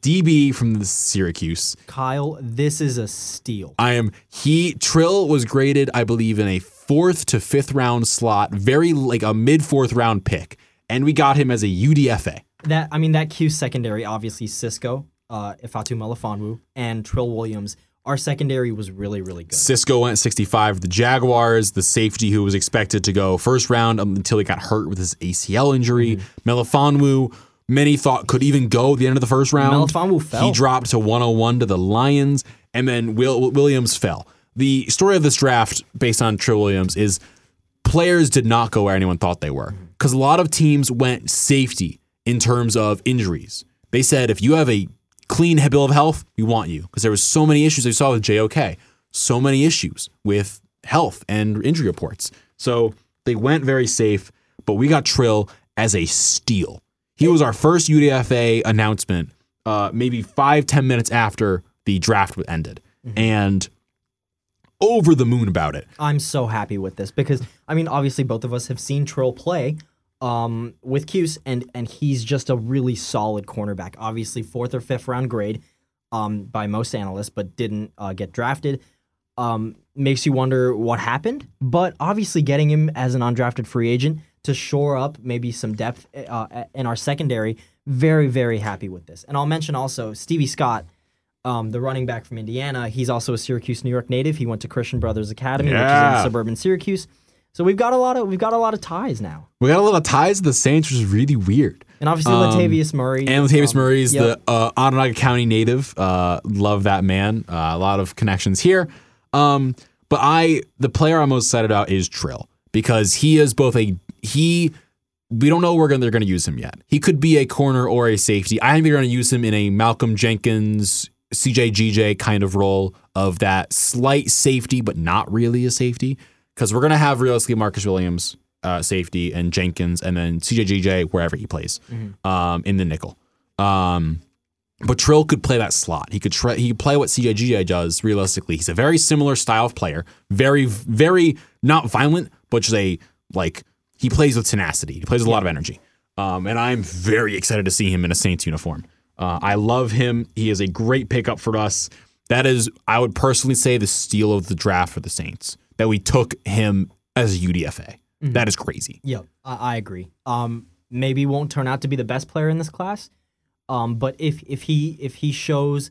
DB 0.00 0.54
from 0.54 0.74
the 0.74 0.84
Syracuse. 0.84 1.76
Kyle, 1.86 2.38
this 2.40 2.80
is 2.80 2.98
a 2.98 3.08
steal. 3.08 3.74
I 3.78 3.92
am 3.92 4.12
he 4.28 4.74
Trill 4.74 5.28
was 5.28 5.44
graded, 5.44 5.90
I 5.94 6.04
believe, 6.04 6.38
in 6.38 6.48
a 6.48 6.58
fourth 6.58 7.26
to 7.26 7.40
fifth 7.40 7.72
round 7.72 8.08
slot, 8.08 8.52
very 8.52 8.92
like 8.92 9.22
a 9.22 9.34
mid 9.34 9.64
fourth 9.64 9.92
round 9.92 10.24
pick, 10.24 10.58
and 10.88 11.04
we 11.04 11.12
got 11.12 11.36
him 11.36 11.50
as 11.50 11.62
a 11.62 11.66
UDFA. 11.66 12.40
That 12.64 12.88
I 12.90 12.98
mean, 12.98 13.12
that 13.12 13.30
Q 13.30 13.50
secondary, 13.50 14.04
obviously 14.04 14.46
Cisco, 14.46 15.06
uh, 15.30 15.54
Ifeatu 15.62 15.96
Melifonwu, 15.96 16.60
and 16.74 17.04
Trill 17.04 17.30
Williams. 17.30 17.76
Our 18.04 18.16
secondary 18.16 18.72
was 18.72 18.90
really, 18.90 19.20
really 19.20 19.44
good. 19.44 19.54
Cisco 19.54 19.98
went 19.98 20.18
65. 20.18 20.80
The 20.80 20.88
Jaguars, 20.88 21.72
the 21.72 21.82
safety 21.82 22.30
who 22.30 22.42
was 22.42 22.54
expected 22.54 23.04
to 23.04 23.12
go 23.12 23.36
first 23.36 23.68
round 23.68 24.00
um, 24.00 24.16
until 24.16 24.38
he 24.38 24.44
got 24.44 24.60
hurt 24.60 24.88
with 24.88 24.96
his 24.96 25.14
ACL 25.16 25.76
injury. 25.76 26.18
Melifonwu, 26.46 27.34
many 27.68 27.96
thought 27.96 28.26
could 28.26 28.42
even 28.42 28.68
go 28.68 28.96
the 28.96 29.06
end 29.06 29.16
of 29.16 29.20
the 29.20 29.26
first 29.26 29.52
round. 29.52 29.74
Melifonwu 29.74 30.22
fell. 30.22 30.46
He 30.46 30.52
dropped 30.52 30.90
to 30.90 30.98
101 30.98 31.60
to 31.60 31.66
the 31.66 31.78
Lions, 31.78 32.44
and 32.72 32.88
then 32.88 33.14
Will, 33.14 33.50
Williams 33.50 33.96
fell. 33.96 34.26
The 34.56 34.86
story 34.86 35.16
of 35.16 35.22
this 35.22 35.36
draft, 35.36 35.82
based 35.96 36.20
on 36.20 36.36
Trill 36.36 36.60
Williams, 36.60 36.96
is 36.96 37.20
players 37.84 38.30
did 38.30 38.46
not 38.46 38.70
go 38.70 38.84
where 38.84 38.96
anyone 38.96 39.18
thought 39.18 39.40
they 39.40 39.50
were 39.50 39.74
because 39.92 40.12
a 40.12 40.18
lot 40.18 40.40
of 40.40 40.50
teams 40.50 40.90
went 40.90 41.30
safety 41.30 42.00
in 42.24 42.38
terms 42.38 42.76
of 42.76 43.00
injuries. 43.04 43.64
They 43.90 44.02
said 44.02 44.30
if 44.30 44.42
you 44.42 44.54
have 44.54 44.68
a 44.68 44.88
clean 45.28 45.60
bill 45.70 45.84
of 45.84 45.90
health, 45.90 46.24
we 46.36 46.44
want 46.44 46.70
you 46.70 46.82
because 46.82 47.02
there 47.02 47.10
was 47.10 47.22
so 47.22 47.46
many 47.46 47.66
issues 47.66 47.84
they 47.84 47.92
saw 47.92 48.12
with 48.12 48.22
JOK, 48.22 48.76
so 49.10 49.40
many 49.40 49.64
issues 49.64 50.10
with 50.24 50.60
health 50.84 51.24
and 51.28 51.64
injury 51.64 51.86
reports. 51.86 52.30
So 52.56 52.94
they 53.24 53.34
went 53.34 53.64
very 53.64 53.86
safe, 53.86 54.32
but 54.66 54.74
we 54.74 54.88
got 54.88 55.04
Trill 55.04 55.48
as 55.76 55.94
a 55.94 56.04
steal. 56.06 56.82
He 57.18 57.26
was 57.28 57.42
our 57.42 57.52
first 57.52 57.88
UDFA 57.88 58.62
announcement, 58.64 59.30
uh, 59.66 59.90
maybe 59.92 60.22
five 60.22 60.66
ten 60.66 60.86
minutes 60.86 61.10
after 61.10 61.64
the 61.84 61.98
draft 61.98 62.38
ended, 62.46 62.80
and 63.16 63.68
over 64.80 65.14
the 65.14 65.26
moon 65.26 65.48
about 65.48 65.74
it. 65.74 65.86
I'm 65.98 66.20
so 66.20 66.46
happy 66.46 66.78
with 66.78 66.96
this 66.96 67.10
because 67.10 67.42
I 67.66 67.74
mean, 67.74 67.88
obviously, 67.88 68.24
both 68.24 68.44
of 68.44 68.52
us 68.52 68.68
have 68.68 68.78
seen 68.78 69.04
Trill 69.04 69.32
play 69.32 69.76
um, 70.20 70.74
with 70.82 71.06
Cuse, 71.06 71.38
and 71.44 71.68
and 71.74 71.88
he's 71.88 72.24
just 72.24 72.50
a 72.50 72.56
really 72.56 72.94
solid 72.94 73.46
cornerback. 73.46 73.94
Obviously, 73.98 74.42
fourth 74.42 74.74
or 74.74 74.80
fifth 74.80 75.08
round 75.08 75.28
grade 75.28 75.62
um, 76.12 76.44
by 76.44 76.66
most 76.66 76.94
analysts, 76.94 77.30
but 77.30 77.56
didn't 77.56 77.92
uh, 77.98 78.12
get 78.12 78.32
drafted. 78.32 78.80
Um, 79.36 79.76
makes 79.94 80.26
you 80.26 80.32
wonder 80.32 80.76
what 80.76 80.98
happened. 80.98 81.48
But 81.60 81.94
obviously, 81.98 82.42
getting 82.42 82.70
him 82.70 82.90
as 82.94 83.14
an 83.14 83.22
undrafted 83.22 83.66
free 83.66 83.88
agent 83.88 84.20
to 84.44 84.54
shore 84.54 84.96
up 84.96 85.18
maybe 85.20 85.52
some 85.52 85.74
depth 85.74 86.06
uh, 86.14 86.64
in 86.74 86.86
our 86.86 86.96
secondary. 86.96 87.56
Very, 87.86 88.28
very 88.28 88.58
happy 88.58 88.88
with 88.88 89.06
this. 89.06 89.24
And 89.24 89.36
I'll 89.36 89.46
mention 89.46 89.74
also 89.74 90.12
Stevie 90.12 90.46
Scott 90.46 90.84
um, 91.44 91.70
the 91.70 91.80
running 91.80 92.04
back 92.04 92.24
from 92.26 92.36
Indiana. 92.38 92.88
He's 92.88 93.08
also 93.08 93.32
a 93.32 93.38
Syracuse, 93.38 93.82
New 93.84 93.90
York 93.90 94.10
native. 94.10 94.36
He 94.36 94.44
went 94.46 94.60
to 94.62 94.68
Christian 94.68 95.00
Brothers 95.00 95.30
Academy, 95.30 95.70
which 95.70 95.76
is 95.76 95.80
Yeah. 95.80 96.18
in 96.18 96.24
suburban 96.24 96.56
Syracuse. 96.56 97.06
So 97.52 97.64
we've 97.64 97.76
got 97.76 97.92
a 97.92 97.96
lot 97.96 98.16
of 98.16 98.28
we've 98.28 98.38
got 98.38 98.52
a 98.52 98.58
lot 98.58 98.74
of 98.74 98.80
ties 98.80 99.20
now, 99.20 99.48
We 99.60 99.68
got 99.68 99.78
a 99.78 99.82
little 99.82 100.00
ties 100.00 100.38
to 100.38 100.42
the 100.44 100.52
Saints, 100.52 100.90
which 100.90 101.00
is 101.00 101.06
really 101.06 101.34
weird. 101.36 101.84
and 102.00 102.08
obviously 102.08 102.34
Um, 102.34 102.52
Latavius 102.52 102.92
Murray 102.92 103.26
And 103.26 103.48
Latavius 103.48 103.74
um, 103.74 103.80
Murray 103.80 104.02
is 104.02 104.14
yep. 104.14 104.44
the 104.46 104.52
uh, 104.52 104.70
Onondaga 104.76 105.14
County 105.14 105.46
native. 105.46 105.94
Uh, 105.96 106.40
love 106.44 106.82
that 106.84 107.02
man. 107.04 107.44
Uh, 107.48 107.70
a 107.72 107.78
lot 107.78 107.98
of 108.00 108.14
connections 108.14 108.60
here. 108.60 108.88
Um, 109.32 109.74
but 110.08 110.20
I, 110.22 110.62
the 110.78 110.88
player 110.88 111.20
I'm 111.20 111.30
most 111.30 111.46
excited 111.46 111.70
about 111.70 111.90
is 111.90 112.08
Trill 112.08 112.48
because 112.72 113.14
he 113.14 113.38
is 113.38 113.54
both 113.54 113.74
a 113.76 113.96
he. 114.22 114.72
We 115.30 115.50
don't 115.50 115.60
know 115.60 115.74
where 115.74 115.88
they're 115.88 116.10
going 116.10 116.22
to 116.22 116.28
use 116.28 116.48
him 116.48 116.58
yet. 116.58 116.80
He 116.86 116.98
could 116.98 117.20
be 117.20 117.36
a 117.36 117.44
corner 117.44 117.86
or 117.86 118.08
a 118.08 118.16
safety. 118.16 118.60
I 118.62 118.72
think 118.72 118.84
they're 118.84 118.94
going 118.94 119.04
to 119.04 119.10
use 119.10 119.30
him 119.30 119.44
in 119.44 119.52
a 119.52 119.68
Malcolm 119.68 120.16
Jenkins, 120.16 121.10
CJ 121.34 121.72
GJ 121.72 122.18
kind 122.18 122.42
of 122.42 122.54
role 122.54 122.94
of 123.14 123.40
that 123.40 123.74
slight 123.74 124.30
safety, 124.30 124.80
but 124.80 124.96
not 124.96 125.30
really 125.30 125.66
a 125.66 125.70
safety. 125.70 126.16
Because 126.54 126.72
we're 126.72 126.80
going 126.80 126.92
to 126.92 126.96
have 126.96 127.20
realistically 127.20 127.56
Marcus 127.56 127.84
Williams, 127.84 128.38
uh, 128.62 128.80
safety, 128.80 129.34
and 129.34 129.52
Jenkins, 129.52 130.00
and 130.00 130.16
then 130.16 130.40
CJ 130.40 130.64
GJ 130.82 131.10
wherever 131.12 131.36
he 131.36 131.46
plays 131.46 131.78
um, 132.24 132.62
in 132.64 132.78
the 132.78 132.86
nickel. 132.86 133.18
Um, 133.58 134.20
but 134.80 134.98
Trill 134.98 135.24
could 135.24 135.42
play 135.42 135.58
that 135.58 135.72
slot. 135.72 136.12
He 136.12 136.20
could 136.20 136.32
try, 136.32 136.54
he 136.54 136.68
could 136.68 136.78
play 136.78 136.96
what 136.96 137.08
CJGJ 137.08 137.66
does 137.66 138.04
realistically. 138.04 138.56
He's 138.56 138.68
a 138.68 138.74
very 138.74 138.96
similar 138.96 139.34
style 139.36 139.66
of 139.66 139.74
player. 139.74 140.04
Very 140.30 140.66
very 140.66 141.36
not 141.62 141.90
violent, 141.90 142.30
but 142.50 142.62
just 142.62 142.74
a 142.74 142.98
like 143.34 143.64
he 143.98 144.08
plays 144.08 144.36
with 144.36 144.46
tenacity. 144.46 144.94
He 144.94 145.00
plays 145.00 145.20
with 145.20 145.28
a 145.28 145.30
lot 145.30 145.42
of 145.42 145.48
energy. 145.48 145.80
Um, 146.16 146.46
and 146.46 146.58
I'm 146.58 146.82
very 146.82 147.36
excited 147.36 147.64
to 147.66 147.70
see 147.70 147.90
him 147.92 148.04
in 148.04 148.10
a 148.10 148.14
Saints 148.14 148.46
uniform. 148.46 148.84
Uh, 149.18 149.38
I 149.42 149.56
love 149.56 149.92
him. 149.92 150.28
He 150.34 150.50
is 150.50 150.60
a 150.60 150.66
great 150.66 151.08
pickup 151.08 151.38
for 151.38 151.56
us. 151.56 151.90
That 152.28 152.46
is, 152.46 152.70
I 152.86 152.98
would 152.98 153.14
personally 153.14 153.54
say, 153.54 153.76
the 153.76 153.86
steal 153.86 154.32
of 154.32 154.46
the 154.46 154.54
draft 154.54 154.92
for 154.92 155.00
the 155.00 155.10
Saints. 155.10 155.56
That 155.76 155.88
we 155.88 155.98
took 155.98 156.34
him 156.46 156.90
as 157.14 157.36
a 157.36 157.38
UDFA. 157.38 157.98
That 158.20 158.48
is 158.48 158.56
crazy. 158.56 159.00
Yep, 159.04 159.26
I, 159.44 159.56
I 159.56 159.76
agree. 159.76 160.08
Um, 160.26 160.66
maybe 160.90 161.24
won't 161.26 161.52
turn 161.52 161.68
out 161.68 161.82
to 161.82 161.88
be 161.88 161.96
the 161.96 162.04
best 162.04 162.28
player 162.28 162.48
in 162.48 162.58
this 162.58 162.68
class. 162.68 163.10
Um, 163.68 163.96
but 163.96 164.16
if 164.18 164.42
if 164.44 164.62
he 164.62 164.96
if 165.00 165.16
he 165.16 165.30
shows 165.30 165.90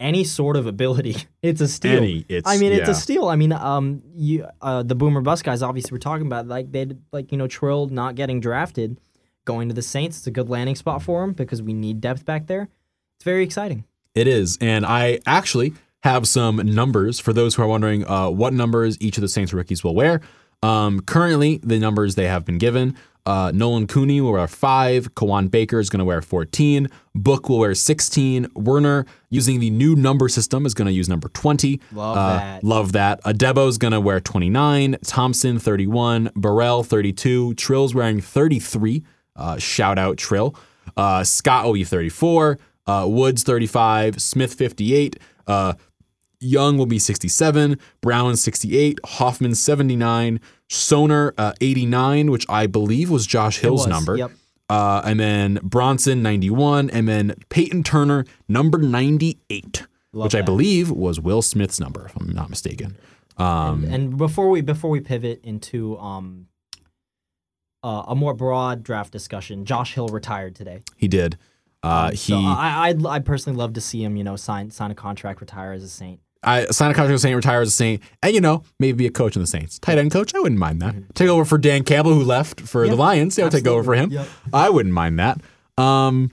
any 0.00 0.24
sort 0.24 0.56
of 0.56 0.66
ability, 0.66 1.16
it's 1.42 1.60
a 1.60 1.68
steal. 1.68 1.98
Any, 1.98 2.24
it's- 2.28 2.44
I 2.46 2.58
mean, 2.58 2.72
it's 2.72 2.86
yeah. 2.86 2.90
a 2.90 2.94
steal. 2.94 3.28
I 3.28 3.36
mean, 3.36 3.52
um, 3.52 4.02
you 4.14 4.46
uh, 4.60 4.82
the 4.82 4.94
Boomer 4.94 5.20
Bus 5.20 5.42
guys 5.42 5.62
obviously 5.62 5.92
were 5.92 5.98
talking 5.98 6.26
about 6.26 6.46
like 6.46 6.70
they 6.72 6.86
like 7.12 7.32
you 7.32 7.38
know 7.38 7.48
Trill 7.48 7.86
not 7.88 8.14
getting 8.14 8.40
drafted, 8.40 9.00
going 9.44 9.68
to 9.68 9.74
the 9.74 9.82
Saints. 9.82 10.18
It's 10.18 10.26
a 10.26 10.30
good 10.30 10.48
landing 10.48 10.76
spot 10.76 11.02
for 11.02 11.24
him 11.24 11.32
because 11.32 11.62
we 11.62 11.72
need 11.72 12.00
depth 12.00 12.24
back 12.24 12.46
there. 12.46 12.68
It's 13.16 13.24
very 13.24 13.42
exciting. 13.42 13.84
It 14.14 14.26
is. 14.28 14.58
And 14.60 14.86
I 14.86 15.20
actually 15.26 15.74
have 16.02 16.28
some 16.28 16.56
numbers 16.56 17.18
for 17.18 17.32
those 17.32 17.54
who 17.54 17.62
are 17.62 17.66
wondering 17.66 18.06
uh, 18.06 18.30
what 18.30 18.52
numbers 18.52 18.96
each 19.00 19.16
of 19.16 19.22
the 19.22 19.28
Saints 19.28 19.52
rookies 19.52 19.82
will 19.82 19.94
wear. 19.94 20.20
Um, 20.62 21.00
currently, 21.00 21.58
the 21.62 21.78
numbers 21.78 22.14
they 22.14 22.26
have 22.26 22.44
been 22.44 22.58
given 22.58 22.96
uh, 23.28 23.52
Nolan 23.52 23.86
Cooney 23.86 24.20
will 24.20 24.32
wear 24.32 24.46
five. 24.48 25.14
Kawaan 25.14 25.50
Baker 25.50 25.78
is 25.78 25.90
going 25.90 25.98
to 25.98 26.04
wear 26.04 26.22
14. 26.22 26.88
Book 27.14 27.48
will 27.48 27.58
wear 27.58 27.74
16. 27.74 28.46
Werner, 28.54 29.04
using 29.28 29.60
the 29.60 29.70
new 29.70 29.94
number 29.94 30.28
system, 30.28 30.64
is 30.64 30.72
going 30.74 30.86
to 30.86 30.92
use 30.92 31.08
number 31.08 31.28
20. 31.28 31.80
Love 31.92 32.16
Uh, 32.16 32.36
that. 32.38 32.64
Love 32.64 32.92
that. 32.92 33.22
Adebo 33.24 33.68
is 33.68 33.76
going 33.76 33.92
to 33.92 34.00
wear 34.00 34.20
29. 34.20 34.96
Thompson, 35.04 35.58
31. 35.58 36.30
Burrell, 36.34 36.82
32. 36.82 37.54
Trill's 37.54 37.94
wearing 37.94 38.20
33. 38.20 39.04
Uh, 39.36 39.58
shout 39.58 39.98
out 39.98 40.16
Trill. 40.16 40.56
Uh, 40.96 41.22
Scott 41.22 41.66
will 41.66 41.74
be 41.74 41.84
34. 41.84 42.58
Uh, 42.86 43.04
Woods, 43.08 43.42
35. 43.42 44.20
Smith, 44.22 44.54
58. 44.54 45.16
Uh, 45.46 45.74
Young 46.40 46.78
will 46.78 46.86
be 46.86 47.00
67, 47.00 47.80
Brown 48.00 48.36
68, 48.36 49.00
Hoffman 49.04 49.56
79, 49.56 50.38
Soehner 50.68 51.32
uh, 51.38 51.52
89, 51.60 52.30
which 52.30 52.46
I 52.48 52.66
believe 52.66 53.10
was 53.10 53.26
Josh 53.26 53.58
Hill's 53.58 53.80
was, 53.80 53.88
number. 53.88 54.16
yep. 54.16 54.32
Uh, 54.68 55.00
and 55.04 55.18
then 55.18 55.58
Bronson 55.62 56.22
91, 56.22 56.90
and 56.90 57.08
then 57.08 57.34
Peyton 57.48 57.82
Turner 57.82 58.26
number 58.48 58.76
98, 58.76 59.86
which 60.12 60.34
I 60.34 60.42
believe 60.42 60.90
was 60.90 61.18
Will 61.18 61.40
Smith's 61.40 61.80
number, 61.80 62.04
if 62.04 62.14
I'm 62.16 62.28
not 62.34 62.50
mistaken. 62.50 62.98
Um, 63.38 63.84
and 63.84 64.16
before 64.18 64.50
we 64.50 64.60
before 64.60 64.90
we 64.90 65.00
pivot 65.00 65.40
into 65.44 65.96
um, 65.98 66.48
uh, 67.82 68.04
a 68.08 68.14
more 68.14 68.34
broad 68.34 68.82
draft 68.82 69.12
discussion, 69.12 69.64
Josh 69.64 69.94
Hill 69.94 70.08
retired 70.08 70.54
today. 70.54 70.82
he 70.96 71.08
did. 71.08 71.38
Uh, 71.82 72.10
he 72.10 72.16
So 72.16 72.36
I 72.36 72.88
I'd, 72.88 73.06
I'd 73.06 73.24
personally 73.24 73.56
love 73.56 73.74
to 73.74 73.80
see 73.80 74.02
him, 74.02 74.16
you 74.16 74.24
know, 74.24 74.36
sign 74.36 74.70
sign 74.70 74.90
a 74.90 74.94
contract, 74.94 75.40
retire 75.40 75.72
as 75.72 75.84
a 75.84 75.88
Saint. 75.88 76.20
I 76.42 76.66
sign 76.66 76.90
a 76.90 76.94
contract 76.94 77.12
with 77.12 77.20
Saint, 77.20 77.34
retire 77.34 77.60
as 77.62 77.68
a 77.68 77.72
Saint, 77.72 78.02
and 78.22 78.32
you 78.34 78.40
know, 78.40 78.62
maybe 78.78 78.96
be 78.98 79.06
a 79.06 79.10
coach 79.10 79.34
in 79.36 79.42
the 79.42 79.46
Saints. 79.48 79.78
Tight 79.78 79.98
end 79.98 80.12
coach, 80.12 80.34
I 80.34 80.38
wouldn't 80.40 80.58
mind 80.60 80.80
that. 80.82 80.94
Take 81.14 81.28
over 81.28 81.44
for 81.44 81.58
Dan 81.58 81.82
Campbell, 81.84 82.14
who 82.14 82.22
left 82.22 82.60
for 82.60 82.84
the 82.86 82.92
Mm-hmm. 82.92 83.00
Lions. 83.00 83.38
Yeah, 83.38 83.48
take 83.48 83.66
over 83.66 83.82
for 83.82 83.94
him. 83.94 84.10
Yep. 84.12 84.28
I 84.52 84.70
wouldn't 84.70 84.94
mind 84.94 85.18
that. 85.18 85.40
Um, 85.76 86.30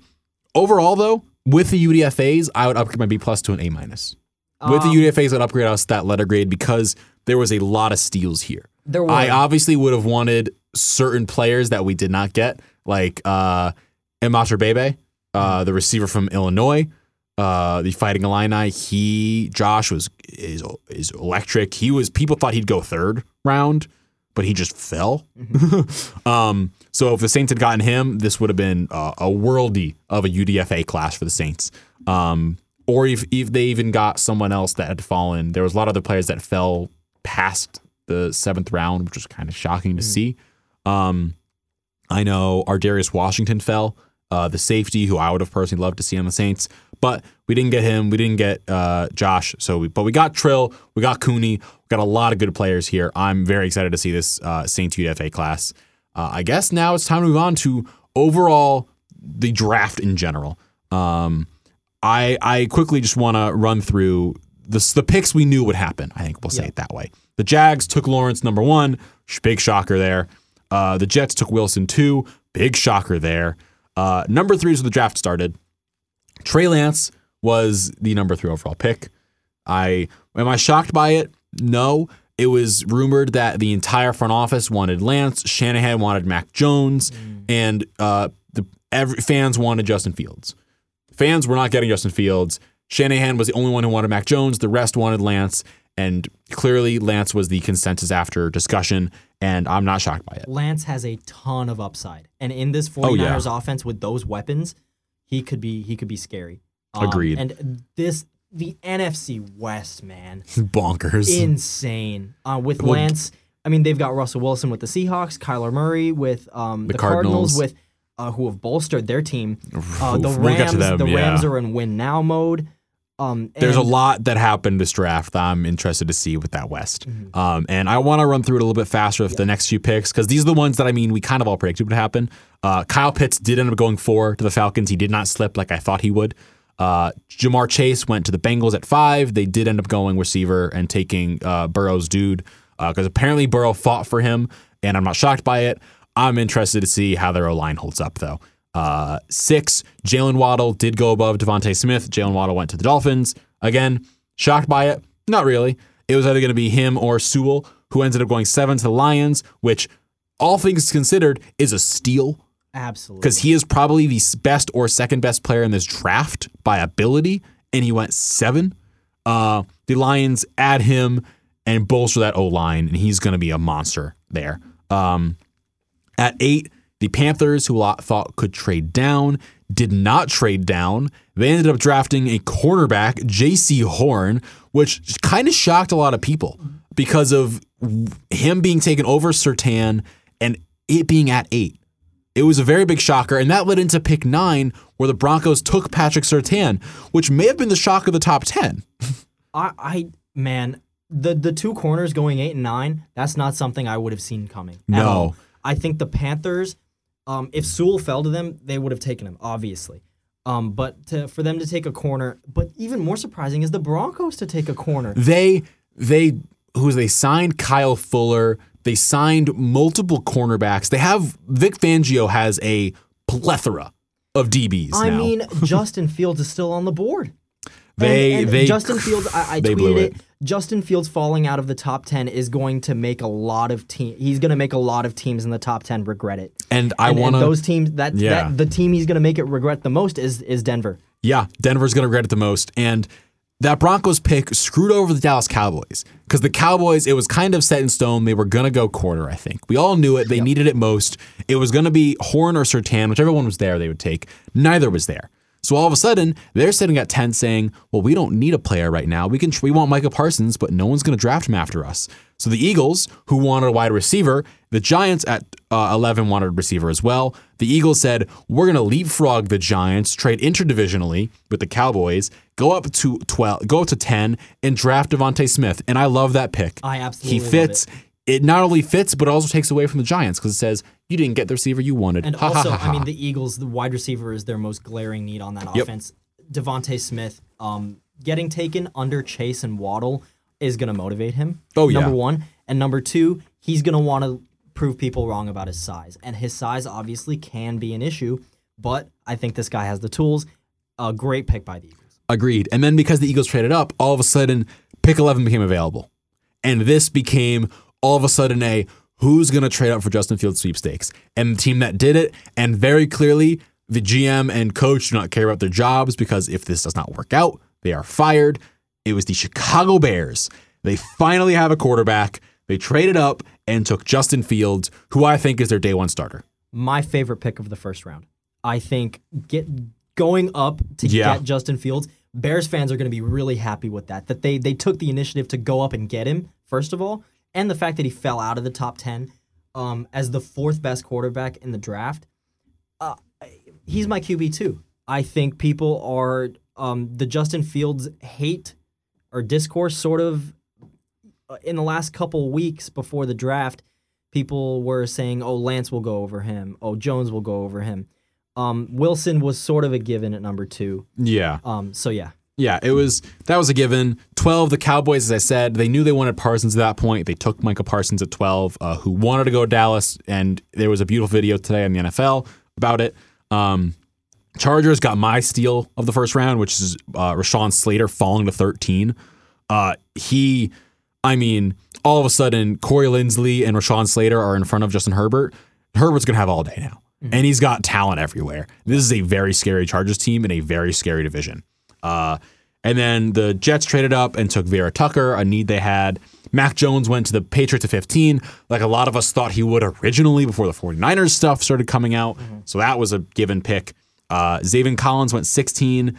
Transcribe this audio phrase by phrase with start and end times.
[0.53, 4.15] overall, though, with the UDFA's, I would upgrade my B plus to an A minus.
[4.61, 7.91] With the Um, UDFA's, I'd upgrade us that letter grade because there was a lot
[7.91, 8.65] of steals here.
[8.85, 9.11] There were.
[9.11, 13.71] I obviously would have wanted certain players that we did not get, like uh,
[14.21, 14.97] Imatorbhebhe,
[15.33, 16.87] uh, the receiver from Illinois,
[17.37, 18.69] uh, the Fighting Illini.
[18.69, 21.73] He Josh was is is electric.
[21.73, 23.87] He was people thought he'd go third round,
[24.33, 25.25] but he just fell.
[26.25, 29.95] um, so if the Saints had gotten him, this would have been uh, a worldy
[30.09, 31.71] of a UDFA class for the Saints.
[32.07, 35.77] Um, or if, if they even got someone else that had fallen, there was a
[35.77, 36.91] lot of other players that fell
[37.23, 40.35] past the seventh round, which was kind of shocking to see.
[40.85, 41.35] Um,
[42.09, 43.97] I know Ar'Darius Washington fell,
[44.29, 46.69] uh, the safety who I would have personally loved to see on the Saints,
[47.01, 48.10] but we didn't get him.
[48.10, 49.55] We didn't get uh, Josh.
[49.60, 52.53] So, we, but we got Trill, we got Cooney, we got a lot of good
[52.55, 53.12] players here.
[53.15, 55.73] I'm very excited to see this uh, Saints UDFA class.
[56.15, 58.89] Uh, I guess now it's time to move on to overall
[59.21, 60.58] the draft in general.
[60.91, 61.47] Um,
[62.01, 64.36] I I quickly just want to run through
[64.67, 66.11] the the picks we knew would happen.
[66.15, 66.67] I think we'll say Yeah.
[66.69, 67.11] it that way.
[67.38, 68.97] The Jags took Lawrence number one,
[69.41, 70.28] big shocker there.
[70.72, 73.57] Uh, the Jets took Wilson two, big shocker there.
[73.97, 75.57] Uh, number three is where the draft started.
[76.45, 79.09] Trey Lance was the number three overall pick.
[79.65, 81.31] I am I shocked by it?
[81.59, 82.07] No.
[82.37, 87.11] It was rumored that the entire front office wanted Lance, Shanahan wanted Mac Jones,
[87.47, 90.53] and uh, the every, fans wanted Justin Fields.
[91.13, 92.59] Fans were not getting Justin Fields.
[92.87, 94.59] Shanahan was the only one who wanted Mac Jones.
[94.59, 95.63] The rest wanted Lance.
[95.97, 100.49] And clearly, Lance was the consensus after discussion, and I'm not shocked by it.
[100.49, 103.57] Lance has a ton of upside, and in this 49ers Oh, yeah.
[103.57, 104.75] offense with those weapons,
[105.26, 106.61] he could be he could be scary.
[106.93, 107.39] Um, Agreed.
[107.39, 111.30] And this the NFC West, man, Bonkers.
[111.41, 112.36] insane.
[112.45, 113.32] Uh, with Well, Lance,
[113.65, 116.99] I mean they've got Russell Wilson with the Seahawks, Kyler Murray with um, the, The
[116.99, 117.57] Cardinals, Cardinals.
[117.57, 117.73] with
[118.17, 119.57] uh, who have bolstered their team.
[120.01, 121.49] Uh, the Rams, we'll them, the Rams yeah.
[121.49, 122.67] are in win now mode.
[123.18, 126.70] Um, There's a lot that happened this draft that I'm interested to see with that
[126.70, 127.09] West.
[127.09, 127.38] Mm-hmm.
[127.38, 129.68] Um, and I want to run through it a little bit faster with the next
[129.68, 131.88] few picks because these are the ones that I mean we kind of all predicted
[131.88, 132.30] would happen.
[132.61, 134.89] Uh, Kyle Pitts did end up going four to the Falcons.
[134.89, 136.36] He did not slip like I thought he would.
[136.78, 139.34] Uh, Ja'Marr Chase went to the Bengals at five.
[139.34, 142.43] They did end up going receiver and taking uh, Burrow's dude
[142.78, 144.49] because apparently Burrow fought for him,
[144.84, 145.80] and I'm not shocked by it.
[146.18, 148.39] I'm interested to see how their O line holds up though.
[148.76, 152.09] Uh, six, Jalen Waddle did go above DeVonta Smith.
[152.09, 153.34] Jalen Waddle went to the Dolphins.
[153.61, 154.05] Again,
[154.36, 155.01] shocked by it?
[155.30, 155.78] Not really.
[156.09, 158.84] It was either going to be him or Sewell, who ended up going seven to
[158.84, 159.88] the Lions, which,
[160.41, 162.38] all things considered, is a steal
[162.73, 166.80] absolutely because he is probably the best or second best player in this draft by
[166.80, 168.76] ability, and he went seven.
[169.26, 171.26] Uh, the Lions add him
[171.65, 174.59] and bolster that O line, and he's going to be a monster there.
[174.89, 175.38] Um,
[176.17, 176.71] at eight,
[177.06, 179.38] the Panthers, who a lot thought could trade down,
[179.74, 181.10] did not trade down.
[181.36, 184.41] They ended up drafting a cornerback, Jaycee Horn,
[184.72, 186.60] which kind of shocked a lot of people
[186.95, 187.62] because of
[188.32, 190.03] him being taken over Surtain
[190.41, 191.80] and it being at eight.
[192.36, 195.62] It was a very big shocker, and that led into pick nine, where the Broncos
[195.62, 198.84] took Patrick Surtain, which may have been the shock of the top 10.
[199.53, 203.97] I, I man, the the two corners going eight and nine, that's not something I
[203.97, 204.76] would have seen coming.
[204.76, 205.08] at No.
[205.08, 205.36] all.
[205.64, 206.76] I think the Panthers,
[207.28, 210.01] um, if Sewell fell to them, they would have taken him, obviously.
[210.45, 213.80] Um, but to, for them to take a corner, but even more surprising is the
[213.80, 215.13] Broncos to take a corner.
[215.15, 215.63] They
[215.95, 216.39] they
[216.76, 218.59] who they signed Kyle Fuller.
[218.84, 220.89] They signed multiple cornerbacks.
[220.89, 222.93] They have Vic Fangio has a
[223.28, 223.91] plethora
[224.36, 225.17] of DBs I now.
[225.17, 227.34] mean, Justin Fields is still on the board.
[227.97, 229.27] They- and, and they- Justin Fields.
[229.33, 230.13] I, I tweeted it.
[230.15, 230.21] it.
[230.43, 233.87] Justin Fields falling out of the top ten is going to make a lot of
[233.87, 234.15] team.
[234.17, 236.51] He's going to make a lot of teams in the top ten regret it.
[236.69, 238.49] and I want those teams that, Yeah.
[238.49, 240.99] that the team he's going to make it regret the most is is Denver.
[241.23, 242.71] Yeah, Denver's going to regret it the most.
[242.77, 243.07] And
[243.61, 247.63] that Broncos pick screwed over the Dallas Cowboys because the Cowboys, it was kind of
[247.63, 248.25] set in stone.
[248.25, 249.61] They were going to go quarter, I think.
[249.69, 250.27] We all knew it.
[250.27, 251.17] They needed it most.
[251.47, 254.27] It was going to be Horn or Surtain, whichever one was there, they would take.
[254.53, 255.29] Neither was there.
[255.66, 258.59] So all of a sudden, they're sitting at 10 saying, well, we don't need a
[258.59, 259.28] player right now.
[259.28, 262.07] We can we want Micah Parsons, but no one's going to draft him after us.
[262.38, 266.51] So the Eagles, who wanted a wide receiver, the Giants at uh, 11 wanted a
[266.51, 267.34] receiver as well.
[267.59, 272.72] The Eagles said, we're going to leapfrog the Giants, trade interdivisionally with the Cowboys, go
[272.72, 275.82] up to 12, go up to 10 and draft DeVonta Smith.
[275.88, 276.80] And I love that pick.
[276.84, 277.88] I absolutely He fits.
[278.26, 278.43] It.
[278.43, 281.36] not only fits, but also takes away from the Giants because it says you didn't
[281.36, 282.26] get the receiver you wanted.
[282.26, 284.84] And Ha, ha, also, ha, I mean, the Eagles, the wide receiver is their most
[284.84, 285.84] glaring need on that Yep.
[285.84, 286.13] offense.
[286.51, 290.23] DeVonta Smith, um, getting taken under Chase and Waddle
[290.59, 291.61] is going to motivate him.
[291.76, 291.99] Oh, yeah.
[291.99, 292.45] Number one.
[292.67, 294.41] And number two, he's going to want to
[294.73, 296.17] prove people wrong about his size.
[296.23, 298.39] And his size obviously can be an issue,
[298.78, 300.45] but I think this guy has the tools.
[300.97, 302.19] A great pick by the Eagles.
[302.30, 302.69] Agreed.
[302.71, 304.65] And then because the Eagles traded up, all of a sudden,
[305.03, 306.09] pick 11 became available.
[306.63, 307.69] And this became
[308.06, 308.86] all of a sudden a
[309.20, 311.12] who's going to trade up for Justin Fields sweepstakes.
[311.38, 315.32] And the team that did it, and very clearly, the GM and coach do not
[315.32, 318.60] care about their jobs because if this does not work out, they are fired.
[319.06, 320.49] It was the Chicago Bears.
[320.84, 322.41] They finally have a quarterback.
[322.68, 326.43] They traded up and took Justin Fields, who I think is their day one starter.
[326.72, 328.26] my favorite pick of the first round.
[328.64, 329.66] I think get
[330.16, 331.36] going up to Yeah.
[331.36, 332.08] get Justin Fields.
[332.34, 334.28] Bears fans are going to be really happy with that.
[334.28, 337.24] That they they took the initiative to go up and get him first of all,
[337.56, 339.32] and the fact that he fell out of the top ten
[339.74, 342.28] um, as the fourth best quarterback in the draft.
[342.99, 343.16] Uh,
[343.86, 344.84] he's my QB too.
[345.08, 348.76] I think people are um, the Justin Fields hate
[349.32, 350.53] or discourse sort of
[351.49, 353.84] uh, in the last couple weeks before the draft,
[354.32, 356.78] people were saying, "Oh, Lance will go over him.
[356.82, 358.08] Oh, Jones will go over him."
[358.56, 361.06] Um, Wilson was sort of a given at number two.
[361.18, 361.60] Yeah.
[361.64, 364.18] Um, so yeah, Yeah, it was that was a given.
[364.36, 367.26] Twelve, the Cowboys, as I said, they knew they wanted Parsons at that point.
[367.26, 370.89] They took Micah Parsons at twelve, uh, who wanted to go to Dallas, and there
[370.89, 372.47] was a beautiful video today on the NFL
[372.78, 373.14] about it.
[373.51, 373.93] Um,
[374.58, 378.53] Chargers got my steal of the first round, which is uh, Rashawn Slater falling to
[378.53, 379.16] thirteen.
[379.70, 380.72] Uh, he,
[381.26, 381.76] I mean,
[382.06, 385.53] all of a sudden, Corey Linsley and Rashawn Slater are in front of Justin Herbert.
[385.95, 388.68] Herbert's gonna have all day now, and he's got talent everywhere.
[388.86, 391.64] This is a very scary Chargers team in a very scary division.
[392.06, 392.38] Uh,
[392.84, 396.20] And then the Jets traded up and took Vera Tucker, a need they had.
[396.51, 398.39] Mac Jones went to the Patriots at 15,
[398.70, 402.14] like a lot of us thought he would originally before the 49ers stuff started coming
[402.14, 402.38] out.
[402.66, 403.93] So that was a given pick.
[404.30, 406.16] Uh, Zaven Collins went 16.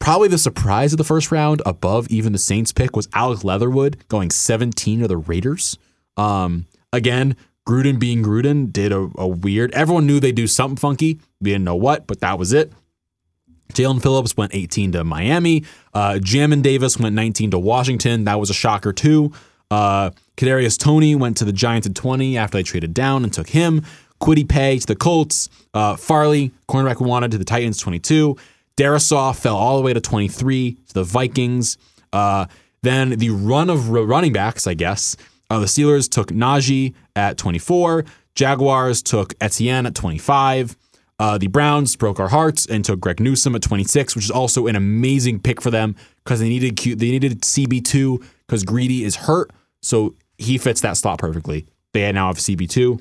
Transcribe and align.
Probably 0.00 0.26
the 0.28 0.38
surprise 0.38 0.92
of 0.92 0.98
the 0.98 1.04
first 1.04 1.30
round, 1.30 1.62
above 1.64 2.08
even 2.10 2.32
the 2.32 2.38
Saints 2.38 2.72
pick, 2.72 2.96
was 2.96 3.08
Alex 3.14 3.44
Leatherwood 3.44 3.96
going 4.08 4.30
17 4.30 5.00
to 5.02 5.08
the 5.08 5.16
Raiders. 5.16 5.78
Um, 6.16 6.66
again, 6.92 7.36
Gruden 7.66 7.98
being 8.00 8.24
Gruden 8.24 8.72
did 8.72 8.90
a, 8.92 9.08
a 9.16 9.26
weird. 9.28 9.72
Everyone 9.72 10.06
knew 10.06 10.18
they'd 10.20 10.34
do 10.34 10.46
something 10.48 10.76
funky. 10.76 11.20
We 11.40 11.50
didn't 11.50 11.64
know 11.64 11.76
what, 11.76 12.06
but 12.08 12.20
that 12.20 12.38
was 12.40 12.52
it. 12.52 12.72
Jaelan 13.76 14.00
Phillips 14.00 14.36
went 14.36 14.54
18 14.54 14.92
to 14.92 15.04
Miami. 15.04 15.64
Uh, 15.92 16.14
Jamin 16.14 16.62
Davis 16.62 16.98
went 16.98 17.14
19 17.14 17.50
to 17.50 17.58
Washington. 17.58 18.24
That 18.24 18.40
was 18.40 18.48
a 18.48 18.54
shocker 18.54 18.92
too. 18.92 19.32
Uh, 19.70 20.10
Kadarius 20.36 20.78
Toney 20.78 21.14
went 21.14 21.36
to 21.38 21.44
the 21.44 21.52
Giants 21.52 21.86
at 21.86 21.94
20 21.94 22.38
after 22.38 22.58
they 22.58 22.62
traded 22.62 22.94
down 22.94 23.22
and 23.22 23.32
took 23.32 23.48
him. 23.48 23.82
Kwity 24.20 24.48
Paye 24.48 24.78
to 24.78 24.86
the 24.86 24.96
Colts. 24.96 25.50
Uh, 25.74 25.96
Farley, 25.96 26.52
cornerback 26.68 27.00
we 27.00 27.06
wanted, 27.06 27.32
to 27.32 27.38
the 27.38 27.44
Titans 27.44 27.78
22. 27.78 28.36
Darrisaw 28.78 29.36
fell 29.36 29.56
all 29.56 29.76
the 29.76 29.82
way 29.82 29.92
to 29.92 30.00
23 30.00 30.72
to 30.88 30.94
the 30.94 31.04
Vikings. 31.04 31.76
Uh, 32.12 32.46
then 32.82 33.10
the 33.10 33.30
run 33.30 33.68
of 33.68 33.90
running 33.90 34.32
backs, 34.32 34.66
I 34.66 34.74
guess. 34.74 35.16
Uh, 35.50 35.60
the 35.60 35.66
Steelers 35.66 36.10
took 36.10 36.28
Najee 36.28 36.94
at 37.14 37.36
24. 37.36 38.04
Jaguars 38.34 39.02
took 39.02 39.34
Etienne 39.40 39.86
at 39.86 39.94
25. 39.94 40.76
Uh, 41.18 41.38
the 41.38 41.46
Browns 41.46 41.96
broke 41.96 42.20
our 42.20 42.28
hearts 42.28 42.66
and 42.66 42.84
took 42.84 43.00
Greg 43.00 43.20
Newsome 43.20 43.54
at 43.54 43.62
26, 43.62 44.14
which 44.14 44.26
is 44.26 44.30
also 44.30 44.66
an 44.66 44.76
amazing 44.76 45.40
pick 45.40 45.62
for 45.62 45.70
them 45.70 45.96
because 46.24 46.40
they 46.40 46.48
needed 46.48 46.76
Q, 46.76 46.94
they 46.94 47.10
needed 47.10 47.40
CB2 47.40 48.22
because 48.46 48.64
Greedy 48.64 49.02
is 49.02 49.16
hurt, 49.16 49.50
so 49.80 50.14
he 50.36 50.58
fits 50.58 50.80
that 50.82 50.96
slot 50.96 51.18
perfectly. 51.18 51.66
They 51.92 52.10
now 52.12 52.26
have 52.26 52.36
CB2. 52.36 53.00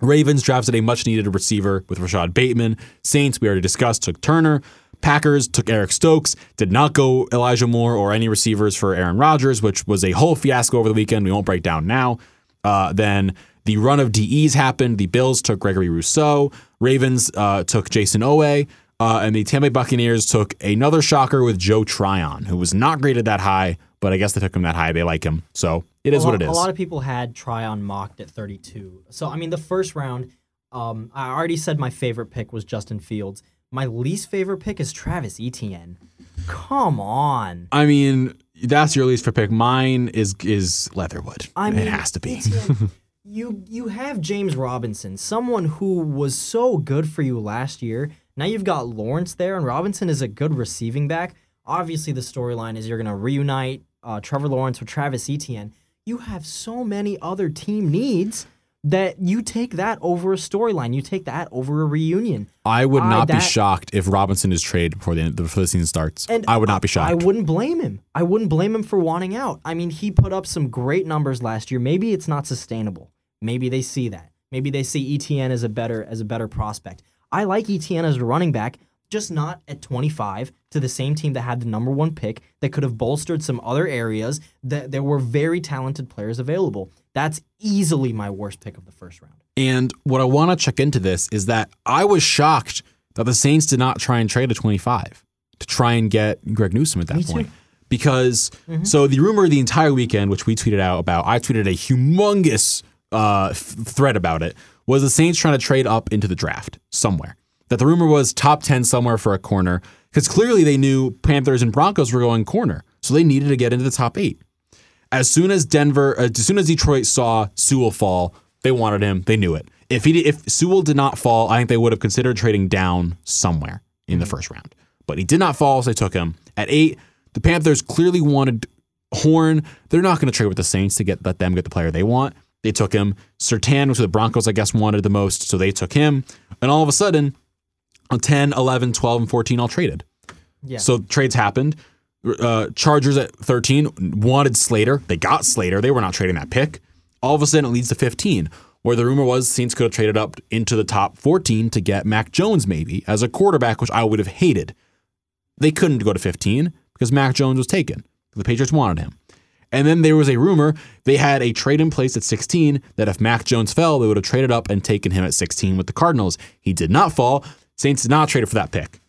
Ravens 0.00 0.42
drafted 0.42 0.74
a 0.74 0.80
much 0.80 1.06
needed 1.06 1.32
receiver 1.32 1.84
with 1.88 1.98
Rashod 1.98 2.34
Bateman. 2.34 2.76
Saints, 3.02 3.40
we 3.40 3.48
already 3.48 3.60
discussed, 3.60 4.02
took 4.02 4.20
Turner. 4.20 4.62
Packers 5.00 5.48
took 5.48 5.68
Eric 5.68 5.90
Stokes, 5.90 6.36
did 6.56 6.70
not 6.70 6.92
go 6.92 7.28
Elijah 7.32 7.66
Moore 7.66 7.96
or 7.96 8.12
any 8.12 8.28
receivers 8.28 8.76
for 8.76 8.94
Aaron 8.94 9.16
Rodgers, 9.16 9.60
which 9.60 9.84
was 9.86 10.04
a 10.04 10.12
whole 10.12 10.36
fiasco 10.36 10.78
over 10.78 10.88
the 10.88 10.94
weekend. 10.94 11.24
We 11.24 11.32
won't 11.32 11.46
break 11.46 11.62
down 11.62 11.86
now. 11.86 12.18
Uh, 12.62 12.92
then 12.92 13.34
the 13.64 13.76
run 13.76 14.00
of 14.00 14.12
DEs 14.12 14.54
happened. 14.54 14.98
The 14.98 15.06
Bills 15.06 15.42
took 15.42 15.60
Gregory 15.60 15.88
Rousseau. 15.88 16.50
Ravens 16.80 17.30
uh, 17.36 17.64
took 17.64 17.90
Jayson 17.90 18.22
Oweh. 18.22 18.66
Uh, 19.00 19.20
and 19.22 19.34
the 19.34 19.42
Tampa 19.42 19.66
Bay 19.66 19.68
Buccaneers 19.70 20.26
took 20.26 20.54
another 20.62 21.02
shocker 21.02 21.42
with 21.42 21.58
Joe 21.58 21.82
Tryon, 21.82 22.44
who 22.44 22.56
was 22.56 22.72
not 22.72 23.00
graded 23.00 23.24
that 23.24 23.40
high, 23.40 23.78
but 23.98 24.12
I 24.12 24.16
guess 24.16 24.32
they 24.32 24.40
took 24.40 24.54
him 24.54 24.62
that 24.62 24.76
high. 24.76 24.92
They 24.92 25.02
like 25.02 25.24
him. 25.24 25.42
So 25.54 25.84
it 26.04 26.14
is 26.14 26.24
a 26.24 26.26
what 26.28 26.34
it 26.36 26.42
is. 26.42 26.48
A 26.48 26.52
lot 26.52 26.70
of 26.70 26.76
people 26.76 27.00
had 27.00 27.34
Tryon 27.34 27.82
mocked 27.82 28.20
at 28.20 28.30
32. 28.30 29.04
So 29.10 29.28
I 29.28 29.36
mean, 29.36 29.50
the 29.50 29.58
first 29.58 29.96
round, 29.96 30.30
um, 30.70 31.10
I 31.14 31.30
already 31.30 31.56
said 31.56 31.80
my 31.80 31.90
favorite 31.90 32.26
pick 32.26 32.52
was 32.52 32.64
Justin 32.64 33.00
Fields. 33.00 33.42
My 33.72 33.86
least 33.86 34.30
favorite 34.30 34.58
pick 34.58 34.78
is 34.78 34.92
Travis 34.92 35.40
Etienne. 35.40 35.98
Come 36.46 37.00
on. 37.00 37.68
I 37.72 37.86
mean, 37.86 38.34
that's 38.62 38.94
your 38.94 39.06
least 39.06 39.24
for 39.24 39.32
pick. 39.32 39.50
Mine 39.50 40.08
is 40.08 40.34
is 40.44 40.88
Leatherwood. 40.94 41.48
I 41.56 41.70
mean, 41.70 41.80
it 41.80 41.88
has 41.88 42.12
to 42.12 42.20
be. 42.20 42.40
You 43.32 43.64
you 43.66 43.88
have 43.88 44.20
James 44.20 44.56
Robinson, 44.56 45.16
someone 45.16 45.64
who 45.64 46.00
was 46.00 46.36
so 46.36 46.76
good 46.76 47.08
for 47.08 47.22
you 47.22 47.40
last 47.40 47.80
year. 47.80 48.10
Now 48.36 48.44
you've 48.44 48.62
got 48.62 48.88
Lawrence 48.88 49.32
there, 49.32 49.56
and 49.56 49.64
Robinson 49.64 50.10
is 50.10 50.20
a 50.20 50.28
good 50.28 50.52
receiving 50.52 51.08
back. 51.08 51.34
Obviously, 51.64 52.12
the 52.12 52.20
storyline 52.20 52.76
is 52.76 52.86
you're 52.86 52.98
going 52.98 53.06
to 53.06 53.14
reunite 53.14 53.84
uh, 54.02 54.20
Trevor 54.20 54.48
Lawrence 54.48 54.80
with 54.80 54.90
Travis 54.90 55.30
Etienne. 55.30 55.72
You 56.04 56.18
have 56.18 56.44
so 56.44 56.84
many 56.84 57.18
other 57.22 57.48
team 57.48 57.90
needs 57.90 58.46
that 58.84 59.18
you 59.18 59.40
take 59.40 59.76
that 59.76 59.98
over 60.02 60.34
a 60.34 60.36
storyline. 60.36 60.94
You 60.94 61.00
take 61.00 61.24
that 61.24 61.48
over 61.52 61.80
a 61.80 61.86
reunion. 61.86 62.50
I 62.66 62.84
would 62.84 63.02
I- 63.02 63.08
not 63.08 63.28
be 63.28 63.40
shocked 63.40 63.94
if 63.94 64.08
Robinson 64.08 64.52
is 64.52 64.60
traded 64.60 64.98
before 64.98 65.14
the 65.14 65.22
end, 65.22 65.36
before 65.36 65.62
the 65.62 65.68
season 65.68 65.86
starts. 65.86 66.26
And 66.26 66.44
I 66.46 66.58
would 66.58 66.68
not 66.68 66.82
be 66.82 66.88
shocked. 66.88 67.10
I 67.10 67.14
wouldn't 67.14 67.46
blame 67.46 67.80
him. 67.80 68.00
I 68.14 68.24
wouldn't 68.24 68.50
blame 68.50 68.74
him 68.74 68.82
for 68.82 68.98
wanting 68.98 69.34
out. 69.34 69.62
I 69.64 69.72
mean, 69.72 69.88
he 69.88 70.10
put 70.10 70.34
up 70.34 70.46
some 70.46 70.68
great 70.68 71.06
numbers 71.06 71.42
last 71.42 71.70
year. 71.70 71.80
Maybe 71.80 72.12
it's 72.12 72.28
not 72.28 72.46
sustainable. 72.46 73.08
Maybe 73.42 73.68
they 73.68 73.82
see 73.82 74.08
that. 74.10 74.30
Maybe 74.50 74.70
they 74.70 74.82
see 74.82 75.14
Etienne 75.14 75.50
as 75.50 75.62
a 75.62 75.68
better 75.68 76.04
as 76.04 76.20
a 76.20 76.24
better 76.24 76.48
prospect. 76.48 77.02
I 77.30 77.44
like 77.44 77.68
Etienne 77.70 78.04
as 78.04 78.16
a 78.16 78.24
running 78.24 78.52
back, 78.52 78.78
just 79.10 79.30
not 79.30 79.62
at 79.66 79.80
25 79.82 80.52
to 80.70 80.80
the 80.80 80.88
same 80.88 81.14
team 81.14 81.32
that 81.32 81.42
had 81.42 81.60
the 81.60 81.66
number 81.66 81.90
one 81.90 82.14
pick 82.14 82.42
that 82.60 82.72
could 82.72 82.82
have 82.82 82.98
bolstered 82.98 83.42
some 83.42 83.60
other 83.64 83.86
areas 83.86 84.40
that 84.62 84.90
there 84.90 85.02
were 85.02 85.18
very 85.18 85.60
talented 85.60 86.08
players 86.10 86.38
available. 86.38 86.90
That's 87.14 87.40
easily 87.58 88.12
my 88.12 88.30
worst 88.30 88.60
pick 88.60 88.76
of 88.76 88.84
the 88.84 88.92
first 88.92 89.20
round. 89.22 89.34
And 89.56 89.92
what 90.04 90.20
I 90.20 90.24
want 90.24 90.50
to 90.50 90.62
check 90.62 90.80
into 90.80 90.98
this 90.98 91.28
is 91.32 91.46
that 91.46 91.70
I 91.84 92.04
was 92.04 92.22
shocked 92.22 92.82
that 93.14 93.24
the 93.24 93.34
Saints 93.34 93.66
did 93.66 93.78
not 93.78 93.98
try 93.98 94.18
and 94.18 94.28
trade 94.28 94.50
a 94.50 94.54
25 94.54 95.24
to 95.58 95.66
try 95.66 95.92
and 95.92 96.10
get 96.10 96.54
Greg 96.54 96.72
Newsome 96.72 97.00
at 97.00 97.08
that 97.08 97.16
Me 97.16 97.22
too. 97.22 97.32
point. 97.32 97.50
Because 97.88 98.50
mm-hmm. 98.66 98.84
so 98.84 99.06
the 99.06 99.20
rumor 99.20 99.48
the 99.48 99.60
entire 99.60 99.92
weekend, 99.92 100.30
which 100.30 100.46
we 100.46 100.56
tweeted 100.56 100.80
out 100.80 100.98
about, 100.98 101.26
I 101.26 101.38
tweeted 101.38 101.66
a 101.66 101.74
humongous 101.74 102.82
uh, 103.12 103.48
th- 103.48 103.86
thread 103.86 104.16
about 104.16 104.42
it, 104.42 104.56
was 104.86 105.02
the 105.02 105.10
Saints 105.10 105.38
trying 105.38 105.58
to 105.58 105.64
trade 105.64 105.86
up 105.86 106.12
into 106.12 106.28
the 106.28 106.34
draft 106.34 106.78
somewhere. 106.90 107.36
That 107.68 107.78
the 107.78 107.86
rumor 107.86 108.06
was 108.06 108.32
top 108.32 108.62
10 108.62 108.84
somewhere 108.84 109.18
for 109.18 109.34
a 109.34 109.38
corner, 109.38 109.80
because 110.10 110.28
clearly 110.28 110.64
they 110.64 110.76
knew 110.76 111.12
Panthers 111.22 111.62
and 111.62 111.72
Broncos 111.72 112.12
were 112.12 112.20
going 112.20 112.44
corner. 112.44 112.84
So 113.00 113.14
they 113.14 113.24
needed 113.24 113.48
to 113.48 113.56
get 113.56 113.72
into 113.72 113.84
the 113.84 113.90
top 113.90 114.18
eight. 114.18 114.40
As 115.10 115.30
soon 115.30 115.50
as 115.50 115.64
Denver, 115.64 116.18
uh, 116.18 116.24
as 116.24 116.46
soon 116.46 116.58
as 116.58 116.66
Detroit 116.66 117.06
saw 117.06 117.48
Sewell 117.54 117.90
fall, 117.90 118.34
they 118.62 118.72
wanted 118.72 119.02
him. 119.02 119.22
They 119.22 119.36
knew 119.36 119.54
it. 119.54 119.68
If 119.88 120.04
he, 120.04 120.12
did, 120.12 120.26
if 120.26 120.48
Sewell 120.48 120.82
did 120.82 120.96
not 120.96 121.18
fall, 121.18 121.48
I 121.48 121.58
think 121.58 121.68
they 121.68 121.76
would 121.76 121.92
have 121.92 122.00
considered 122.00 122.36
trading 122.36 122.68
down 122.68 123.18
somewhere 123.24 123.82
in 124.08 124.18
the 124.18 124.26
first 124.26 124.50
round. 124.50 124.74
But 125.06 125.18
he 125.18 125.24
did 125.24 125.38
not 125.38 125.56
fall, 125.56 125.82
so 125.82 125.90
they 125.90 125.94
took 125.94 126.14
him 126.14 126.36
at 126.56 126.70
eight. 126.70 126.98
The 127.34 127.40
Panthers 127.40 127.82
clearly 127.82 128.20
wanted 128.20 128.66
Horn. 129.12 129.62
They're 129.90 130.02
not 130.02 130.20
going 130.20 130.30
to 130.30 130.36
trade 130.36 130.46
with 130.46 130.56
the 130.56 130.64
Saints 130.64 130.94
to 130.96 131.04
get 131.04 131.24
let 131.24 131.38
them 131.38 131.54
get 131.54 131.64
the 131.64 131.70
player 131.70 131.90
they 131.90 132.02
want. 132.02 132.34
They 132.62 132.72
took 132.72 132.92
him. 132.92 133.16
Surtain, 133.38 133.88
which 133.88 133.98
the 133.98 134.08
Broncos, 134.08 134.46
I 134.46 134.52
guess, 134.52 134.72
wanted 134.72 135.02
the 135.02 135.10
most, 135.10 135.48
so 135.48 135.58
they 135.58 135.72
took 135.72 135.92
him. 135.92 136.24
And 136.60 136.70
all 136.70 136.82
of 136.82 136.88
a 136.88 136.92
sudden, 136.92 137.36
on 138.10 138.20
10, 138.20 138.52
11, 138.52 138.92
12, 138.92 139.22
and 139.22 139.30
14 139.30 139.60
all 139.60 139.68
traded. 139.68 140.04
Yeah. 140.62 140.78
So 140.78 140.98
trades 140.98 141.34
happened. 141.34 141.76
Uh, 142.24 142.68
Chargers 142.76 143.16
at 143.16 143.34
13 143.34 143.88
wanted 144.20 144.56
Slater. 144.56 145.02
They 145.08 145.16
got 145.16 145.44
Slater. 145.44 145.80
They 145.80 145.90
were 145.90 146.00
not 146.00 146.14
trading 146.14 146.36
that 146.36 146.50
pick. 146.50 146.80
All 147.20 147.34
of 147.34 147.42
a 147.42 147.46
sudden, 147.46 147.64
it 147.64 147.72
leads 147.72 147.88
to 147.88 147.94
15, 147.96 148.48
where 148.82 148.94
the 148.94 149.06
rumor 149.06 149.24
was 149.24 149.48
Saints 149.48 149.74
could 149.74 149.84
have 149.84 149.92
traded 149.92 150.16
up 150.16 150.36
into 150.50 150.76
the 150.76 150.84
top 150.84 151.16
14 151.16 151.70
to 151.70 151.80
get 151.80 152.06
Mac 152.06 152.30
Jones 152.30 152.66
maybe 152.66 153.02
as 153.08 153.22
a 153.22 153.28
quarterback, 153.28 153.80
which 153.80 153.90
I 153.90 154.04
would 154.04 154.18
have 154.20 154.28
hated. 154.28 154.74
They 155.58 155.72
couldn't 155.72 155.98
go 155.98 156.12
to 156.12 156.18
15 156.18 156.72
because 156.94 157.10
Mac 157.10 157.34
Jones 157.34 157.58
was 157.58 157.66
taken. 157.66 158.04
The 158.34 158.44
Patriots 158.44 158.72
wanted 158.72 159.02
him. 159.02 159.18
And 159.72 159.86
then 159.86 160.02
there 160.02 160.16
was 160.16 160.28
a 160.28 160.36
rumor 160.36 160.74
they 161.04 161.16
had 161.16 161.42
a 161.42 161.52
trade 161.52 161.80
in 161.80 161.90
place 161.90 162.16
at 162.16 162.22
16 162.22 162.80
that 162.96 163.08
if 163.08 163.20
Mac 163.20 163.44
Jones 163.44 163.72
fell, 163.72 163.98
they 163.98 164.06
would 164.06 164.16
have 164.16 164.24
traded 164.24 164.52
up 164.52 164.70
and 164.70 164.84
taken 164.84 165.10
him 165.10 165.24
at 165.24 165.34
16 165.34 165.76
with 165.76 165.88
the 165.88 165.92
Cardinals. 165.92 166.38
He 166.60 166.72
did 166.72 166.90
not 166.90 167.12
fall. 167.12 167.44
Saints 167.74 168.02
did 168.02 168.10
not 168.10 168.28
trade 168.28 168.48
for 168.48 168.54
that 168.54 168.70
pick 168.70 169.00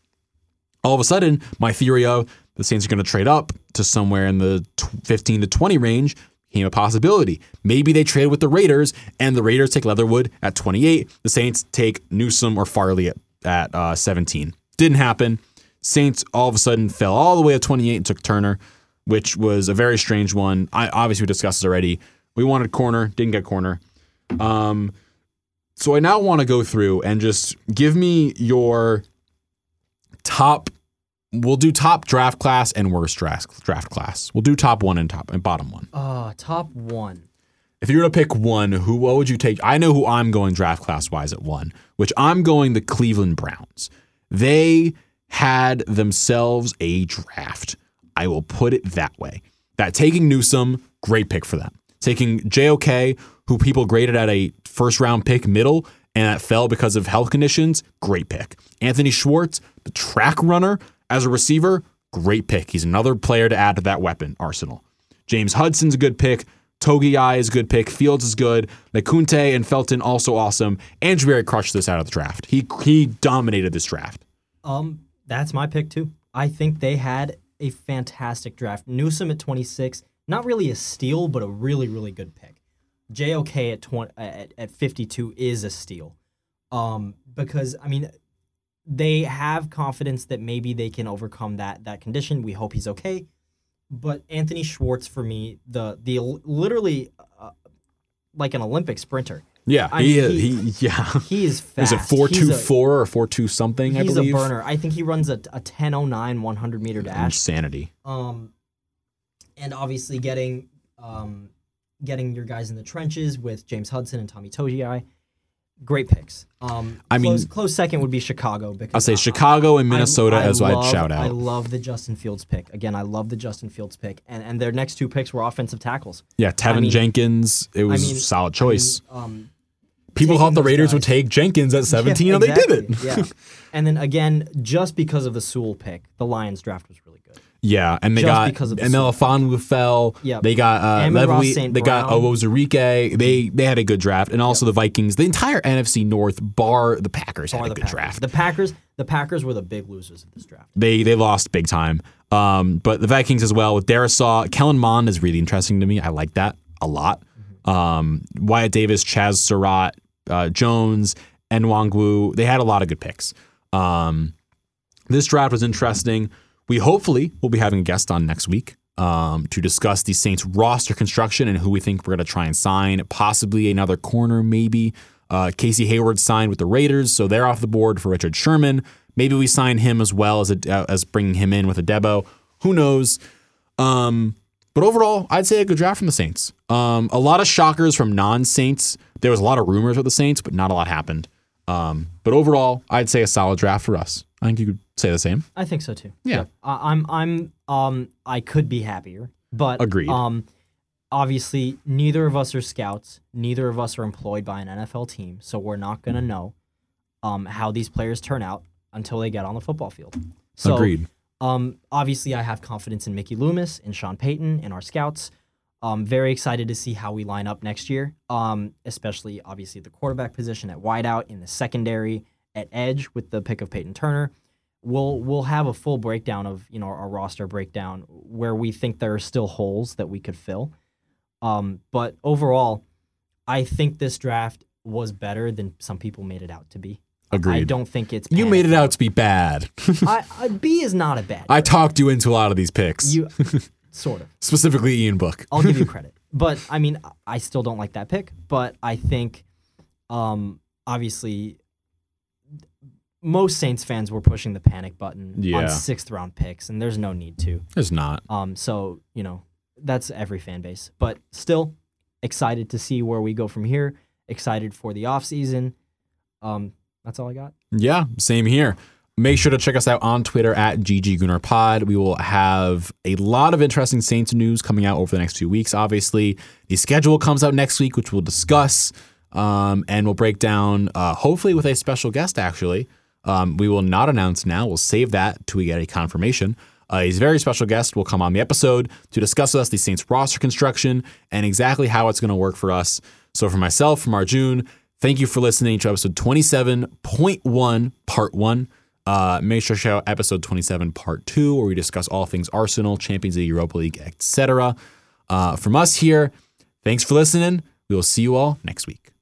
all 0.83 0.93
of 0.93 0.99
a 0.99 1.03
sudden, 1.03 1.41
my 1.59 1.71
theory 1.71 2.05
of 2.05 2.29
the 2.55 2.63
Saints 2.63 2.85
are 2.85 2.89
going 2.89 3.03
to 3.03 3.09
trade 3.09 3.27
up 3.27 3.51
to 3.73 3.83
somewhere 3.83 4.27
in 4.27 4.37
the 4.37 4.65
15 5.05 5.41
to 5.41 5.47
20 5.47 5.77
range 5.77 6.15
became 6.49 6.67
a 6.67 6.69
possibility. 6.69 7.41
Maybe 7.63 7.93
they 7.93 8.03
trade 8.03 8.27
with 8.27 8.39
the 8.39 8.47
Raiders, 8.47 8.93
and 9.19 9.35
the 9.35 9.41
Raiders 9.41 9.71
take 9.71 9.85
Leatherwood 9.85 10.29
at 10.43 10.53
28. 10.53 11.09
The 11.23 11.29
Saints 11.29 11.65
take 11.71 12.11
Newsome 12.11 12.57
or 12.57 12.65
Farley 12.65 13.07
at, 13.07 13.17
at 13.43 13.73
uh, 13.73 13.95
17. 13.95 14.53
Didn't 14.77 14.97
happen. 14.97 15.39
Saints 15.81 16.23
all 16.33 16.49
of 16.49 16.55
a 16.55 16.59
sudden 16.59 16.89
fell 16.89 17.15
all 17.15 17.35
the 17.35 17.41
way 17.41 17.53
to 17.53 17.59
28 17.59 17.95
and 17.95 18.05
took 18.05 18.21
Turner, 18.21 18.59
which 19.05 19.35
was 19.37 19.69
a 19.69 19.73
very 19.73 19.97
strange 19.97 20.33
one. 20.33 20.69
I 20.73 20.89
obviously 20.89 21.23
we 21.23 21.27
discussed 21.27 21.61
this 21.61 21.65
already. 21.65 21.99
We 22.35 22.43
wanted 22.43 22.71
corner, 22.71 23.07
didn't 23.09 23.31
get 23.31 23.43
corner. 23.43 23.79
Um, 24.39 24.93
so 25.75 25.95
I 25.95 25.99
now 25.99 26.19
want 26.19 26.39
to 26.39 26.45
go 26.45 26.63
through 26.63 27.01
and 27.01 27.19
just 27.21 27.55
give 27.73 27.95
me 27.95 28.33
your 28.37 29.03
top 30.23 30.69
we'll 31.33 31.57
do 31.57 31.71
top 31.71 32.05
draft 32.05 32.39
class 32.39 32.71
and 32.73 32.91
worst 32.91 33.17
draft 33.17 33.63
draft 33.63 33.89
class. 33.89 34.31
We'll 34.33 34.43
do 34.43 34.55
top 34.55 34.83
one 34.83 34.97
and 34.97 35.09
top 35.09 35.31
and 35.31 35.41
bottom 35.41 35.71
one. 35.71 35.89
uh, 35.93 36.33
top 36.37 36.69
one. 36.71 37.29
If 37.81 37.89
you 37.89 37.97
were 37.97 38.03
to 38.03 38.09
pick 38.09 38.33
one, 38.33 38.71
who 38.71 38.95
what 38.95 39.17
would 39.17 39.27
you 39.27 39.37
take? 39.37 39.59
I 39.61 39.77
know 39.77 39.93
who 39.93 40.05
I'm 40.05 40.31
going 40.31 40.53
draft 40.53 40.83
class 40.83 41.11
wise 41.11 41.33
at 41.33 41.41
one, 41.41 41.73
which 41.97 42.13
I'm 42.15 42.43
going 42.43 42.73
the 42.73 42.81
Cleveland 42.81 43.35
Browns. 43.35 43.89
They 44.31 44.93
had 45.27 45.79
themselves 45.79 46.73
a 46.79 47.05
draft. 47.05 47.75
I 48.15 48.27
will 48.27 48.41
put 48.41 48.73
it 48.73 48.83
that 48.91 49.17
way. 49.19 49.41
That 49.77 49.93
taking 49.93 50.27
Newsome, 50.27 50.83
great 51.01 51.29
pick 51.29 51.45
for 51.45 51.57
them. 51.57 51.79
Taking 51.99 52.39
JOK, 52.49 53.17
who 53.47 53.57
people 53.57 53.85
graded 53.85 54.15
at 54.15 54.29
a 54.29 54.51
first 54.65 54.99
round 54.99 55.25
pick 55.25 55.47
middle, 55.47 55.85
and 56.15 56.25
that 56.25 56.41
fell 56.41 56.67
because 56.67 56.95
of 56.95 57.07
health 57.07 57.29
conditions, 57.29 57.83
great 58.01 58.29
pick. 58.29 58.57
Anthony 58.81 59.09
Schwartz, 59.09 59.61
the 59.83 59.91
track 59.91 60.41
runner 60.43 60.79
as 61.09 61.25
a 61.25 61.29
receiver, 61.29 61.83
great 62.11 62.47
pick. 62.47 62.71
He's 62.71 62.83
another 62.83 63.15
player 63.15 63.49
to 63.49 63.55
add 63.55 63.77
to 63.77 63.81
that 63.83 64.01
weapon 64.01 64.35
arsenal. 64.39 64.83
James 65.25 65.53
Hudson's 65.53 65.95
a 65.95 65.97
good 65.97 66.17
pick. 66.17 66.45
Togiai 66.79 67.37
is 67.37 67.47
a 67.47 67.51
good 67.51 67.69
pick. 67.69 67.89
Fields 67.89 68.25
is 68.25 68.35
good. 68.35 68.69
LeCounte 68.93 69.55
and 69.55 69.65
Felton 69.65 70.01
also 70.01 70.35
awesome. 70.35 70.77
Andrew 71.01 71.31
Berry 71.31 71.43
crushed 71.43 71.73
this 71.73 71.87
out 71.87 71.99
of 71.99 72.05
the 72.05 72.11
draft. 72.11 72.45
He 72.47 72.67
he 72.83 73.05
dominated 73.05 73.71
this 73.73 73.85
draft. 73.85 74.23
Um, 74.63 75.05
that's 75.25 75.53
my 75.53 75.65
pick 75.65 75.89
too. 75.89 76.11
I 76.33 76.49
think 76.49 76.79
they 76.79 76.97
had 76.97 77.37
a 77.63 77.69
fantastic 77.69 78.55
draft. 78.55 78.87
Newsome 78.87 79.31
at 79.31 79.39
26, 79.39 80.03
not 80.27 80.45
really 80.45 80.69
a 80.69 80.75
steal, 80.75 81.27
but 81.27 81.41
a 81.41 81.47
really 81.47 81.87
really 81.87 82.11
good 82.11 82.35
pick. 82.35 82.61
JOK 83.11 83.55
at 83.55 83.81
20 83.81 84.11
at, 84.17 84.53
at 84.57 84.71
52 84.71 85.33
is 85.37 85.63
a 85.63 85.69
steal. 85.69 86.15
Um, 86.71 87.15
because 87.33 87.75
I 87.81 87.87
mean, 87.87 88.11
they 88.85 89.21
have 89.23 89.69
confidence 89.69 90.25
that 90.25 90.39
maybe 90.39 90.73
they 90.73 90.89
can 90.89 91.07
overcome 91.07 91.57
that 91.57 91.85
that 91.85 92.01
condition. 92.01 92.41
We 92.41 92.53
hope 92.53 92.73
he's 92.73 92.87
okay. 92.87 93.25
But 93.89 94.23
Anthony 94.29 94.63
Schwartz 94.63 95.07
for 95.07 95.23
me, 95.23 95.59
the 95.65 95.97
the 96.01 96.19
literally 96.19 97.11
uh, 97.39 97.51
like 98.35 98.53
an 98.53 98.61
Olympic 98.61 98.97
sprinter. 98.97 99.43
Yeah, 99.65 99.87
I 99.91 100.03
he, 100.03 100.21
mean, 100.21 100.31
is- 100.67 100.79
he- 100.79 100.85
yeah. 100.87 101.19
He 101.29 101.45
is 101.45 101.61
fast. 101.61 101.93
Is 101.93 101.99
it 101.99 102.05
four 102.05 102.27
two 102.27 102.53
four 102.53 102.99
or 102.99 103.05
four 103.05 103.27
two 103.27 103.47
something? 103.47 103.97
I 103.97 104.03
He's 104.03 104.13
believe. 104.13 104.33
a 104.33 104.37
burner. 104.37 104.61
I 104.63 104.75
think 104.75 104.93
he 104.93 105.03
runs 105.03 105.29
a, 105.29 105.39
a 105.53 105.59
1009 105.59 106.41
100 106.41 106.81
meter 106.83 107.01
dash. 107.01 107.25
Insanity. 107.25 107.93
Um, 108.03 108.53
and 109.57 109.73
obviously 109.73 110.19
getting 110.19 110.69
um, 111.01 111.49
getting 112.03 112.33
your 112.33 112.45
guys 112.45 112.69
in 112.69 112.75
the 112.75 112.83
trenches 112.83 113.39
with 113.39 113.65
James 113.65 113.89
Hudson 113.89 114.19
and 114.19 114.27
Tommy 114.27 114.49
Togiai. 114.49 115.03
Great 115.85 116.07
picks. 116.07 116.45
Um, 116.61 117.01
I 117.11 117.17
mean- 117.17 117.31
close, 117.33 117.45
close 117.45 117.75
second 117.75 117.99
would 118.01 118.11
be 118.11 118.19
Chicago 118.21 118.73
because 118.73 118.93
I'll 118.93 119.01
say 119.01 119.13
I- 119.13 119.15
Chicago 119.15 119.77
and 119.79 119.89
Minnesota 119.89 120.37
I 120.37 120.43
as 120.43 120.61
love- 120.61 120.85
I'd 120.85 120.91
shout 120.91 121.11
out. 121.11 121.25
I 121.25 121.27
love 121.27 121.71
the 121.71 121.79
Justin 121.79 122.15
Fields 122.15 122.45
pick. 122.45 122.73
Again, 122.73 122.95
I 122.95 123.01
love 123.01 123.27
the 123.29 123.35
Justin 123.35 123.69
Fields 123.69 123.97
pick, 123.97 124.21
and 124.27 124.43
and 124.43 124.61
their 124.61 124.71
next 124.71 124.95
two 124.95 125.09
picks 125.09 125.33
were 125.33 125.41
offensive 125.41 125.79
tackles. 125.79 126.23
Yeah, 126.37 126.51
Tevin 126.51 126.81
mean- 126.83 126.91
Jenkins. 126.91 127.67
It 127.73 127.83
was 127.83 128.05
mean- 128.05 128.15
solid 128.15 128.53
choice. 128.53 129.01
I 129.11 129.23
um, 129.23 129.49
People 130.15 130.37
thought 130.37 130.53
the 130.53 130.61
Raiders 130.61 130.93
would 130.93 131.01
take 131.01 131.27
Jenkins 131.27 131.73
at 131.73 131.85
17, 131.95 132.27
Yeah, 132.27 132.33
and 132.35 132.43
they 132.43 132.53
did 132.53 132.69
it. 132.69 133.03
yeah. 133.03 133.23
And 133.73 133.87
then 133.87 133.97
again, 133.97 134.47
just 134.61 134.95
because 134.95 135.25
of 135.25 135.33
the 135.33 135.41
Sewell 135.41 135.73
pick, 135.73 136.03
the 136.19 136.25
Lions 136.27 136.61
draft 136.61 136.87
was 136.87 137.03
really 137.07 137.19
good. 137.25 137.39
Yeah, 137.65 137.97
and 138.01 138.17
they 138.17 138.23
Just 138.23 138.29
got 138.29 138.49
because 138.49 138.71
of 138.71 138.77
the 138.77 138.83
and 138.83 138.93
Melifonwu 138.93 139.57
fell. 139.61 140.17
Yep. 140.21 140.43
They 140.43 140.53
got 140.53 140.83
uh, 140.83 141.07
Amon 141.07 141.29
Ross 141.29 141.39
Levy. 141.39 141.53
St. 141.53 141.73
They 141.73 141.79
got 141.79 142.09
Brown. 142.09 142.21
Onwuzurike. 142.21 143.17
They 143.17 143.47
they 143.47 143.63
had 143.63 143.79
a 143.79 143.85
good 143.85 144.01
draft, 144.01 144.33
and 144.33 144.41
also 144.41 144.65
the 144.65 144.73
Vikings. 144.73 145.15
The 145.15 145.23
entire 145.23 145.61
NFC 145.61 146.05
North, 146.05 146.39
bar 146.41 146.97
the 146.99 147.09
Packers, 147.09 147.53
had 147.53 147.61
a 147.61 147.69
the 147.69 147.75
good 147.75 147.83
Packers. 147.83 147.91
draft. 147.91 148.21
The 148.21 148.27
Packers, 148.27 148.73
the 148.97 149.05
Packers 149.05 149.45
were 149.45 149.53
the 149.53 149.61
big 149.61 149.87
losers 149.87 150.23
of 150.23 150.31
this 150.31 150.45
draft. 150.45 150.69
They 150.75 151.03
they 151.03 151.15
lost 151.15 151.53
big 151.53 151.67
time. 151.67 152.01
Um, 152.31 152.79
but 152.79 152.99
the 152.99 153.07
Vikings 153.07 153.43
as 153.43 153.53
well 153.53 153.75
with 153.75 153.85
Darrisaw. 153.85 154.51
Kellen 154.51 154.77
Mond 154.77 155.07
is 155.07 155.23
really 155.23 155.39
interesting 155.39 155.79
to 155.79 155.85
me. 155.85 156.01
I 156.01 156.09
like 156.09 156.33
that 156.33 156.57
a 156.81 156.87
lot. 156.87 157.23
Um, 157.63 158.23
Wyatt 158.41 158.73
Davis, 158.73 159.05
Chaz 159.05 159.37
Surratt, 159.37 159.95
uh, 160.29 160.49
Jones, 160.49 161.15
and 161.49 161.63
Nwangwu. 161.63 162.35
They 162.35 162.43
had 162.43 162.59
a 162.59 162.63
lot 162.63 162.81
of 162.81 162.89
good 162.89 162.99
picks. 162.99 163.33
Um, 163.71 164.33
this 165.07 165.27
draft 165.27 165.53
was 165.53 165.63
interesting. 165.63 166.29
We 166.67 166.77
hopefully 166.77 167.31
will 167.41 167.49
be 167.49 167.59
having 167.59 167.79
a 167.79 167.83
guest 167.83 168.09
on 168.11 168.25
next 168.25 168.47
week 168.47 168.75
um, 168.97 169.47
to 169.47 169.61
discuss 169.61 170.03
the 170.03 170.13
Saints 170.13 170.45
roster 170.45 170.93
construction 170.93 171.47
and 171.47 171.57
who 171.57 171.69
we 171.69 171.79
think 171.79 172.05
we're 172.05 172.15
going 172.15 172.25
to 172.25 172.31
try 172.31 172.45
and 172.45 172.55
sign. 172.55 173.01
Possibly 173.09 173.69
another 173.69 173.97
corner, 173.97 174.43
maybe. 174.43 174.93
Uh, 175.29 175.51
Casey 175.55 175.85
Hayward 175.87 176.19
signed 176.19 176.49
with 176.49 176.59
the 176.59 176.65
Raiders, 176.65 177.11
so 177.11 177.27
they're 177.27 177.45
off 177.45 177.59
the 177.59 177.67
board 177.67 178.01
for 178.01 178.09
Richard 178.09 178.35
Sherman. 178.35 178.83
Maybe 179.15 179.35
we 179.35 179.47
sign 179.47 179.79
him 179.79 180.01
as 180.01 180.13
well 180.13 180.41
as 180.41 180.51
a, 180.51 180.85
as 180.89 181.03
bringing 181.03 181.35
him 181.35 181.53
in 181.53 181.67
with 181.67 181.77
Adebo. 181.77 182.25
Who 182.61 182.73
knows? 182.73 183.19
Um, 183.77 184.35
but 184.73 184.83
overall, 184.83 185.27
I'd 185.29 185.47
say 185.47 185.61
a 185.61 185.65
good 185.65 185.77
draft 185.77 185.99
from 185.99 186.07
the 186.07 186.13
Saints. 186.13 186.51
Um, 186.69 187.09
a 187.11 187.19
lot 187.19 187.39
of 187.39 187.47
shockers 187.47 187.95
from 187.95 188.11
non-Saints. 188.11 188.97
There 189.21 189.31
was 189.31 189.39
a 189.39 189.43
lot 189.43 189.59
of 189.59 189.67
rumors 189.67 189.97
with 189.97 190.05
the 190.05 190.11
Saints, 190.11 190.41
but 190.41 190.53
not 190.53 190.71
a 190.71 190.73
lot 190.73 190.87
happened. 190.87 191.27
Um, 191.67 192.07
but 192.23 192.33
overall, 192.33 192.83
I'd 192.89 193.09
say 193.09 193.21
a 193.21 193.27
solid 193.27 193.59
draft 193.59 193.85
for 193.85 193.95
us. 193.95 194.25
I 194.43 194.47
think 194.47 194.59
you 194.59 194.65
could 194.65 194.79
say 194.97 195.09
the 195.09 195.17
same. 195.19 195.45
I 195.55 195.63
think 195.63 195.81
so 195.81 195.93
too. 195.93 196.11
Yeah. 196.23 196.45
I, 196.61 196.91
I'm 196.91 197.05
I'm 197.09 197.53
um 197.67 198.09
I 198.25 198.41
could 198.41 198.67
be 198.67 198.81
happier, 198.81 199.29
but 199.53 199.81
Agreed. 199.81 200.09
Um, 200.09 200.45
obviously 201.11 201.77
neither 201.85 202.25
of 202.25 202.35
us 202.35 202.53
are 202.53 202.61
scouts. 202.61 203.21
Neither 203.33 203.69
of 203.69 203.79
us 203.79 203.97
are 203.97 204.03
employed 204.03 204.43
by 204.43 204.59
an 204.59 204.67
NFL 204.67 205.09
team, 205.09 205.39
so 205.41 205.59
we're 205.59 205.77
not 205.77 206.01
gonna 206.01 206.21
know 206.21 206.53
um 207.23 207.45
how 207.45 207.71
these 207.71 207.87
players 207.87 208.19
turn 208.19 208.43
out 208.43 208.63
until 208.91 209.19
they 209.19 209.29
get 209.29 209.45
on 209.45 209.55
the 209.55 209.61
football 209.61 209.89
field. 209.89 210.15
So, 210.55 210.75
Agreed. 210.75 211.07
Um, 211.39 211.79
obviously, 211.91 212.35
I 212.35 212.41
have 212.41 212.61
confidence 212.61 213.07
in 213.07 213.15
Mickey 213.15 213.35
Loomis, 213.35 213.79
in 213.79 213.91
Sean 213.91 214.17
Payton, 214.17 214.59
in 214.59 214.71
our 214.71 214.81
scouts. 214.81 215.31
Um, 215.81 216.05
very 216.05 216.31
excited 216.31 216.67
to 216.69 216.75
see 216.75 216.93
how 216.93 217.11
we 217.11 217.25
line 217.25 217.47
up 217.47 217.63
next 217.63 217.89
year. 217.89 218.13
Um, 218.29 218.73
especially 218.85 219.41
obviously 219.43 219.81
the 219.81 219.89
quarterback 219.89 220.33
position 220.33 220.69
at 220.69 220.77
wideout, 220.77 221.27
in 221.27 221.41
the 221.41 221.47
secondary 221.47 222.23
at 222.55 222.67
edge 222.71 223.09
with 223.13 223.29
the 223.31 223.41
pick 223.41 223.61
of 223.61 223.69
Peyton 223.69 223.93
Turner. 223.93 224.31
We'll 224.81 225.19
we'll 225.19 225.43
have 225.43 225.65
a 225.67 225.73
full 225.73 225.97
breakdown 225.97 226.45
of 226.45 226.65
you 226.69 226.79
know 226.79 226.87
our 226.87 227.07
roster 227.07 227.47
breakdown 227.47 228.03
where 228.07 228.53
we 228.53 228.71
think 228.71 228.99
there 228.99 229.13
are 229.13 229.19
still 229.19 229.47
holes 229.47 229.95
that 229.95 230.09
we 230.09 230.19
could 230.19 230.35
fill. 230.35 230.71
Um, 231.41 231.79
but 231.91 232.15
overall, 232.23 232.83
I 233.47 233.63
think 233.63 233.99
this 233.99 234.17
draft 234.17 234.63
was 234.83 235.11
better 235.11 235.51
than 235.51 235.73
some 235.79 235.97
people 235.97 236.23
made 236.23 236.41
it 236.41 236.51
out 236.51 236.69
to 236.71 236.79
be. 236.79 236.99
Agreed. 237.31 237.61
I 237.61 237.63
don't 237.63 237.85
think 237.87 238.13
it's 238.13 238.27
You 238.29 238.45
made 238.45 238.65
it 238.65 238.73
out 238.73 238.91
to 238.91 238.97
be 238.97 239.09
bad. 239.09 239.69
I, 240.05 240.23
I, 240.37 240.47
B 240.49 240.83
is 240.83 240.93
not 240.93 241.17
a 241.17 241.23
bad. 241.23 241.45
I 241.49 241.61
talked 241.61 241.97
you 241.97 242.09
into 242.09 242.29
a 242.29 242.33
lot 242.33 242.51
of 242.51 242.57
these 242.57 242.69
picks, 242.69 243.13
You 243.13 243.27
sort 243.91 244.21
of. 244.21 244.27
specifically 244.39 245.01
Ian 245.01 245.17
Book. 245.17 245.45
I'll 245.51 245.63
give 245.63 245.77
you 245.79 245.85
credit. 245.87 246.13
But 246.31 246.63
I 246.69 246.79
mean, 246.79 246.99
I 247.25 247.39
still 247.39 247.63
don't 247.63 247.77
like 247.77 247.93
that 247.93 248.07
pick. 248.09 248.31
But 248.47 248.75
I 248.83 248.97
think, 248.97 249.43
um, 250.09 250.59
obviously, 250.85 251.57
most 253.23 253.57
Saints 253.57 253.83
fans 253.83 254.11
were 254.11 254.21
pushing 254.21 254.53
the 254.53 254.59
panic 254.59 254.97
button 254.97 255.35
Yeah. 255.39 255.57
on 255.57 255.69
sixth 255.69 256.11
round 256.11 256.35
picks, 256.35 256.69
and 256.69 256.81
there's 256.81 256.97
no 256.97 257.13
need 257.13 257.37
to. 257.39 257.61
There's 257.73 257.91
not. 257.91 258.21
Um, 258.29 258.55
so 258.55 258.99
you 259.15 259.23
know, 259.23 259.43
that's 259.81 260.11
every 260.11 260.39
fan 260.39 260.61
base. 260.61 260.91
But 260.99 261.17
still, 261.31 261.73
excited 262.21 262.69
to 262.71 262.79
see 262.79 263.01
where 263.01 263.21
we 263.21 263.33
go 263.33 263.47
from 263.47 263.63
here. 263.65 263.95
Excited 264.27 264.73
for 264.73 264.93
the 264.93 265.05
off 265.05 265.25
season. 265.25 265.73
Um, 266.41 266.73
that's 267.05 267.19
all 267.19 267.29
I 267.29 267.33
got. 267.33 267.53
Yeah, 267.71 268.05
same 268.17 268.45
here. 268.45 268.75
Make 269.15 269.37
sure 269.37 269.51
to 269.51 269.57
check 269.57 269.75
us 269.75 269.87
out 269.87 270.01
on 270.01 270.23
Twitter 270.23 270.53
at 270.55 270.79
GGGoonerPod. 270.79 271.83
We 271.85 271.95
will 271.95 272.15
have 272.15 272.91
a 273.05 273.15
lot 273.17 273.53
of 273.53 273.61
interesting 273.61 274.01
Saints 274.01 274.33
news 274.33 274.61
coming 274.61 274.85
out 274.85 274.97
over 274.97 275.15
the 275.15 275.19
next 275.19 275.37
few 275.37 275.47
weeks. 275.47 275.73
Obviously, 275.73 276.37
the 276.67 276.75
schedule 276.75 277.19
comes 277.19 277.43
out 277.43 277.53
next 277.53 277.79
week, 277.79 277.95
which 277.95 278.11
we'll 278.11 278.21
discuss, 278.23 278.91
um, 279.33 279.85
and 279.87 280.07
we'll 280.07 280.15
break 280.15 280.39
down, 280.39 280.89
uh, 280.95 281.13
hopefully 281.13 281.53
with 281.53 281.65
a 281.65 281.75
special 281.75 282.09
guest, 282.09 282.39
actually. 282.39 282.87
Um, 283.25 283.57
we 283.57 283.67
will 283.67 283.81
not 283.81 284.09
announce 284.09 284.45
now. 284.45 284.65
We'll 284.67 284.77
save 284.77 285.11
that 285.11 285.45
till 285.47 285.59
we 285.59 285.65
get 285.65 285.81
a 285.81 285.85
confirmation. 285.85 286.55
Uh, 286.91 286.97
a 286.97 287.11
very 287.11 287.39
special 287.39 287.65
guest. 287.65 287.95
Will 287.95 288.03
come 288.03 288.21
on 288.21 288.33
the 288.33 288.39
episode 288.39 288.89
to 289.11 289.19
discuss 289.19 289.53
with 289.53 289.61
us 289.61 289.69
the 289.69 289.77
Saints 289.77 290.09
roster 290.09 290.39
construction 290.39 291.03
and 291.31 291.45
exactly 291.45 291.87
how 291.87 292.09
it's 292.09 292.19
going 292.19 292.29
to 292.29 292.35
work 292.35 292.55
for 292.55 292.71
us. 292.71 293.01
So, 293.33 293.49
for 293.49 293.57
myself, 293.57 294.01
from 294.01 294.13
Arjun, 294.13 294.67
thank 294.99 295.19
you 295.19 295.27
for 295.27 295.39
listening 295.39 295.79
to 295.79 295.89
episode 295.89 296.15
27.1, 296.15 297.91
part 298.05 298.33
one. 298.35 298.67
Uh, 299.05 299.39
make 299.43 299.63
sure 299.63 299.75
to 299.75 299.81
check 299.81 299.91
out 299.91 300.03
episode 300.07 300.43
27, 300.43 300.91
part 300.91 301.25
two, 301.25 301.55
where 301.55 301.65
we 301.65 301.75
discuss 301.75 302.07
all 302.07 302.25
things 302.25 302.47
Arsenal, 302.49 302.97
Champions 302.97 303.35
League, 303.35 303.47
Europa 303.47 303.77
League, 303.77 303.97
etc. 303.97 304.75
Uh, 305.29 305.55
from 305.55 305.75
us 305.75 305.95
here, 305.95 306.31
thanks 306.83 307.03
for 307.03 307.15
listening. 307.15 307.63
We 307.89 307.95
will 307.95 308.03
see 308.03 308.21
you 308.21 308.35
all 308.35 308.59
next 308.63 308.87
week. 308.87 309.12